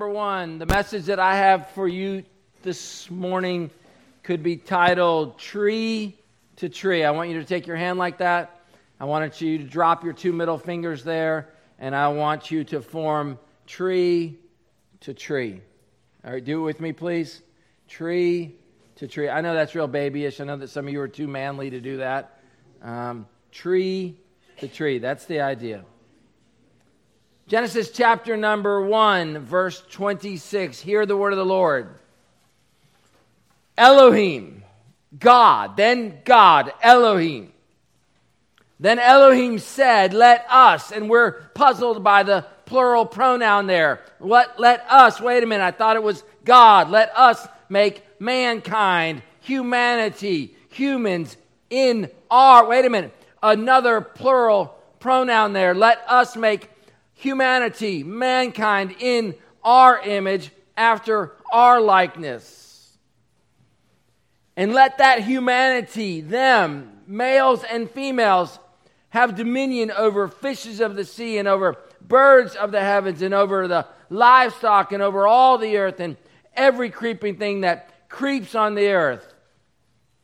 number 0.00 0.14
one. 0.14 0.58
The 0.58 0.64
message 0.64 1.04
that 1.04 1.20
I 1.20 1.36
have 1.36 1.68
for 1.72 1.86
you 1.86 2.24
this 2.62 3.10
morning 3.10 3.68
could 4.22 4.42
be 4.42 4.56
titled 4.56 5.38
Tree 5.38 6.16
to 6.56 6.70
Tree. 6.70 7.04
I 7.04 7.10
want 7.10 7.28
you 7.28 7.38
to 7.38 7.44
take 7.44 7.66
your 7.66 7.76
hand 7.76 7.98
like 7.98 8.16
that. 8.16 8.62
I 8.98 9.04
want 9.04 9.42
you 9.42 9.58
to 9.58 9.64
drop 9.64 10.02
your 10.02 10.14
two 10.14 10.32
middle 10.32 10.56
fingers 10.56 11.04
there, 11.04 11.50
and 11.78 11.94
I 11.94 12.08
want 12.08 12.50
you 12.50 12.64
to 12.64 12.80
form 12.80 13.38
tree 13.66 14.38
to 15.00 15.12
tree. 15.12 15.60
All 16.24 16.32
right, 16.32 16.42
do 16.42 16.62
it 16.62 16.64
with 16.64 16.80
me, 16.80 16.94
please. 16.94 17.42
Tree 17.86 18.54
to 18.96 19.06
tree. 19.06 19.28
I 19.28 19.42
know 19.42 19.52
that's 19.52 19.74
real 19.74 19.86
babyish. 19.86 20.40
I 20.40 20.44
know 20.44 20.56
that 20.56 20.70
some 20.70 20.86
of 20.86 20.92
you 20.94 21.00
are 21.02 21.08
too 21.08 21.28
manly 21.28 21.68
to 21.68 21.80
do 21.82 21.98
that. 21.98 22.40
Um, 22.80 23.26
tree 23.52 24.16
to 24.60 24.66
tree. 24.66 24.98
That's 24.98 25.26
the 25.26 25.42
idea. 25.42 25.84
Genesis 27.50 27.90
chapter 27.90 28.36
number 28.36 28.80
1, 28.80 29.40
verse 29.40 29.82
26. 29.90 30.78
Hear 30.78 31.04
the 31.04 31.16
word 31.16 31.32
of 31.32 31.36
the 31.36 31.44
Lord. 31.44 31.88
Elohim, 33.76 34.62
God, 35.18 35.76
then 35.76 36.20
God, 36.24 36.72
Elohim. 36.80 37.52
Then 38.78 39.00
Elohim 39.00 39.58
said, 39.58 40.14
Let 40.14 40.46
us, 40.48 40.92
and 40.92 41.10
we're 41.10 41.32
puzzled 41.32 42.04
by 42.04 42.22
the 42.22 42.46
plural 42.66 43.04
pronoun 43.04 43.66
there. 43.66 44.00
What 44.20 44.60
let 44.60 44.88
us, 44.88 45.20
wait 45.20 45.42
a 45.42 45.46
minute, 45.46 45.64
I 45.64 45.72
thought 45.72 45.96
it 45.96 46.04
was 46.04 46.22
God. 46.44 46.88
Let 46.88 47.10
us 47.18 47.48
make 47.68 48.04
mankind, 48.20 49.24
humanity, 49.40 50.54
humans 50.68 51.36
in 51.68 52.12
our, 52.30 52.68
wait 52.68 52.84
a 52.84 52.90
minute, 52.90 53.12
another 53.42 54.00
plural 54.00 54.76
pronoun 55.00 55.52
there. 55.52 55.74
Let 55.74 56.04
us 56.06 56.36
make 56.36 56.70
humanity, 57.20 58.02
mankind, 58.02 58.96
in 58.98 59.34
our 59.62 60.00
image, 60.00 60.50
after 60.76 61.32
our 61.52 61.80
likeness. 61.80 62.96
And 64.56 64.72
let 64.72 64.98
that 64.98 65.22
humanity, 65.22 66.22
them, 66.22 67.00
males 67.06 67.62
and 67.64 67.90
females, 67.90 68.58
have 69.10 69.36
dominion 69.36 69.90
over 69.90 70.28
fishes 70.28 70.80
of 70.80 70.94
the 70.94 71.04
sea 71.04 71.38
and 71.38 71.46
over 71.46 71.76
birds 72.00 72.54
of 72.54 72.72
the 72.72 72.80
heavens 72.80 73.22
and 73.22 73.34
over 73.34 73.68
the 73.68 73.86
livestock 74.08 74.92
and 74.92 75.02
over 75.02 75.26
all 75.26 75.58
the 75.58 75.76
earth 75.76 76.00
and 76.00 76.16
every 76.54 76.90
creeping 76.90 77.36
thing 77.36 77.62
that 77.62 78.08
creeps 78.08 78.54
on 78.54 78.74
the 78.74 78.88
earth. 78.88 79.34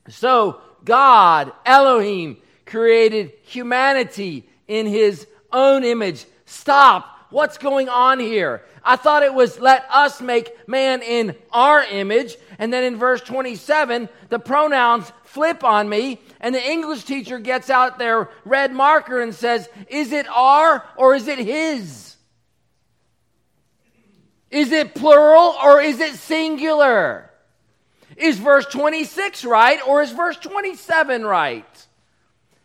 So 0.09 0.61
God, 0.85 1.53
Elohim, 1.65 2.39
created 2.65 3.33
humanity 3.43 4.49
in 4.67 4.87
his 4.87 5.27
own 5.53 5.85
image 5.85 6.25
Stop. 6.47 7.13
What's 7.31 7.59
going 7.59 7.89
on 7.89 8.21
here? 8.21 8.63
I 8.85 8.95
thought 8.95 9.25
it 9.25 9.35
was 9.35 9.59
let 9.59 9.85
us 9.91 10.21
make 10.21 10.69
man 10.69 11.03
in 11.03 11.35
our 11.51 11.83
image. 11.83 12.37
And 12.59 12.73
then 12.73 12.85
in 12.85 12.97
verse 12.97 13.21
27, 13.21 14.09
the 14.29 14.39
pronouns 14.39 15.13
flip 15.25 15.65
on 15.65 15.89
me, 15.89 16.21
and 16.41 16.55
the 16.55 16.71
English 16.71 17.05
teacher 17.05 17.39
gets 17.39 17.69
out 17.69 17.99
their 17.99 18.31
red 18.45 18.73
marker 18.73 19.21
and 19.21 19.35
says, 19.35 19.69
Is 19.89 20.13
it 20.13 20.29
our 20.29 20.89
or 20.97 21.17
is 21.17 21.27
it 21.27 21.39
his? 21.39 22.17
Is 24.51 24.71
it 24.71 24.95
plural 24.95 25.57
or 25.63 25.83
is 25.83 25.99
it 26.01 26.15
singular? 26.15 27.31
Is 28.17 28.39
verse 28.39 28.67
26 28.67 29.45
right 29.45 29.81
or 29.87 30.01
is 30.01 30.13
verse 30.13 30.37
27 30.39 31.25
right? 31.25 31.87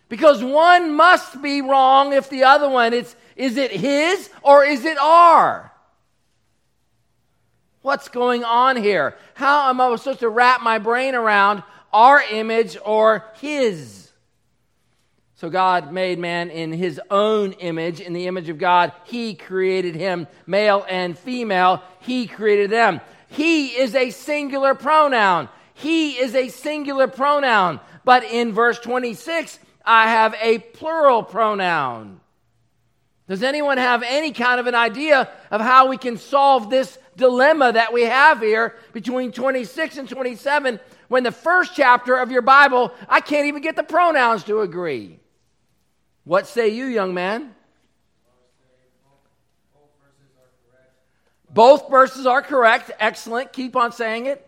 Because 0.07 0.43
one 0.43 0.93
must 0.93 1.41
be 1.41 1.61
wrong 1.61 2.13
if 2.13 2.29
the 2.29 2.43
other 2.43 2.69
one, 2.69 2.93
it's 2.93 3.15
is 3.41 3.57
it 3.57 3.71
his 3.71 4.29
or 4.43 4.63
is 4.63 4.85
it 4.85 4.99
our? 4.99 5.71
What's 7.81 8.07
going 8.07 8.43
on 8.43 8.77
here? 8.77 9.17
How 9.33 9.71
am 9.71 9.81
I 9.81 9.95
supposed 9.95 10.19
to 10.19 10.29
wrap 10.29 10.61
my 10.61 10.77
brain 10.77 11.15
around 11.15 11.63
our 11.91 12.21
image 12.21 12.77
or 12.85 13.25
his? 13.39 14.11
So 15.37 15.49
God 15.49 15.91
made 15.91 16.19
man 16.19 16.51
in 16.51 16.71
his 16.71 17.01
own 17.09 17.53
image, 17.53 17.99
in 17.99 18.13
the 18.13 18.27
image 18.27 18.47
of 18.49 18.59
God. 18.59 18.93
He 19.05 19.33
created 19.33 19.95
him, 19.95 20.27
male 20.45 20.85
and 20.87 21.17
female. 21.17 21.81
He 22.01 22.27
created 22.27 22.69
them. 22.69 23.01
He 23.27 23.69
is 23.69 23.95
a 23.95 24.11
singular 24.11 24.75
pronoun. 24.75 25.49
He 25.73 26.11
is 26.11 26.35
a 26.35 26.49
singular 26.49 27.07
pronoun. 27.07 27.79
But 28.05 28.23
in 28.23 28.53
verse 28.53 28.77
26, 28.77 29.57
I 29.83 30.09
have 30.09 30.35
a 30.39 30.59
plural 30.59 31.23
pronoun. 31.23 32.20
Does 33.31 33.43
anyone 33.43 33.77
have 33.77 34.03
any 34.03 34.33
kind 34.33 34.59
of 34.59 34.67
an 34.67 34.75
idea 34.75 35.29
of 35.51 35.61
how 35.61 35.87
we 35.87 35.95
can 35.95 36.17
solve 36.17 36.69
this 36.69 36.97
dilemma 37.15 37.71
that 37.71 37.93
we 37.93 38.01
have 38.01 38.41
here 38.41 38.75
between 38.91 39.31
26 39.31 39.99
and 39.99 40.09
27 40.09 40.81
when 41.07 41.23
the 41.23 41.31
first 41.31 41.73
chapter 41.73 42.17
of 42.17 42.29
your 42.29 42.41
Bible, 42.41 42.93
I 43.07 43.21
can't 43.21 43.45
even 43.45 43.61
get 43.61 43.77
the 43.77 43.83
pronouns 43.83 44.43
to 44.43 44.59
agree? 44.59 45.17
What 46.25 46.45
say 46.45 46.67
you, 46.67 46.83
young 46.83 47.13
man? 47.13 47.55
Both 51.53 51.89
verses 51.89 52.25
are 52.25 52.41
correct. 52.41 52.91
Excellent. 52.99 53.53
Keep 53.53 53.77
on 53.77 53.93
saying 53.93 54.25
it. 54.25 54.45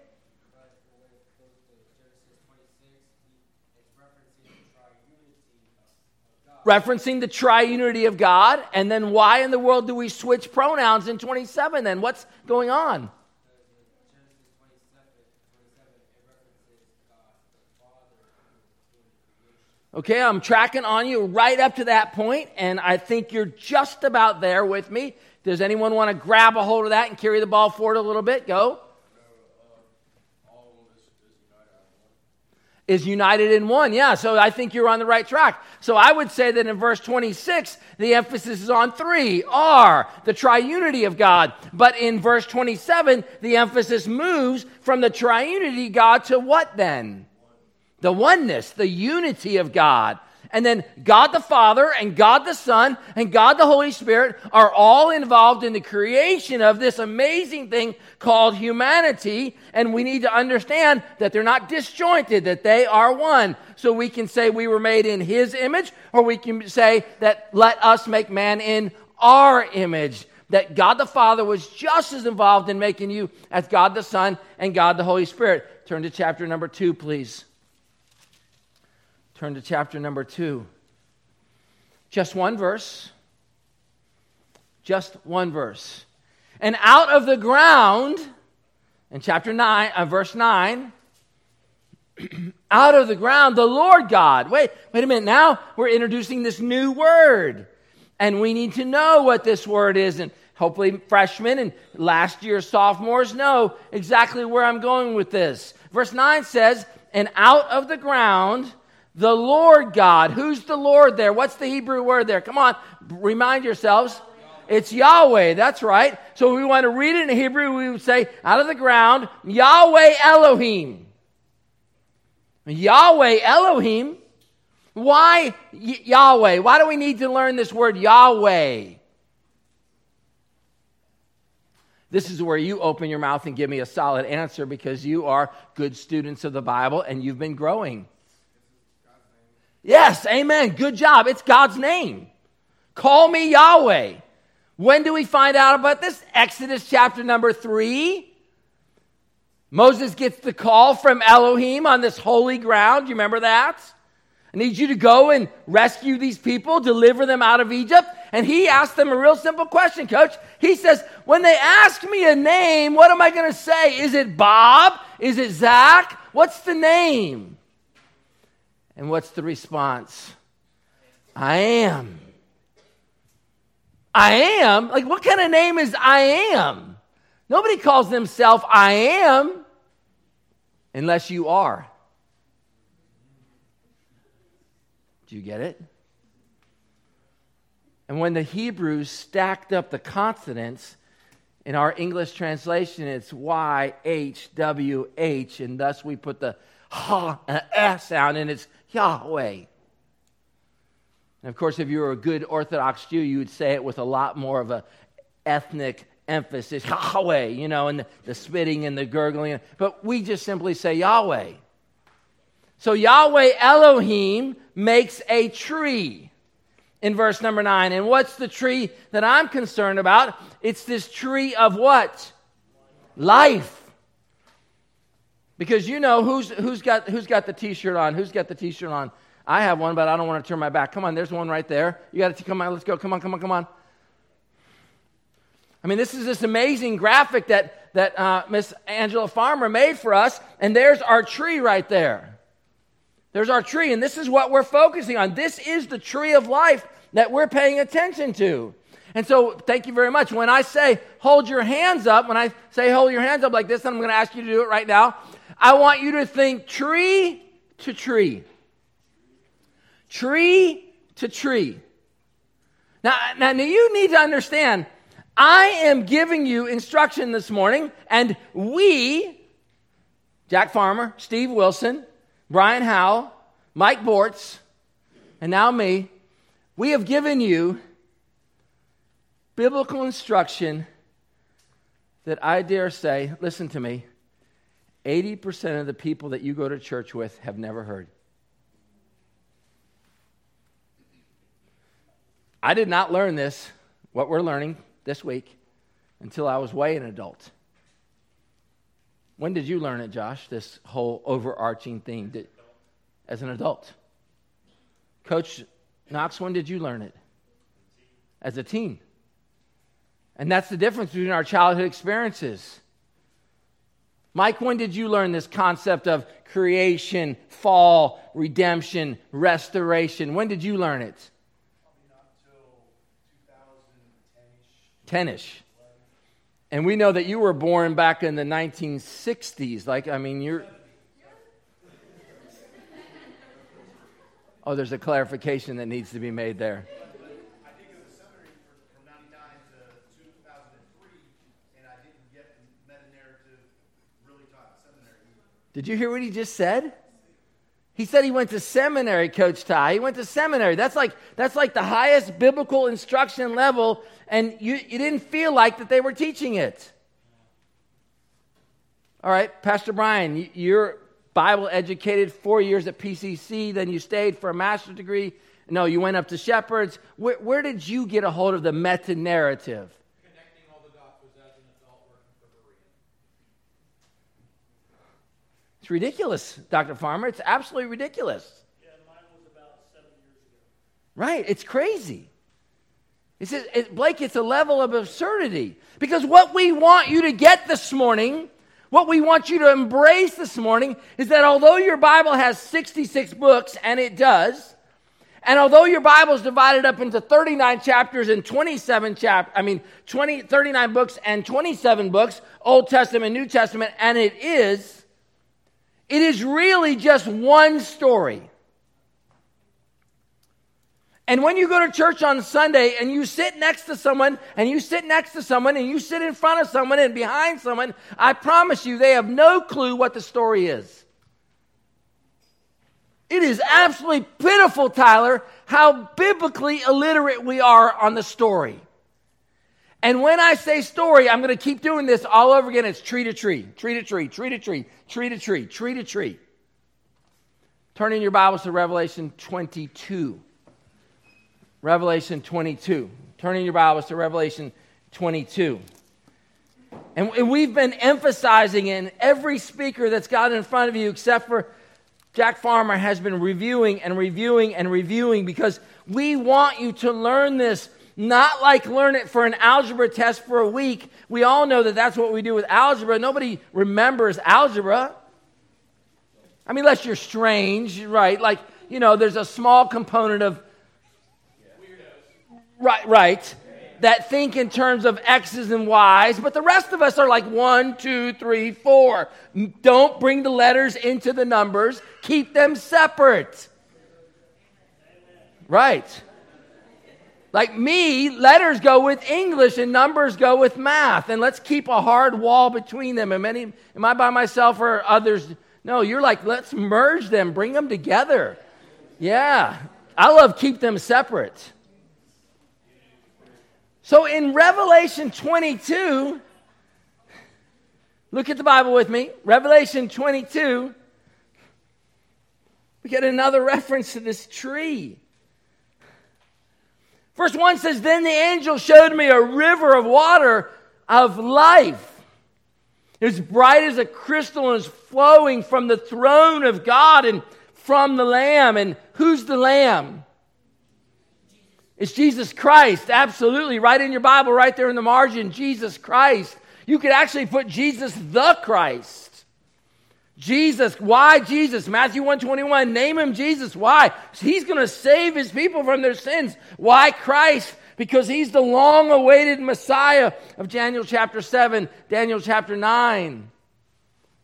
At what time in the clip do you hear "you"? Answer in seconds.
21.05-21.25, 73.09-73.31, 132.57-132.79, 135.03-135.25, 153.07-153.15, 154.77-154.87, 181.31-181.47, 185.35-185.41, 201.89-201.99, 203.19-203.39, 207.47-207.67, 225.87-226.01, 232.11-232.19, 249.85-249.93, 254.35-254.41, 256.01-256.11, 263.51-263.93, 266.45-266.67, 277.41-277.81, 286.41-286.53, 299.67-299.79, 306.69-306.79, 314.95-315.09, 320.63-320.77, 327.27-327.37, 345.87-345.97, 354.59-354.75, 354.75-354.97, 363.89-363.99, 365.85-366.01, 367.87-368.05, 387.09-387.23, 389.49-389.59, 411.55-411.69, 413.09-413.25, 414.69-414.79, 415.87-415.99, 418.85-418.97, 450.97-451.09, 456.81-456.91, 468.89-468.99, 536.85-536.97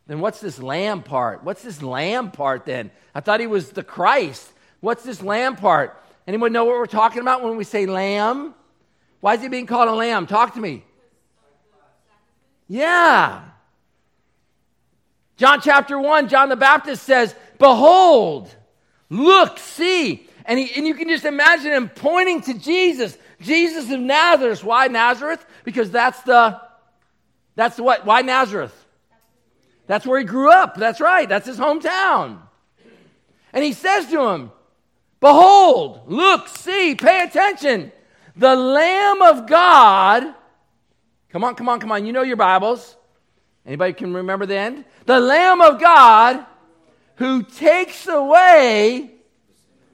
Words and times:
Then 0.05 0.19
what's 0.19 0.39
this 0.39 0.60
lamb 0.60 1.01
part? 1.01 1.43
What's 1.43 1.63
this 1.63 1.81
lamb 1.81 2.31
part 2.31 2.65
then? 2.65 2.91
I 3.15 3.22
thought 3.22 3.39
he 3.39 3.48
was 3.48 3.72
the 3.72 3.84
Christ. 3.84 4.51
What's 4.81 5.03
this 5.03 5.22
lamb 5.22 5.55
part? 5.55 6.01
Anyone 6.27 6.53
know 6.53 6.65
what 6.65 6.75
we're 6.75 6.86
talking 6.86 7.22
about 7.22 7.43
when 7.43 7.58
we 7.58 7.63
say 7.63 7.88
lamb? 7.88 8.53
Why 9.22 9.36
is 9.36 9.41
he 9.41 9.50
being 9.50 9.65
called 9.65 9.89
a 9.89 9.93
lamb? 9.93 10.27
Talk 10.27 10.53
to 10.53 10.60
me. 10.60 10.84
Yeah. 12.67 13.41
John 15.39 15.62
chapter 15.62 15.98
1, 15.98 16.27
John 16.27 16.50
the 16.50 16.58
Baptist 16.58 17.03
says, 17.03 17.34
Behold, 17.60 18.53
look, 19.10 19.58
see. 19.58 20.27
And, 20.43 20.60
he, 20.60 20.69
and 20.75 20.86
you 20.86 20.93
can 20.93 21.08
just 21.08 21.24
imagine 21.24 21.72
him 21.72 21.88
pointing 21.88 22.41
to 22.41 22.53
Jesus, 22.55 23.17
Jesus 23.39 23.89
of 23.89 24.01
Nazareth. 24.01 24.65
Why 24.65 24.88
Nazareth? 24.88 25.46
Because 25.63 25.91
that's 25.91 26.22
the, 26.24 26.60
that's 27.55 27.77
the 27.77 27.84
what? 27.84 28.05
Why 28.05 28.22
Nazareth? 28.22 28.75
That's 29.88 30.05
where 30.05 30.19
he 30.19 30.25
grew 30.25 30.51
up. 30.51 30.75
That's 30.75 31.00
right. 31.00 31.29
That's 31.29 31.48
his 31.48 31.58
hometown. 31.58 32.39
And 33.53 33.63
he 33.63 33.72
says 33.72 34.08
to 34.08 34.22
him, 34.27 34.51
Behold, 35.22 36.01
look, 36.08 36.50
see, 36.50 36.96
pay 36.96 37.24
attention. 37.24 37.93
The 38.36 38.58
Lamb 38.58 39.22
of 39.22 39.48
God. 39.48 40.36
Come 41.29 41.46
on, 41.46 41.55
come 41.55 41.69
on, 41.69 41.79
come 41.79 41.93
on. 41.93 42.05
You 42.05 42.12
know 42.12 42.24
your 42.24 42.36
Bibles. 42.36 42.98
Anybody 43.70 43.94
can 43.94 44.16
remember 44.16 44.48
the 44.48 44.58
end? 44.58 44.84
The 45.06 45.20
Lamb 45.20 45.62
of 45.62 45.80
God 45.80 46.44
who 47.18 47.44
takes 47.44 48.08
away 48.08 49.12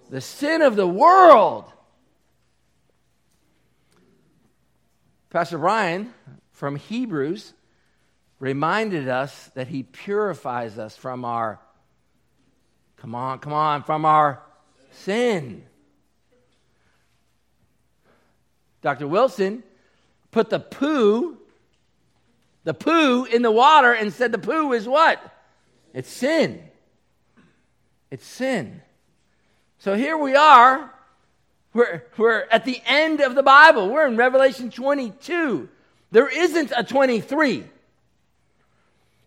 the 0.10 0.22
sin 0.22 0.62
of 0.62 0.78
the 0.78 0.88
world. 0.88 1.66
Pastor 5.30 5.58
Brian 5.58 6.14
from 6.54 6.78
Hebrews 6.78 7.52
reminded 8.40 9.10
us 9.10 9.50
that 9.56 9.68
he 9.68 9.84
purifies 9.84 10.80
us 10.80 10.96
from 10.96 11.26
our, 11.26 11.60
come 12.96 13.14
on, 13.14 13.40
come 13.40 13.52
on, 13.52 13.84
from 13.84 14.06
our 14.06 14.42
sin. 14.92 15.66
Dr. 18.82 19.06
Wilson 19.06 19.64
put 20.32 20.50
the 20.50 20.62
poo 20.62 21.40
the 22.66 22.74
poo 22.74 23.24
in 23.24 23.44
the 23.44 23.52
water 23.52 23.94
and 23.94 24.12
said 24.12 24.32
the 24.32 24.38
poo 24.38 24.74
is 24.74 24.88
what? 24.88 25.22
It's 25.94 26.10
sin. 26.10 26.62
It's 28.12 28.26
sin. 28.26 28.82
So 29.78 29.96
here 29.96 30.18
we 30.18 30.36
are. 30.36 30.92
We're, 31.74 32.04
we're 32.18 32.48
at 32.52 32.66
the 32.66 32.82
end 32.86 33.22
of 33.22 33.36
the 33.36 33.44
Bible. 33.44 33.90
We're 33.90 34.08
in 34.08 34.18
Revelation 34.18 34.72
22. 34.72 35.70
There 36.12 36.28
isn't 36.28 36.74
a 36.76 36.84
23. 36.84 37.66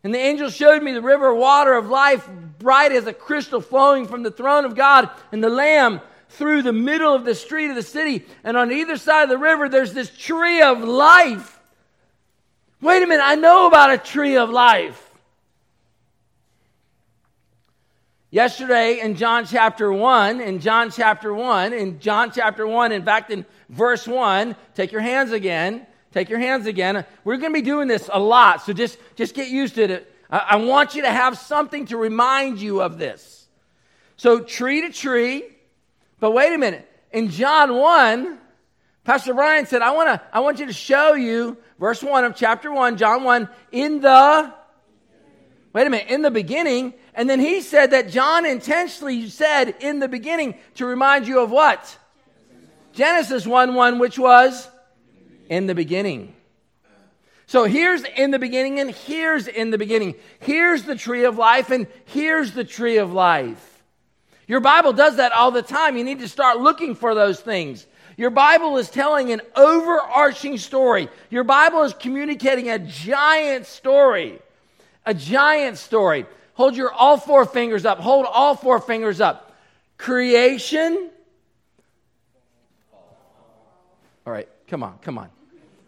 And 0.03 0.15
the 0.15 0.19
angel 0.19 0.51
showed 0.51 0.83
me 0.83 0.93
the 0.93 1.03
river 1.03 1.33
water 1.35 1.75
of 1.75 1.89
life, 1.89 2.29
bright 2.59 2.93
as 2.93 3.07
a 3.07 3.13
crystal 3.13 3.61
flowing 3.61 4.07
from 4.07 4.23
the 4.23 4.31
throne 4.31 4.65
of 4.65 4.75
God 4.75 5.11
and 5.31 5.43
the 5.43 5.49
Lamb 5.49 6.01
through 6.31 6.63
the 6.63 6.73
middle 6.73 7.15
of 7.15 7.25
the 7.25 7.35
street 7.35 7.71
of 7.71 7.77
the 7.77 7.83
city. 7.83 8.25
And 8.43 8.57
on 8.57 8.73
either 8.73 8.97
side 8.97 9.25
of 9.25 9.29
the 9.29 9.39
river, 9.39 9.69
there's 9.69 9.93
this 9.93 10.11
tree 10.11 10.61
of 10.61 10.81
life 10.81 11.58
Wait 12.81 13.03
a 13.03 13.07
minute, 13.07 13.25
I 13.25 13.35
know 13.35 13.67
about 13.67 13.91
a 13.91 13.99
tree 13.99 14.37
of 14.37 14.51
life. 14.51 15.05
Yesterday 18.31 19.01
in 19.01 19.17
John 19.17 19.47
chapter 19.47 19.93
1, 19.93 20.41
in 20.41 20.61
John 20.61 20.91
chapter 20.91 21.33
1, 21.35 21.73
in 21.73 21.99
John 21.99 22.31
chapter 22.31 22.67
1, 22.67 22.93
in 22.93 23.05
fact, 23.05 23.31
in 23.31 23.45
verse 23.69 24.07
1, 24.07 24.55
take 24.75 24.93
your 24.93 25.01
hands 25.01 25.33
again. 25.33 25.87
Take 26.13 26.29
your 26.29 26.39
hands 26.39 26.67
again. 26.67 27.05
We're 27.25 27.37
going 27.37 27.53
to 27.53 27.59
be 27.59 27.65
doing 27.65 27.89
this 27.89 28.09
a 28.13 28.21
lot, 28.21 28.63
so 28.63 28.73
just, 28.73 28.99
just 29.17 29.35
get 29.35 29.49
used 29.49 29.75
to 29.75 29.85
it. 29.85 30.15
I, 30.31 30.39
I 30.51 30.57
want 30.57 30.95
you 30.95 31.03
to 31.03 31.11
have 31.11 31.37
something 31.37 31.87
to 31.87 31.97
remind 31.97 32.61
you 32.61 32.81
of 32.81 32.99
this. 32.99 33.47
So, 34.17 34.41
tree 34.41 34.83
to 34.83 34.93
tree, 34.93 35.45
but 36.19 36.33
wait 36.33 36.53
a 36.53 36.59
minute. 36.59 36.89
In 37.13 37.31
John 37.31 37.77
1, 37.77 38.39
Pastor 39.09 39.33
Brian 39.33 39.65
said, 39.65 39.81
I, 39.81 39.93
wanna, 39.93 40.21
I 40.35 40.41
want 40.41 40.59
you 40.59 40.67
to 40.67 40.73
show 40.75 41.15
you, 41.15 41.57
verse 41.81 42.03
1 42.03 42.27
of 42.27 42.37
chapter 42.37 42.71
1, 42.71 42.99
John 42.99 43.25
1, 43.25 43.49
in 43.73 44.03
the, 44.03 44.53
wait 45.73 45.87
a 45.87 45.89
minute, 45.89 46.09
in 46.09 46.21
the 46.21 46.31
beginning. 46.31 46.93
And 47.15 47.27
then 47.27 47.41
he 47.41 47.63
said 47.63 47.93
that 47.93 48.11
John 48.11 48.45
intentionally 48.45 49.31
said 49.31 49.77
in 49.81 49.99
the 49.99 50.09
beginning 50.09 50.57
to 50.75 50.85
remind 50.85 51.27
you 51.27 51.41
of 51.41 51.51
what? 51.51 51.97
Genesis 52.93 53.47
1 53.47 53.75
1, 53.75 53.99
which 53.99 54.19
was 54.19 54.69
in 55.49 55.67
the 55.67 55.75
beginning. 55.75 56.35
So 57.47 57.65
here's 57.65 58.05
in 58.05 58.31
the 58.31 58.39
beginning, 58.39 58.79
and 58.79 58.91
here's 58.91 59.49
in 59.49 59.71
the 59.71 59.79
beginning. 59.79 60.17
Here's 60.41 60.83
the 60.83 60.97
tree 60.97 61.25
of 61.25 61.39
life, 61.39 61.71
and 61.71 61.87
here's 62.05 62.53
the 62.53 62.63
tree 62.63 62.99
of 62.99 63.15
life. 63.15 63.83
Your 64.47 64.61
Bible 64.61 64.93
does 64.93 65.17
that 65.17 65.33
all 65.33 65.51
the 65.51 65.63
time. 65.63 65.97
You 65.97 66.05
need 66.05 66.19
to 66.19 66.29
start 66.29 66.59
looking 66.59 66.95
for 66.95 67.15
those 67.15 67.41
things. 67.41 67.87
Your 68.19 68.31
Bible 68.31 68.79
is 68.79 68.91
telling 68.91 69.31
an 69.31 69.41
overarching 69.55 70.59
story. 70.59 71.09
Your 71.31 71.45
Bible 71.45 71.85
is 71.85 71.95
communicating 71.95 72.69
a 72.69 72.77
giant 72.81 73.65
story. 73.65 74.41
A 75.07 75.15
giant 75.15 75.79
story. 75.79 76.27
Hold 76.55 76.77
your 76.77 76.93
all 76.93 77.17
four 77.17 77.45
fingers 77.47 77.87
up. 77.87 78.01
Hold 78.01 78.27
all 78.27 78.57
four 78.57 78.81
fingers 78.81 79.21
up. 79.21 79.57
Creation. 79.99 81.11
All 84.27 84.33
right, 84.33 84.49
come 84.67 84.83
on, 84.83 84.99
come 85.01 85.17
on. 85.17 85.31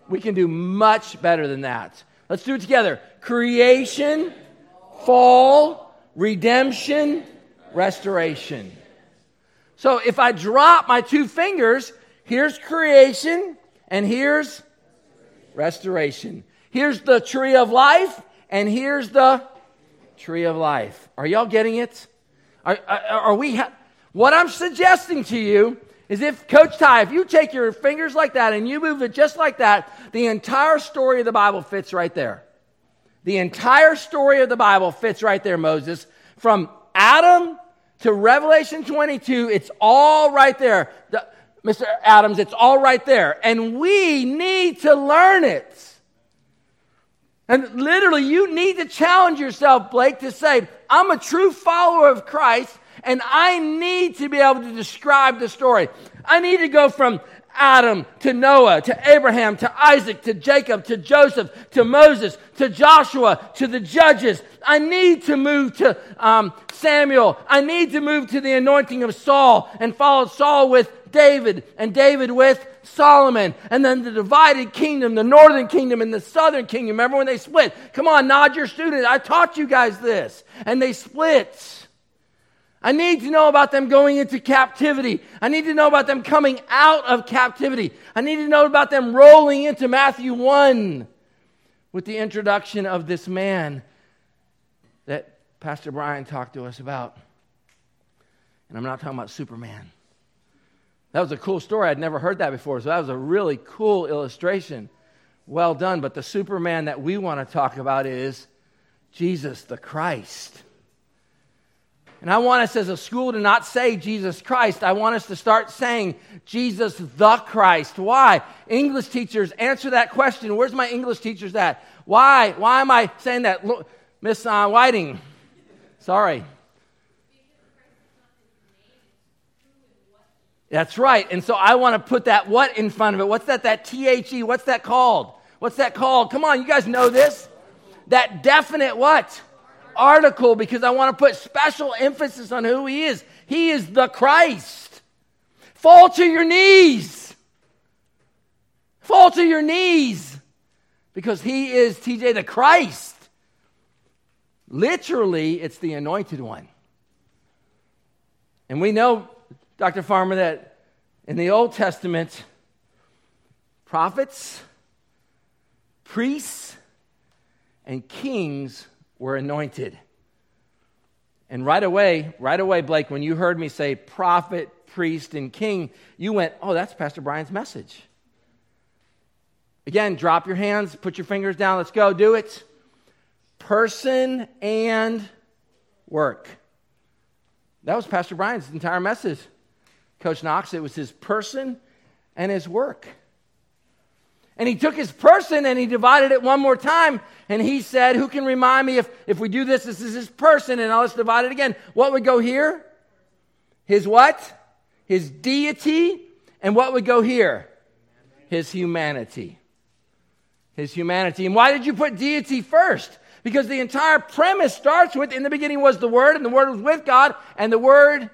We 0.09 0.21
can 0.21 0.35
do 0.35 0.47
much 0.47 1.21
better 1.21 1.49
than 1.49 1.63
that. 1.63 2.01
Let's 2.29 2.45
do 2.45 2.55
it 2.55 2.61
together. 2.61 3.01
Creation, 3.21 4.33
fall, 5.05 5.93
redemption, 6.15 7.25
restoration. 7.75 8.71
So 9.75 9.99
if 9.99 10.21
I 10.21 10.31
drop 10.31 10.87
my 10.87 11.01
two 11.01 11.27
fingers, 11.27 11.93
here's 12.31 12.57
creation 12.59 13.59
and 13.89 14.07
here's 14.07 14.63
restoration. 15.53 16.45
Here's 16.71 17.01
the 17.01 17.19
tree 17.19 17.57
of 17.57 17.71
life 17.71 18.23
and 18.49 18.69
here's 18.69 19.11
the 19.11 19.43
tree 20.17 20.45
of 20.45 20.55
life. 20.55 21.09
Are 21.19 21.27
y'all 21.27 21.47
getting 21.47 21.75
it? 21.75 22.07
Are, 22.65 22.79
are, 22.87 23.01
are 23.01 23.35
we? 23.35 23.57
Ha- 23.57 23.73
what 24.13 24.33
I'm 24.33 24.49
suggesting 24.49 25.25
to 25.25 25.37
you 25.37 25.77
is 26.09 26.21
if 26.21 26.47
Coach 26.47 26.79
Ty, 26.79 27.03
if 27.03 27.11
you 27.11 27.25
take 27.25 27.53
your 27.53 27.73
fingers 27.73 28.15
like 28.15 28.35
that 28.35 28.53
and 28.53 28.69
you 28.69 28.79
move 28.79 29.03
it 29.03 29.13
just 29.13 29.37
like 29.37 29.59
that, 29.59 29.93
the 30.13 30.27
entire 30.27 30.79
story 30.79 31.19
of 31.19 31.25
the 31.27 31.33
Bible 31.33 31.63
fits 31.63 31.93
right 31.93 32.15
there. 32.15 32.45
The 33.25 33.39
entire 33.39 33.97
story 33.97 34.41
of 34.41 34.49
the 34.49 34.57
Bible 34.57 34.93
fits 34.93 35.25
right 35.25 35.43
there, 35.43 35.59
Moses. 35.59 36.07
From 36.37 36.71
Adam 36.95 37.59
to 38.01 38.13
Revelation 38.13 38.85
22, 38.85 39.51
it's 39.51 39.71
all 39.81 40.33
right 40.33 40.57
there. 40.59 40.93
The, 41.11 41.27
Mr. 41.65 41.85
Adams, 42.03 42.39
it's 42.39 42.55
all 42.55 42.81
right 42.81 43.05
there. 43.05 43.39
And 43.45 43.79
we 43.79 44.25
need 44.25 44.81
to 44.81 44.95
learn 44.95 45.45
it. 45.45 45.87
And 47.49 47.81
literally, 47.81 48.25
you 48.25 48.55
need 48.55 48.77
to 48.79 48.87
challenge 48.87 49.41
yourself, 49.41 49.91
Blake, 49.91 50.21
to 50.21 50.31
say, 50.31 50.69
I'm 50.89 51.11
a 51.11 51.19
true 51.19 51.51
follower 51.51 52.09
of 52.09 52.25
Christ, 52.25 52.79
and 53.03 53.21
I 53.25 53.59
need 53.59 54.19
to 54.19 54.29
be 54.29 54.39
able 54.39 54.63
to 54.63 54.73
describe 54.73 55.41
the 55.41 55.49
story. 55.49 55.89
I 56.25 56.39
need 56.39 56.59
to 56.59 56.69
go 56.69 56.89
from 56.89 57.21
Adam 57.55 58.07
to 58.21 58.33
Noah 58.33 58.81
to 58.83 59.11
Abraham 59.11 59.57
to 59.59 59.73
Isaac 59.79 60.23
to 60.23 60.35
Jacob 60.35 60.85
to 60.85 60.97
Joseph 60.97 61.51
to 61.73 61.85
Moses 61.85 62.39
to 62.57 62.69
Joshua 62.69 63.51
to 63.57 63.67
the 63.67 63.81
judges. 63.81 64.43
I 64.65 64.79
need 64.79 65.25
to 65.25 65.37
move 65.37 65.77
to 65.79 65.97
um, 66.19 66.53
Samuel. 66.73 67.39
I 67.49 67.61
need 67.61 67.93
to 67.93 68.01
move 68.01 68.31
to 68.31 68.41
the 68.41 68.53
anointing 68.53 69.03
of 69.03 69.15
Saul 69.15 69.71
and 69.81 69.95
follow 69.95 70.27
Saul 70.27 70.71
with 70.71 70.91
David 71.13 71.65
and 71.77 71.95
David 71.95 72.31
with 72.31 72.67
Solomon. 72.83 73.55
And 73.71 73.85
then 73.85 74.03
the 74.03 74.11
divided 74.11 74.73
kingdom, 74.73 75.15
the 75.15 75.25
northern 75.25 75.69
kingdom 75.69 76.03
and 76.03 76.13
the 76.13 76.21
southern 76.21 76.67
kingdom. 76.67 76.95
Remember 76.95 77.17
when 77.17 77.27
they 77.27 77.39
split? 77.39 77.75
Come 77.93 78.09
on, 78.09 78.27
nod 78.27 78.57
your 78.57 78.67
student. 78.67 79.07
I 79.07 79.19
taught 79.19 79.57
you 79.57 79.67
guys 79.67 79.99
this. 79.99 80.45
And 80.67 80.81
they 80.81 80.93
split. 80.93 81.80
I 82.83 82.93
need 82.93 83.21
to 83.21 83.31
know 83.31 83.49
about 83.49 83.73
them 83.73 83.89
going 83.89 84.17
into 84.17 84.41
captivity. 84.41 85.23
I 85.43 85.49
need 85.49 85.65
to 85.67 85.75
know 85.75 85.87
about 85.87 86.07
them 86.07 86.23
coming 86.23 86.61
out 86.71 87.05
of 87.05 87.27
captivity. 87.27 87.93
I 88.15 88.23
need 88.23 88.37
to 88.37 88.49
know 88.49 88.65
about 88.65 88.91
them 88.91 89.15
rolling 89.15 89.65
into 89.65 89.87
Matthew 89.87 90.33
1 90.33 91.07
with 91.93 92.05
the 92.07 92.17
introduction 92.17 92.87
of 92.87 93.07
this 93.07 93.29
man 93.29 93.83
that 95.05 95.39
Pastor 95.61 95.93
Brian 95.93 96.25
talked 96.25 96.55
to 96.55 96.65
us 96.65 96.81
about. 96.81 97.19
And 98.71 98.79
I'm 98.79 98.85
not 98.85 99.01
talking 99.01 99.19
about 99.19 99.29
Superman. 99.29 99.91
That 101.13 101.21
was 101.21 101.33
a 101.33 101.37
cool 101.37 101.61
story. 101.61 101.89
I'd 101.89 101.99
never 101.99 102.19
heard 102.19 102.39
that 102.39 102.51
before. 102.51 102.81
So 102.81 102.89
that 102.89 103.01
was 103.01 103.09
a 103.09 103.17
really 103.17 103.59
cool 103.63 104.07
illustration. 104.07 104.89
Well 105.47 105.75
done. 105.75 106.01
But 106.01 106.15
the 106.15 106.23
Superman 106.23 106.87
that 106.87 107.03
we 107.03 107.19
want 107.19 107.47
to 107.47 107.53
talk 107.53 107.77
about 107.77 108.07
is 108.07 108.47
Jesus 109.13 109.63
the 109.63 109.77
Christ. 109.77 110.63
And 112.21 112.31
I 112.31 112.39
want 112.39 112.63
us 112.63 112.77
as 112.77 112.89
a 112.89 112.97
school 112.97 113.33
to 113.33 113.39
not 113.39 113.65
say 113.65 113.97
Jesus 113.97 114.43
Christ. 114.43 114.85
I 114.85 114.93
want 114.93 115.15
us 115.15 115.27
to 115.27 115.37
start 115.37 115.71
saying 115.71 116.17
Jesus 116.45 116.97
the 116.99 117.37
Christ. 117.39 117.99
Why? 117.99 118.43
English 118.69 119.09
teachers, 119.09 119.53
answer 119.53 119.91
that 119.91 120.11
question. 120.11 120.55
Where's 120.57 120.73
my 120.73 120.89
English 120.89 121.21
teachers 121.21 121.55
at? 121.55 121.83
Why? 122.05 122.53
Why 122.53 122.83
am 122.83 122.91
I 122.91 123.11
saying 123.19 123.43
that? 123.43 123.67
Look, 123.67 123.89
Miss 124.21 124.45
uh, 124.45 124.69
Whiting, 124.69 125.19
sorry. 126.01 126.45
That's 130.69 130.99
right. 130.99 131.27
And 131.33 131.43
so 131.43 131.55
I 131.55 131.75
want 131.77 131.95
to 131.95 132.09
put 132.09 132.27
that 132.27 132.49
what 132.49 132.77
in 132.77 132.91
front 132.91 133.15
of 133.15 133.21
it. 133.21 133.27
What's 133.27 133.47
that? 133.47 133.65
That 133.65 133.87
T 133.87 134.07
H 134.07 134.33
E. 134.33 134.43
What's 134.43 134.65
that 134.65 134.83
called? 134.83 135.33
What's 135.59 135.77
that 135.77 135.95
called? 135.95 136.31
Come 136.31 136.45
on, 136.45 136.61
you 136.61 136.67
guys 136.67 136.87
know 136.87 137.09
this. 137.09 137.49
That 138.07 138.43
definite 138.43 138.97
what? 138.97 139.41
Article, 140.01 140.57
because 140.57 140.83
I 140.83 140.91
want 140.91 141.17
to 141.17 141.25
put 141.25 141.37
special 141.37 141.95
emphasis 141.99 142.51
on 142.51 142.65
who 142.65 142.87
he 142.87 143.05
is. 143.05 143.23
He 143.47 143.71
is 143.71 143.91
the 143.91 144.09
Christ. 144.09 145.03
Fall 145.75 146.09
to 146.11 146.25
your 146.25 146.45
knees. 146.45 147.37
Fall 149.01 149.31
to 149.31 149.43
your 149.43 149.63
knees. 149.63 150.39
Because 151.13 151.43
he 151.43 151.73
is 151.73 151.99
TJ 151.99 152.35
the 152.35 152.43
Christ. 152.43 153.17
Literally, 154.69 155.61
it's 155.61 155.79
the 155.79 155.95
anointed 155.95 156.41
one. 156.41 156.69
And 158.69 158.81
we 158.81 158.93
know 158.93 159.29
Dr. 159.81 160.03
Farmer, 160.03 160.37
that 160.37 160.77
in 161.27 161.37
the 161.37 161.51
Old 161.51 161.73
Testament, 161.73 162.45
prophets, 163.87 164.63
priests, 166.05 166.77
and 167.87 168.07
kings 168.07 168.87
were 169.21 169.37
anointed. 169.37 169.97
And 171.49 171.65
right 171.65 171.83
away, 171.83 172.35
right 172.41 172.59
away, 172.59 172.81
Blake, 172.81 173.11
when 173.11 173.23
you 173.23 173.37
heard 173.37 173.59
me 173.59 173.69
say 173.69 173.95
prophet, 173.95 174.69
priest, 174.87 175.35
and 175.35 175.53
king, 175.53 175.91
you 176.17 176.33
went, 176.33 176.55
oh, 176.61 176.75
that's 176.75 176.95
Pastor 176.95 177.21
Brian's 177.21 177.53
message. 177.53 178.03
Again, 179.87 180.17
drop 180.17 180.47
your 180.47 180.57
hands, 180.57 180.97
put 180.97 181.19
your 181.19 181.25
fingers 181.25 181.55
down, 181.55 181.77
let's 181.79 181.91
go, 181.91 182.13
do 182.13 182.35
it. 182.35 182.65
Person 183.59 184.49
and 184.63 185.29
work. 186.09 186.49
That 187.85 187.97
was 187.97 188.07
Pastor 188.07 188.35
Brian's 188.35 188.71
entire 188.71 189.01
message. 189.01 189.39
Coach 190.21 190.43
Knox, 190.43 190.75
it 190.75 190.83
was 190.83 190.95
his 190.95 191.13
person 191.13 191.79
and 192.37 192.51
his 192.51 192.69
work. 192.69 193.07
And 194.61 194.69
he 194.69 194.75
took 194.75 194.95
his 194.95 195.11
person 195.11 195.65
and 195.65 195.79
he 195.79 195.87
divided 195.87 196.33
it 196.33 196.43
one 196.43 196.61
more 196.61 196.77
time. 196.77 197.23
And 197.49 197.63
he 197.63 197.81
said, 197.81 198.15
Who 198.15 198.29
can 198.29 198.45
remind 198.45 198.87
me 198.87 198.99
if, 198.99 199.09
if 199.27 199.39
we 199.39 199.49
do 199.49 199.65
this, 199.65 199.85
this 199.85 200.03
is 200.03 200.13
his 200.13 200.29
person, 200.29 200.79
and 200.79 200.91
now 200.91 201.01
let's 201.01 201.15
divide 201.15 201.47
it 201.47 201.51
again. 201.51 201.75
What 201.95 202.13
would 202.13 202.25
go 202.25 202.41
here? 202.41 202.85
His 203.87 204.07
what? 204.07 204.39
His 205.07 205.31
deity. 205.31 206.21
And 206.61 206.77
what 206.77 206.93
would 206.93 207.07
go 207.07 207.23
here? 207.23 207.71
His 208.51 208.71
humanity. 208.71 209.59
His 210.77 210.93
humanity. 210.93 211.47
And 211.47 211.55
why 211.55 211.73
did 211.73 211.87
you 211.87 211.95
put 211.95 212.19
deity 212.19 212.61
first? 212.61 213.19
Because 213.43 213.67
the 213.67 213.81
entire 213.81 214.19
premise 214.19 214.75
starts 214.75 215.17
with 215.17 215.33
in 215.33 215.43
the 215.43 215.49
beginning 215.49 215.81
was 215.81 215.97
the 215.97 216.07
Word, 216.07 216.37
and 216.37 216.45
the 216.45 216.51
Word 216.51 216.69
was 216.69 216.83
with 216.83 217.07
God, 217.07 217.35
and 217.57 217.73
the 217.73 217.79
Word 217.79 218.29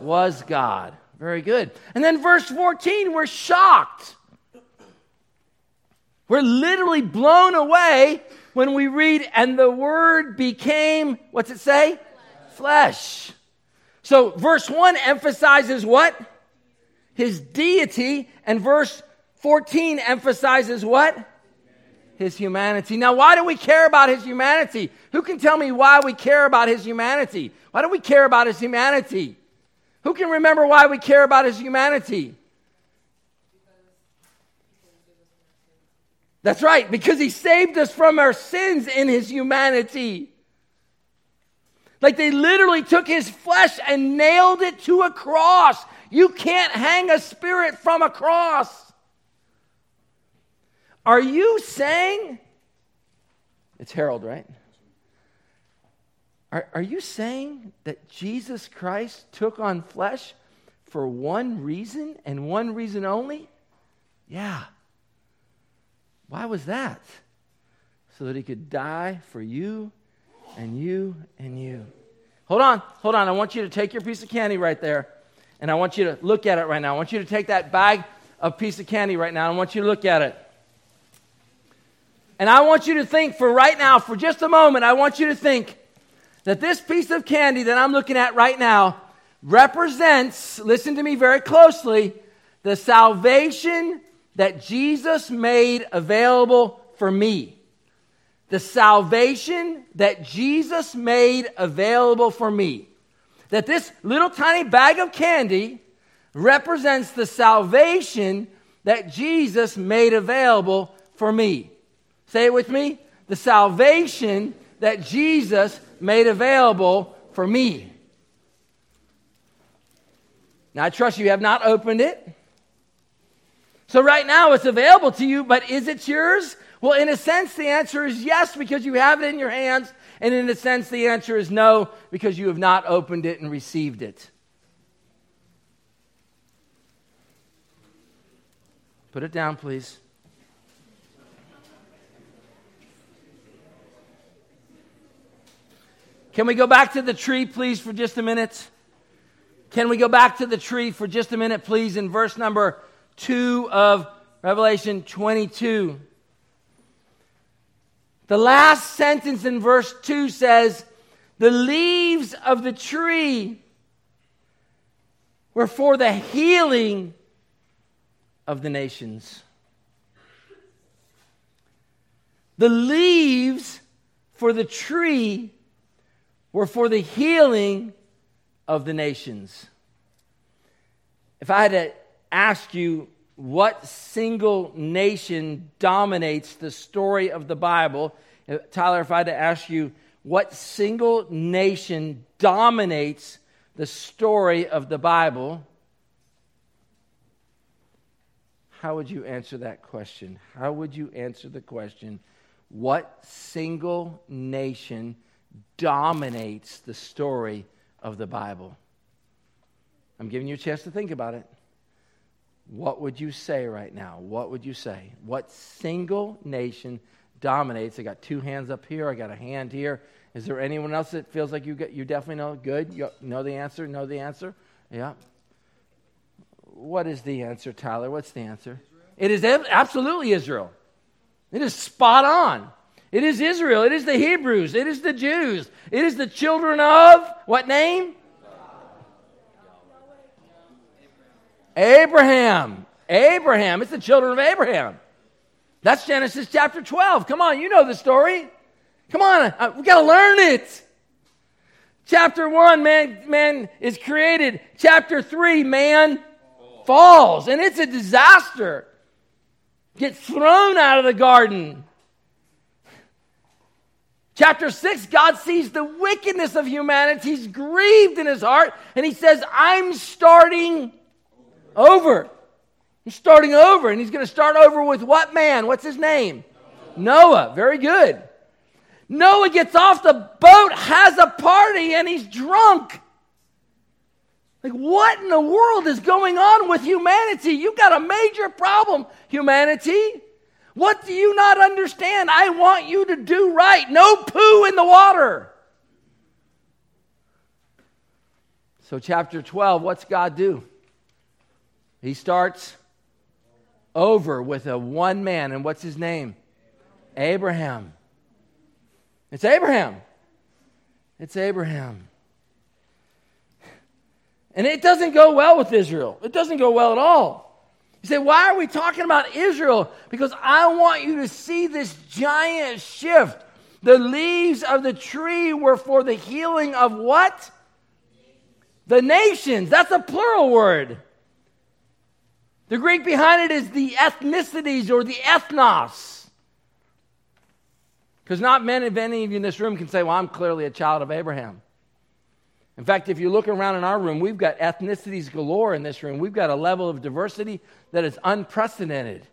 was 0.00 0.42
God. 0.42 0.96
Very 1.20 1.42
good. 1.42 1.70
And 1.94 2.02
then 2.02 2.20
verse 2.20 2.46
14, 2.48 3.12
we're 3.12 3.26
shocked. 3.26 4.16
We're 6.30 6.42
literally 6.42 7.02
blown 7.02 7.56
away 7.56 8.22
when 8.54 8.74
we 8.74 8.86
read, 8.86 9.28
and 9.34 9.58
the 9.58 9.68
word 9.68 10.36
became, 10.36 11.18
what's 11.32 11.50
it 11.50 11.58
say? 11.58 11.98
Flesh. 12.52 13.32
So 14.04 14.30
verse 14.30 14.70
1 14.70 14.96
emphasizes 14.96 15.84
what? 15.84 16.14
His 17.14 17.40
deity. 17.40 18.30
And 18.46 18.60
verse 18.60 19.02
14 19.40 19.98
emphasizes 19.98 20.84
what? 20.84 21.18
His 22.14 22.36
humanity. 22.36 22.96
Now, 22.96 23.14
why 23.14 23.34
do 23.34 23.44
we 23.44 23.56
care 23.56 23.84
about 23.86 24.08
his 24.08 24.22
humanity? 24.22 24.92
Who 25.10 25.22
can 25.22 25.40
tell 25.40 25.56
me 25.56 25.72
why 25.72 25.98
we 25.98 26.12
care 26.12 26.46
about 26.46 26.68
his 26.68 26.84
humanity? 26.84 27.50
Why 27.72 27.82
do 27.82 27.88
we 27.88 27.98
care 27.98 28.24
about 28.24 28.46
his 28.46 28.60
humanity? 28.60 29.36
Who 30.04 30.14
can 30.14 30.30
remember 30.30 30.64
why 30.64 30.86
we 30.86 30.98
care 30.98 31.24
about 31.24 31.44
his 31.44 31.58
humanity? 31.58 32.36
That's 36.42 36.62
right, 36.62 36.90
because 36.90 37.18
he 37.18 37.28
saved 37.28 37.76
us 37.76 37.92
from 37.92 38.18
our 38.18 38.32
sins 38.32 38.86
in 38.86 39.08
his 39.08 39.30
humanity. 39.30 40.32
Like 42.00 42.16
they 42.16 42.30
literally 42.30 42.82
took 42.82 43.06
his 43.06 43.28
flesh 43.28 43.78
and 43.86 44.16
nailed 44.16 44.62
it 44.62 44.78
to 44.80 45.02
a 45.02 45.10
cross. 45.10 45.84
You 46.08 46.30
can't 46.30 46.72
hang 46.72 47.10
a 47.10 47.18
spirit 47.18 47.78
from 47.78 48.00
a 48.02 48.08
cross. 48.08 48.90
Are 51.04 51.20
you 51.20 51.60
saying, 51.60 52.38
it's 53.78 53.92
Harold, 53.92 54.24
right? 54.24 54.46
Are, 56.52 56.68
are 56.74 56.82
you 56.82 57.00
saying 57.00 57.72
that 57.84 58.08
Jesus 58.08 58.66
Christ 58.66 59.30
took 59.32 59.58
on 59.58 59.82
flesh 59.82 60.34
for 60.84 61.06
one 61.06 61.62
reason 61.62 62.16
and 62.24 62.48
one 62.48 62.74
reason 62.74 63.04
only? 63.04 63.48
Yeah. 64.26 64.64
Why 66.30 66.46
was 66.46 66.64
that? 66.66 67.02
So 68.16 68.24
that 68.26 68.36
he 68.36 68.42
could 68.42 68.70
die 68.70 69.20
for 69.30 69.42
you 69.42 69.90
and 70.56 70.80
you 70.80 71.16
and 71.38 71.60
you. 71.60 71.86
Hold 72.46 72.62
on, 72.62 72.78
hold 73.02 73.14
on. 73.16 73.28
I 73.28 73.32
want 73.32 73.54
you 73.54 73.62
to 73.62 73.68
take 73.68 73.92
your 73.92 74.00
piece 74.00 74.22
of 74.22 74.28
candy 74.28 74.56
right 74.56 74.80
there, 74.80 75.08
and 75.60 75.70
I 75.70 75.74
want 75.74 75.98
you 75.98 76.04
to 76.04 76.18
look 76.22 76.46
at 76.46 76.58
it 76.58 76.66
right 76.66 76.80
now. 76.80 76.94
I 76.94 76.96
want 76.96 77.12
you 77.12 77.18
to 77.18 77.24
take 77.24 77.48
that 77.48 77.72
bag 77.72 78.04
of 78.40 78.58
piece 78.58 78.78
of 78.78 78.86
candy 78.86 79.16
right 79.16 79.34
now. 79.34 79.48
And 79.48 79.54
I 79.54 79.58
want 79.58 79.74
you 79.74 79.82
to 79.82 79.88
look 79.88 80.04
at 80.04 80.22
it. 80.22 80.36
And 82.38 82.48
I 82.48 82.60
want 82.60 82.86
you 82.86 82.94
to 82.94 83.04
think 83.04 83.36
for 83.36 83.52
right 83.52 83.76
now, 83.76 83.98
for 83.98 84.16
just 84.16 84.40
a 84.40 84.48
moment, 84.48 84.84
I 84.84 84.94
want 84.94 85.18
you 85.18 85.26
to 85.26 85.34
think 85.34 85.76
that 86.44 86.60
this 86.60 86.80
piece 86.80 87.10
of 87.10 87.26
candy 87.26 87.64
that 87.64 87.76
I'm 87.76 87.92
looking 87.92 88.16
at 88.16 88.34
right 88.34 88.58
now 88.58 89.00
represents, 89.42 90.58
listen 90.60 90.94
to 90.94 91.02
me 91.02 91.16
very 91.16 91.40
closely, 91.40 92.14
the 92.62 92.76
salvation 92.76 94.00
that 94.36 94.62
Jesus 94.62 95.30
made 95.30 95.86
available 95.92 96.80
for 96.96 97.10
me. 97.10 97.58
The 98.48 98.58
salvation 98.58 99.84
that 99.94 100.22
Jesus 100.22 100.94
made 100.94 101.48
available 101.56 102.30
for 102.30 102.50
me. 102.50 102.88
That 103.50 103.66
this 103.66 103.90
little 104.02 104.30
tiny 104.30 104.68
bag 104.68 104.98
of 104.98 105.12
candy 105.12 105.82
represents 106.34 107.10
the 107.10 107.26
salvation 107.26 108.48
that 108.84 109.12
Jesus 109.12 109.76
made 109.76 110.12
available 110.12 110.94
for 111.16 111.32
me. 111.32 111.70
Say 112.26 112.46
it 112.46 112.52
with 112.52 112.68
me. 112.68 112.98
The 113.26 113.36
salvation 113.36 114.54
that 114.80 115.02
Jesus 115.02 115.78
made 116.00 116.26
available 116.26 117.16
for 117.32 117.46
me. 117.46 117.92
Now, 120.74 120.84
I 120.84 120.90
trust 120.90 121.18
you 121.18 121.28
have 121.30 121.40
not 121.40 121.64
opened 121.64 122.00
it. 122.00 122.36
So, 123.90 124.00
right 124.00 124.24
now, 124.24 124.52
it's 124.52 124.66
available 124.66 125.10
to 125.10 125.26
you, 125.26 125.42
but 125.42 125.68
is 125.68 125.88
it 125.88 126.06
yours? 126.06 126.56
Well, 126.80 126.92
in 126.92 127.08
a 127.08 127.16
sense, 127.16 127.54
the 127.54 127.66
answer 127.66 128.04
is 128.04 128.22
yes, 128.22 128.54
because 128.54 128.86
you 128.86 128.94
have 128.94 129.20
it 129.20 129.26
in 129.26 129.36
your 129.40 129.50
hands. 129.50 129.92
And 130.20 130.32
in 130.32 130.48
a 130.48 130.54
sense, 130.54 130.88
the 130.90 131.08
answer 131.08 131.36
is 131.36 131.50
no, 131.50 131.88
because 132.12 132.38
you 132.38 132.46
have 132.46 132.56
not 132.56 132.86
opened 132.86 133.26
it 133.26 133.40
and 133.40 133.50
received 133.50 134.00
it. 134.00 134.30
Put 139.10 139.24
it 139.24 139.32
down, 139.32 139.56
please. 139.56 139.98
Can 146.32 146.46
we 146.46 146.54
go 146.54 146.68
back 146.68 146.92
to 146.92 147.02
the 147.02 147.12
tree, 147.12 147.44
please, 147.44 147.80
for 147.80 147.92
just 147.92 148.18
a 148.18 148.22
minute? 148.22 148.70
Can 149.70 149.88
we 149.88 149.96
go 149.96 150.06
back 150.06 150.38
to 150.38 150.46
the 150.46 150.58
tree 150.58 150.92
for 150.92 151.08
just 151.08 151.32
a 151.32 151.36
minute, 151.36 151.64
please, 151.64 151.96
in 151.96 152.08
verse 152.08 152.38
number 152.38 152.78
2 153.20 153.70
of 153.70 154.06
Revelation 154.42 155.02
22? 155.02 156.00
The 158.26 158.38
last 158.38 158.94
sentence 158.94 159.44
in 159.44 159.60
verse 159.60 159.94
2 160.02 160.28
says, 160.28 160.84
The 161.38 161.50
leaves 161.50 162.34
of 162.44 162.62
the 162.62 162.72
tree 162.72 163.60
were 165.52 165.66
for 165.66 165.96
the 165.96 166.12
healing 166.12 167.14
of 168.46 168.62
the 168.62 168.70
nations. 168.70 169.42
The 172.56 172.68
leaves 172.68 173.80
for 174.34 174.52
the 174.52 174.64
tree 174.64 175.52
were 176.52 176.66
for 176.66 176.88
the 176.88 177.00
healing 177.00 177.92
of 178.68 178.84
the 178.84 178.94
nations. 178.94 179.66
If 181.40 181.50
I 181.50 181.62
had 181.62 181.72
to 181.72 181.92
ask 182.32 182.74
you 182.74 183.08
what 183.36 183.86
single 183.86 184.72
nation 184.76 185.70
dominates 185.78 186.54
the 186.54 186.70
story 186.70 187.30
of 187.30 187.48
the 187.48 187.56
Bible, 187.56 188.14
uh, 188.48 188.58
Tyler, 188.70 189.00
if 189.00 189.10
I 189.10 189.18
had 189.18 189.26
to 189.26 189.34
ask 189.34 189.70
you 189.70 189.92
what 190.22 190.52
single 190.52 191.26
nation 191.30 192.24
dominates 192.38 193.38
the 193.76 193.86
story 193.86 194.68
of 194.68 194.88
the 194.88 194.98
Bible, 194.98 195.66
how 198.80 198.96
would 198.96 199.10
you 199.10 199.24
answer 199.24 199.58
that 199.58 199.82
question? 199.82 200.38
How 200.54 200.72
would 200.72 200.94
you 200.94 201.10
answer 201.14 201.48
the 201.48 201.60
question, 201.60 202.20
what 202.68 203.18
single 203.22 204.22
nation 204.28 205.16
dominates 205.76 206.78
the 206.80 206.94
story 206.94 207.64
of 208.02 208.18
the 208.18 208.26
Bible. 208.26 208.76
I'm 210.18 210.28
giving 210.28 210.48
you 210.48 210.54
a 210.54 210.58
chance 210.58 210.82
to 210.82 210.90
think 210.90 211.10
about 211.10 211.34
it. 211.34 211.46
What 212.70 213.00
would 213.00 213.18
you 213.18 213.32
say 213.32 213.66
right 213.66 213.92
now? 213.92 214.18
What 214.20 214.52
would 214.52 214.64
you 214.64 214.74
say? 214.74 215.12
What 215.24 215.50
single 215.50 216.38
nation 216.44 217.00
dominates? 217.40 217.98
I 217.98 218.02
got 218.02 218.22
two 218.22 218.40
hands 218.40 218.70
up 218.70 218.86
here. 218.86 219.10
I 219.10 219.14
got 219.14 219.30
a 219.30 219.36
hand 219.36 219.72
here. 219.72 220.00
Is 220.34 220.46
there 220.46 220.60
anyone 220.60 220.94
else 220.94 221.10
that 221.10 221.26
feels 221.32 221.50
like 221.50 221.66
you 221.66 221.74
get, 221.74 221.92
you 221.92 222.04
definitely 222.04 222.36
know? 222.36 222.54
Good. 222.54 222.92
You 222.92 223.10
know 223.20 223.42
the 223.42 223.54
answer? 223.54 223.88
Know 223.88 224.06
the 224.06 224.20
answer? 224.20 224.54
Yeah. 224.88 225.14
What 226.62 227.08
is 227.08 227.22
the 227.22 227.42
answer, 227.42 227.72
Tyler? 227.72 228.08
What's 228.08 228.30
the 228.30 228.42
answer? 228.42 228.80
It 229.16 229.32
is 229.32 229.44
absolutely 229.44 230.30
Israel. 230.30 230.70
It 231.50 231.62
is 231.62 231.74
spot 231.74 232.24
on. 232.24 232.70
It 233.10 233.24
is 233.24 233.40
Israel. 233.40 233.82
It 233.82 233.90
is 233.90 234.04
the 234.04 234.16
Hebrews. 234.16 234.74
It 234.76 234.86
is 234.86 235.00
the 235.00 235.12
Jews. 235.12 235.68
It 235.90 236.04
is 236.04 236.14
the 236.16 236.28
children 236.28 236.78
of 236.78 237.28
what 237.46 237.66
name? 237.66 238.14
Abraham. 241.76 242.86
Abraham. 243.08 243.82
It's 243.82 243.90
the 243.90 243.98
children 243.98 244.32
of 244.32 244.38
Abraham. 244.38 244.98
That's 245.82 246.06
Genesis 246.06 246.48
chapter 246.50 246.82
12. 246.82 247.26
Come 247.26 247.40
on, 247.40 247.60
you 247.60 247.68
know 247.68 247.86
the 247.86 247.94
story. 247.94 248.48
Come 249.10 249.22
on, 249.22 249.54
uh, 249.58 249.72
we 249.76 249.82
got 249.82 250.00
to 250.00 250.06
learn 250.06 250.38
it. 250.38 250.86
Chapter 252.06 252.48
1, 252.48 252.82
man, 252.82 253.22
man 253.26 253.68
is 253.80 253.98
created. 253.98 254.60
Chapter 254.78 255.22
3, 255.22 255.64
man 255.64 256.22
falls. 256.86 257.48
And 257.48 257.60
it's 257.60 257.78
a 257.78 257.86
disaster. 257.86 258.86
Gets 259.96 260.18
thrown 260.20 260.76
out 260.76 260.98
of 260.98 261.04
the 261.04 261.12
garden. 261.12 261.84
Chapter 264.34 264.70
6, 264.70 265.06
God 265.06 265.36
sees 265.36 265.70
the 265.70 265.84
wickedness 265.84 266.56
of 266.56 266.66
humanity. 266.66 267.28
He's 267.28 267.46
grieved 267.46 268.18
in 268.18 268.26
his 268.26 268.42
heart, 268.42 268.72
and 268.96 269.04
he 269.04 269.12
says, 269.12 269.42
I'm 269.52 269.92
starting 269.92 270.92
over. 271.80 272.28
He's 273.04 273.14
starting 273.14 273.54
over, 273.54 273.90
and 273.90 273.98
he's 273.98 274.10
going 274.10 274.24
to 274.24 274.30
start 274.30 274.56
over 274.56 274.84
with 274.84 275.02
what 275.02 275.32
man? 275.32 275.66
What's 275.66 275.84
his 275.84 275.96
name? 275.96 276.44
Noah. 276.96 277.52
Very 277.54 277.78
good. 277.78 278.22
Noah 279.08 279.50
gets 279.50 279.74
off 279.74 280.02
the 280.02 280.30
boat, 280.40 280.72
has 280.72 281.18
a 281.18 281.26
party, 281.26 281.94
and 281.94 282.06
he's 282.06 282.24
drunk. 282.24 283.00
Like, 284.62 284.72
what 284.72 285.18
in 285.20 285.30
the 285.30 285.40
world 285.40 285.86
is 285.86 286.00
going 286.00 286.36
on 286.36 286.68
with 286.68 286.82
humanity? 286.82 287.52
You've 287.52 287.76
got 287.76 288.00
a 288.00 288.06
major 288.06 288.50
problem, 288.50 289.06
humanity. 289.28 290.20
What 290.74 291.06
do 291.06 291.12
you 291.12 291.34
not 291.34 291.60
understand? 291.60 292.30
I 292.30 292.50
want 292.50 292.86
you 292.86 293.06
to 293.06 293.16
do 293.16 293.54
right. 293.54 293.90
No 293.90 294.16
poo 294.16 294.64
in 294.66 294.76
the 294.76 294.84
water. 294.84 295.50
So, 298.90 298.98
chapter 298.98 299.40
12, 299.40 299.82
what's 299.82 300.04
God 300.04 300.36
do? 300.36 300.64
He 302.02 302.14
starts 302.14 302.76
over 303.94 304.42
with 304.42 304.66
a 304.66 304.78
one 304.78 305.24
man, 305.24 305.52
and 305.52 305.64
what's 305.64 305.82
his 305.82 305.96
name? 305.98 306.36
Abraham. 307.16 307.92
It's 309.30 309.44
Abraham. 309.44 310.00
It's 311.18 311.36
Abraham. 311.36 312.08
And 314.54 314.66
it 314.66 314.82
doesn't 314.82 315.12
go 315.12 315.34
well 315.34 315.58
with 315.58 315.72
Israel. 315.72 316.18
It 316.22 316.32
doesn't 316.32 316.56
go 316.56 316.70
well 316.70 316.92
at 316.92 316.98
all. 316.98 317.50
You 318.02 318.08
say, 318.08 318.18
why 318.18 318.50
are 318.50 318.56
we 318.56 318.66
talking 318.66 319.04
about 319.04 319.36
Israel? 319.36 319.92
Because 320.08 320.32
I 320.42 320.74
want 320.74 321.04
you 321.04 321.16
to 321.16 321.28
see 321.28 321.66
this 321.66 321.94
giant 322.08 322.80
shift. 322.80 323.44
The 323.82 323.98
leaves 323.98 324.62
of 324.62 324.82
the 324.82 324.92
tree 324.92 325.52
were 325.52 325.76
for 325.76 326.02
the 326.02 326.14
healing 326.14 326.74
of 326.74 326.92
what? 326.92 327.50
The 328.86 329.02
nations. 329.02 329.70
That's 329.70 329.90
a 329.90 330.00
plural 330.00 330.50
word. 330.50 330.98
The 332.70 332.78
Greek 332.78 333.04
behind 333.04 333.50
it 333.50 333.54
is 333.54 333.70
the 333.70 333.90
ethnicities 333.98 334.90
or 334.90 335.02
the 335.02 335.14
ethnos. 335.14 336.28
Because 338.22 338.40
not 338.40 338.64
many, 338.64 338.88
many 338.90 339.24
of 339.24 339.32
you 339.32 339.36
in 339.36 339.42
this 339.42 339.58
room 339.58 339.76
can 339.76 339.88
say, 339.88 340.04
well, 340.04 340.16
I'm 340.16 340.28
clearly 340.28 340.64
a 340.66 340.70
child 340.70 341.02
of 341.02 341.10
Abraham. 341.10 341.62
In 342.78 342.84
fact, 342.84 343.08
if 343.08 343.18
you 343.18 343.28
look 343.28 343.48
around 343.48 343.74
in 343.74 343.82
our 343.82 343.98
room, 343.98 344.20
we've 344.20 344.36
got 344.36 344.56
ethnicities 344.60 345.32
galore 345.32 345.74
in 345.74 345.82
this 345.82 346.04
room. 346.04 346.20
We've 346.20 346.32
got 346.32 346.48
a 346.48 346.54
level 346.54 346.88
of 346.88 347.02
diversity 347.02 347.60
that 347.90 348.04
is 348.04 348.16
unprecedented. 348.22 349.26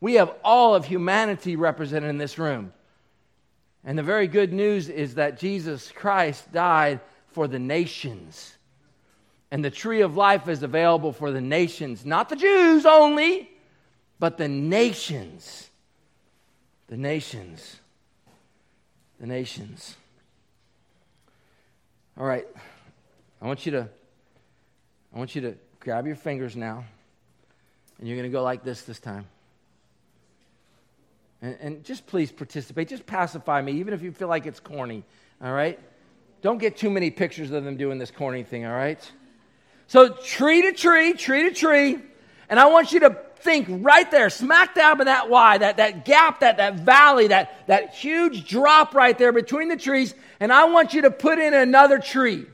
We 0.00 0.14
have 0.14 0.32
all 0.44 0.76
of 0.76 0.84
humanity 0.84 1.56
represented 1.56 2.08
in 2.08 2.18
this 2.18 2.38
room. 2.38 2.72
And 3.84 3.98
the 3.98 4.04
very 4.04 4.28
good 4.28 4.52
news 4.52 4.88
is 4.88 5.16
that 5.16 5.40
Jesus 5.40 5.90
Christ 5.90 6.52
died 6.52 7.00
for 7.32 7.48
the 7.48 7.58
nations. 7.58 8.55
And 9.50 9.64
the 9.64 9.70
tree 9.70 10.00
of 10.00 10.16
life 10.16 10.48
is 10.48 10.62
available 10.62 11.12
for 11.12 11.30
the 11.30 11.40
nations, 11.40 12.04
not 12.04 12.28
the 12.28 12.36
Jews 12.36 12.84
only, 12.84 13.50
but 14.18 14.38
the 14.38 14.48
nations. 14.48 15.70
The 16.88 16.96
nations. 16.96 17.76
The 19.20 19.26
nations. 19.26 19.96
All 22.18 22.26
right. 22.26 22.46
I 23.40 23.46
want 23.46 23.66
you 23.66 23.72
to 23.72 23.88
I 25.14 25.18
want 25.18 25.34
you 25.34 25.40
to 25.42 25.54
grab 25.80 26.06
your 26.06 26.16
fingers 26.16 26.56
now. 26.56 26.84
And 27.98 28.06
you're 28.06 28.16
going 28.16 28.30
to 28.30 28.32
go 28.32 28.42
like 28.42 28.62
this 28.62 28.82
this 28.82 28.98
time. 28.98 29.26
And, 31.40 31.56
and 31.60 31.84
just 31.84 32.06
please 32.06 32.30
participate. 32.30 32.88
Just 32.88 33.06
pacify 33.06 33.62
me, 33.62 33.72
even 33.72 33.94
if 33.94 34.02
you 34.02 34.12
feel 34.12 34.28
like 34.28 34.46
it's 34.46 34.60
corny. 34.60 35.04
All 35.42 35.52
right? 35.52 35.78
Don't 36.42 36.58
get 36.58 36.76
too 36.76 36.90
many 36.90 37.10
pictures 37.10 37.50
of 37.50 37.64
them 37.64 37.76
doing 37.76 37.98
this 37.98 38.10
corny 38.10 38.42
thing, 38.42 38.66
all 38.66 38.74
right? 38.74 39.10
So, 39.88 40.08
tree 40.08 40.62
to 40.62 40.72
tree, 40.72 41.12
tree 41.14 41.44
to 41.44 41.54
tree. 41.54 41.98
And 42.48 42.58
I 42.58 42.66
want 42.66 42.92
you 42.92 43.00
to 43.00 43.16
think 43.38 43.68
right 43.70 44.10
there, 44.10 44.28
smack 44.28 44.74
dab 44.74 45.00
in 45.00 45.06
that 45.06 45.30
Y, 45.30 45.58
that, 45.58 45.76
that 45.76 46.04
gap, 46.04 46.40
that, 46.40 46.56
that 46.56 46.80
valley, 46.80 47.28
that, 47.28 47.66
that 47.68 47.94
huge 47.94 48.48
drop 48.48 48.94
right 48.94 49.16
there 49.16 49.32
between 49.32 49.68
the 49.68 49.76
trees. 49.76 50.14
And 50.40 50.52
I 50.52 50.64
want 50.64 50.94
you 50.94 51.02
to 51.02 51.10
put 51.10 51.38
in 51.38 51.54
another 51.54 51.98
tree. 51.98 52.46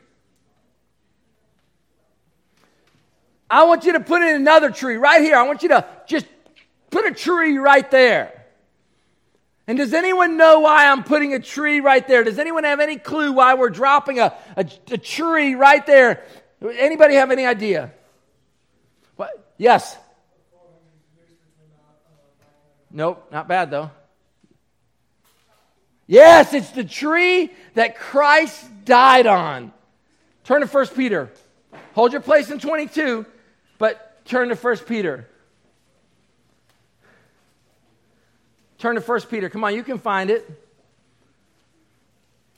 I 3.48 3.64
want 3.64 3.84
you 3.84 3.92
to 3.94 4.00
put 4.00 4.22
in 4.22 4.34
another 4.34 4.70
tree 4.70 4.96
right 4.96 5.20
here. 5.20 5.36
I 5.36 5.42
want 5.42 5.62
you 5.62 5.70
to 5.70 5.86
just 6.06 6.26
put 6.90 7.06
a 7.06 7.12
tree 7.12 7.58
right 7.58 7.90
there. 7.90 8.42
And 9.66 9.78
does 9.78 9.94
anyone 9.94 10.36
know 10.36 10.60
why 10.60 10.88
I'm 10.88 11.04
putting 11.04 11.34
a 11.34 11.38
tree 11.38 11.80
right 11.80 12.06
there? 12.06 12.24
Does 12.24 12.38
anyone 12.38 12.64
have 12.64 12.80
any 12.80 12.96
clue 12.96 13.32
why 13.32 13.54
we're 13.54 13.70
dropping 13.70 14.18
a, 14.18 14.34
a, 14.56 14.66
a 14.90 14.98
tree 14.98 15.54
right 15.54 15.84
there? 15.86 16.24
Anybody 16.70 17.14
have 17.14 17.30
any 17.30 17.44
idea? 17.44 17.92
What? 19.16 19.52
Yes. 19.58 19.96
Nope, 22.90 23.28
not 23.32 23.48
bad 23.48 23.70
though. 23.70 23.90
Yes, 26.06 26.52
it's 26.52 26.70
the 26.70 26.84
tree 26.84 27.50
that 27.74 27.96
Christ 27.96 28.64
died 28.84 29.26
on. 29.26 29.72
Turn 30.44 30.60
to 30.60 30.66
1 30.66 30.88
Peter. 30.88 31.30
Hold 31.94 32.12
your 32.12 32.20
place 32.20 32.50
in 32.50 32.58
22, 32.58 33.24
but 33.78 34.24
turn 34.26 34.48
to 34.48 34.54
1 34.54 34.76
Peter. 34.78 35.28
Turn 38.78 38.96
to 38.96 39.00
1 39.00 39.20
Peter. 39.22 39.48
Come 39.48 39.64
on, 39.64 39.74
you 39.74 39.82
can 39.82 39.98
find 39.98 40.28
it. 40.28 40.61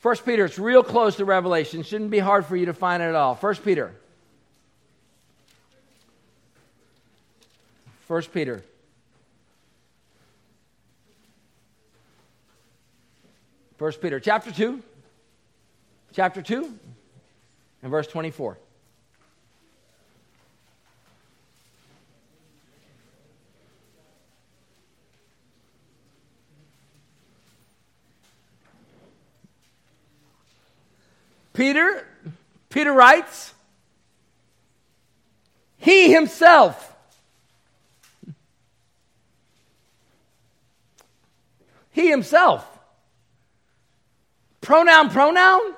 1 0.05 0.17
Peter, 0.19 0.45
it's 0.45 0.59
real 0.59 0.83
close 0.83 1.17
to 1.17 1.25
Revelation. 1.25 1.83
Shouldn't 1.83 2.11
be 2.11 2.19
hard 2.19 2.45
for 2.45 2.57
you 2.57 2.67
to 2.67 2.75
find 2.75 3.03
it 3.03 3.07
at 3.07 3.15
all. 3.15 3.37
1 3.37 3.55
Peter. 3.57 3.91
1 8.07 8.23
Peter. 8.25 8.63
First 13.79 14.03
Peter 14.03 14.21
chapter 14.21 14.53
2, 14.53 14.83
chapter 16.13 16.43
2, 16.43 16.79
and 17.83 17.91
verse 17.91 18.07
24. 18.07 18.59
Peter, 31.55 32.07
Peter 32.69 32.93
writes, 32.93 33.55
He 35.79 36.13
himself 36.13 36.95
He 41.95 42.11
himself. 42.11 42.69
Pronoun, 44.61 45.11
pronoun? 45.11 45.75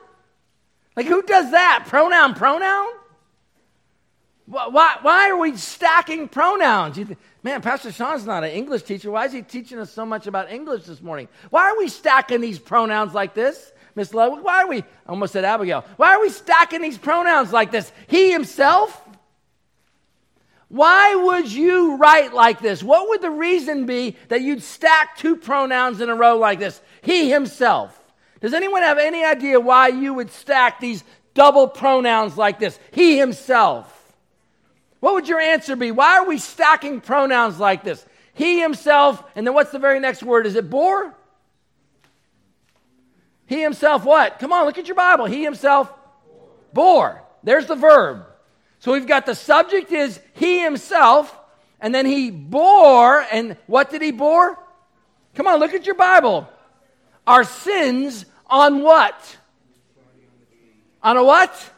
Like, 0.97 1.07
who 1.07 1.23
does 1.23 1.51
that? 1.51 1.85
Pronoun, 1.89 2.35
pronoun? 2.35 2.89
Why, 4.47 4.97
why 5.03 5.31
are 5.31 5.37
we 5.37 5.57
stacking 5.57 6.29
pronouns? 6.29 6.97
Think, 6.97 7.19
Man, 7.43 7.61
Pastor 7.61 7.93
Sean's 7.93 8.25
not 8.25 8.45
an 8.45 8.51
English 8.51 8.85
teacher. 8.85 9.11
Why 9.11 9.27
is 9.27 9.33
he 9.33 9.43
teaching 9.43 9.79
us 9.79 9.93
so 9.93 10.07
much 10.07 10.27
about 10.27 10.51
English 10.51 10.85
this 10.85 11.03
morning? 11.03 11.29
Why 11.51 11.65
are 11.71 11.77
we 11.77 11.89
stacking 11.89 12.41
these 12.41 12.59
pronouns 12.59 13.13
like 13.13 13.35
this? 13.35 13.73
Miss 13.97 14.13
Love, 14.13 14.43
why 14.43 14.63
are 14.63 14.69
we, 14.69 14.79
I 14.79 14.85
almost 15.09 15.33
said 15.33 15.45
Abigail, 15.45 15.85
why 15.97 16.15
are 16.15 16.21
we 16.21 16.29
stacking 16.29 16.83
these 16.83 16.99
pronouns 16.99 17.51
like 17.51 17.73
this? 17.73 17.91
He 18.07 18.31
himself? 18.31 19.03
Why 20.69 21.15
would 21.15 21.51
you 21.51 21.97
write 21.97 22.35
like 22.35 22.61
this? 22.61 22.83
What 22.83 23.09
would 23.09 23.23
the 23.23 23.31
reason 23.31 23.87
be 23.87 24.17
that 24.29 24.43
you'd 24.43 24.63
stack 24.63 25.17
two 25.17 25.37
pronouns 25.37 26.03
in 26.03 26.11
a 26.11 26.15
row 26.15 26.37
like 26.37 26.59
this? 26.59 26.81
He 27.03 27.31
himself. 27.31 27.99
Does 28.41 28.53
anyone 28.53 28.83
have 28.83 28.99
any 28.99 29.25
idea 29.25 29.59
why 29.59 29.89
you 29.89 30.13
would 30.13 30.31
stack 30.31 30.79
these 30.79 31.03
double 31.33 31.67
pronouns 31.67 32.37
like 32.37 32.59
this? 32.59 32.79
He 32.93 33.17
himself. 33.17 33.93
What 35.01 35.15
would 35.15 35.29
your 35.29 35.41
answer 35.41 35.75
be? 35.75 35.91
Why 35.91 36.19
are 36.19 36.27
we 36.27 36.37
stacking 36.37 37.01
pronouns 37.01 37.59
like 37.59 37.83
this? 37.83 38.05
He 38.35 38.61
himself, 38.61 39.23
and 39.35 39.47
then 39.47 39.55
what's 39.55 39.71
the 39.71 39.79
very 39.79 40.01
next 40.01 40.23
word? 40.23 40.47
Is 40.47 40.57
it 40.57 40.69
bore? 40.69 41.15
He 43.47 43.63
himself 43.63 44.05
what? 44.05 44.39
Come 44.39 44.53
on, 44.53 44.67
look 44.67 44.79
at 44.79 44.87
your 44.87 44.97
Bible. 44.97 45.25
He 45.27 45.43
himself 45.43 45.93
bore. 46.73 47.23
There's 47.43 47.67
the 47.67 47.77
verb. 47.77 48.27
So 48.81 48.93
we've 48.93 49.07
got 49.07 49.27
the 49.27 49.35
subject 49.35 49.93
is 49.93 50.21
he 50.35 50.61
himself, 50.61 51.37
and 51.81 51.95
then 51.95 52.07
he 52.07 52.31
bore, 52.31 53.25
and 53.33 53.57
what 53.67 53.91
did 53.91 54.03
he 54.03 54.11
bore? 54.11 54.59
Come 55.35 55.47
on, 55.47 55.61
look 55.61 55.75
at 55.75 55.87
your 55.87 55.95
Bible. 55.95 56.49
Our 57.27 57.45
sins 57.45 58.27
on 58.47 58.83
what? 58.83 59.37
On 61.03 61.17
a 61.17 61.25
what? 61.25 61.73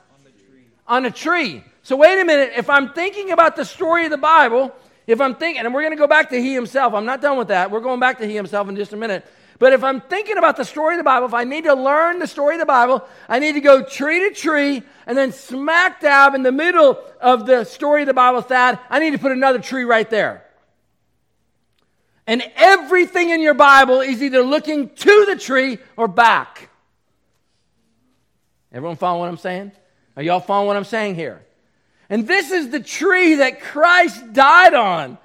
On 0.87 1.04
a 1.04 1.11
tree. 1.11 1.62
So 1.83 1.96
wait 1.96 2.20
a 2.20 2.24
minute. 2.24 2.52
If 2.57 2.70
I'm 2.70 2.92
thinking 2.92 3.31
about 3.31 3.57
the 3.57 3.64
story 3.64 4.04
of 4.04 4.11
the 4.11 4.18
Bible, 4.18 4.74
if 5.07 5.20
I'm 5.20 5.35
thinking, 5.35 5.64
and 5.64 5.72
we're 5.72 5.83
going 5.83 5.92
to 5.92 5.98
go 5.98 6.07
back 6.07 6.31
to 6.31 6.40
he 6.40 6.54
himself, 6.54 6.92
I'm 6.94 7.07
not 7.07 7.20
done 7.20 7.38
with 7.38 7.48
that. 7.48 7.70
We're 7.70 7.81
going 7.81 8.00
back 8.00 8.18
to 8.18 8.26
he 8.26 8.35
himself 8.35 8.68
in 8.68 8.76
just 8.76 8.92
a 8.92 8.96
minute. 8.96 9.26
But 9.59 9.73
if 9.73 9.83
I'm 9.83 10.01
thinking 10.01 10.38
about 10.38 10.57
the 10.57 10.64
story 10.64 10.94
of 10.94 10.99
the 10.99 11.05
Bible, 11.05 11.27
if 11.27 11.35
I 11.35 11.44
need 11.44 11.64
to 11.64 11.75
learn 11.75 12.21
the 12.21 12.29
story 12.29 12.55
of 12.55 12.61
the 12.61 12.66
Bible, 12.66 13.05
I 13.29 13.40
need 13.40 13.55
to 13.55 13.61
go 13.61 13.83
tree 13.83 14.29
to 14.29 14.35
tree 14.35 14.83
and 15.07 15.18
then 15.18 15.33
smack 15.33 16.01
dab 16.01 16.35
in 16.35 16.42
the 16.42 16.53
middle 16.53 16.99
of 17.21 17.44
the 17.47 17.64
story 17.64 18.03
of 18.03 18.07
the 18.07 18.14
Bible, 18.14 18.40
Thad, 18.40 18.79
I 18.88 19.01
need 19.01 19.11
to 19.12 19.18
put 19.18 19.33
another 19.33 19.59
tree 19.59 19.85
right 19.85 20.09
there. 20.09 20.44
And 22.27 22.42
everything 22.57 23.31
in 23.31 23.40
your 23.40 23.55
Bible 23.55 24.01
is 24.01 24.23
either 24.23 24.42
looking 24.42 24.90
to 24.90 25.25
the 25.27 25.35
tree 25.35 25.79
or 25.97 26.07
back. 26.07 26.68
Everyone 28.71 28.97
follow 28.97 29.21
what 29.21 29.29
I'm 29.29 29.38
saying? 29.38 29.73
Are 30.14 30.23
y'all 30.23 30.40
following 30.40 30.66
what 30.66 30.77
I'm 30.77 30.85
saying 30.85 31.14
here? 31.14 31.42
And 32.11 32.29
this 32.29 32.51
is 32.51 32.71
the 32.71 32.81
tree 32.81 33.37
that 33.37 33.61
Christ 33.61 34.33
died 34.33 34.75
on. 34.75 35.18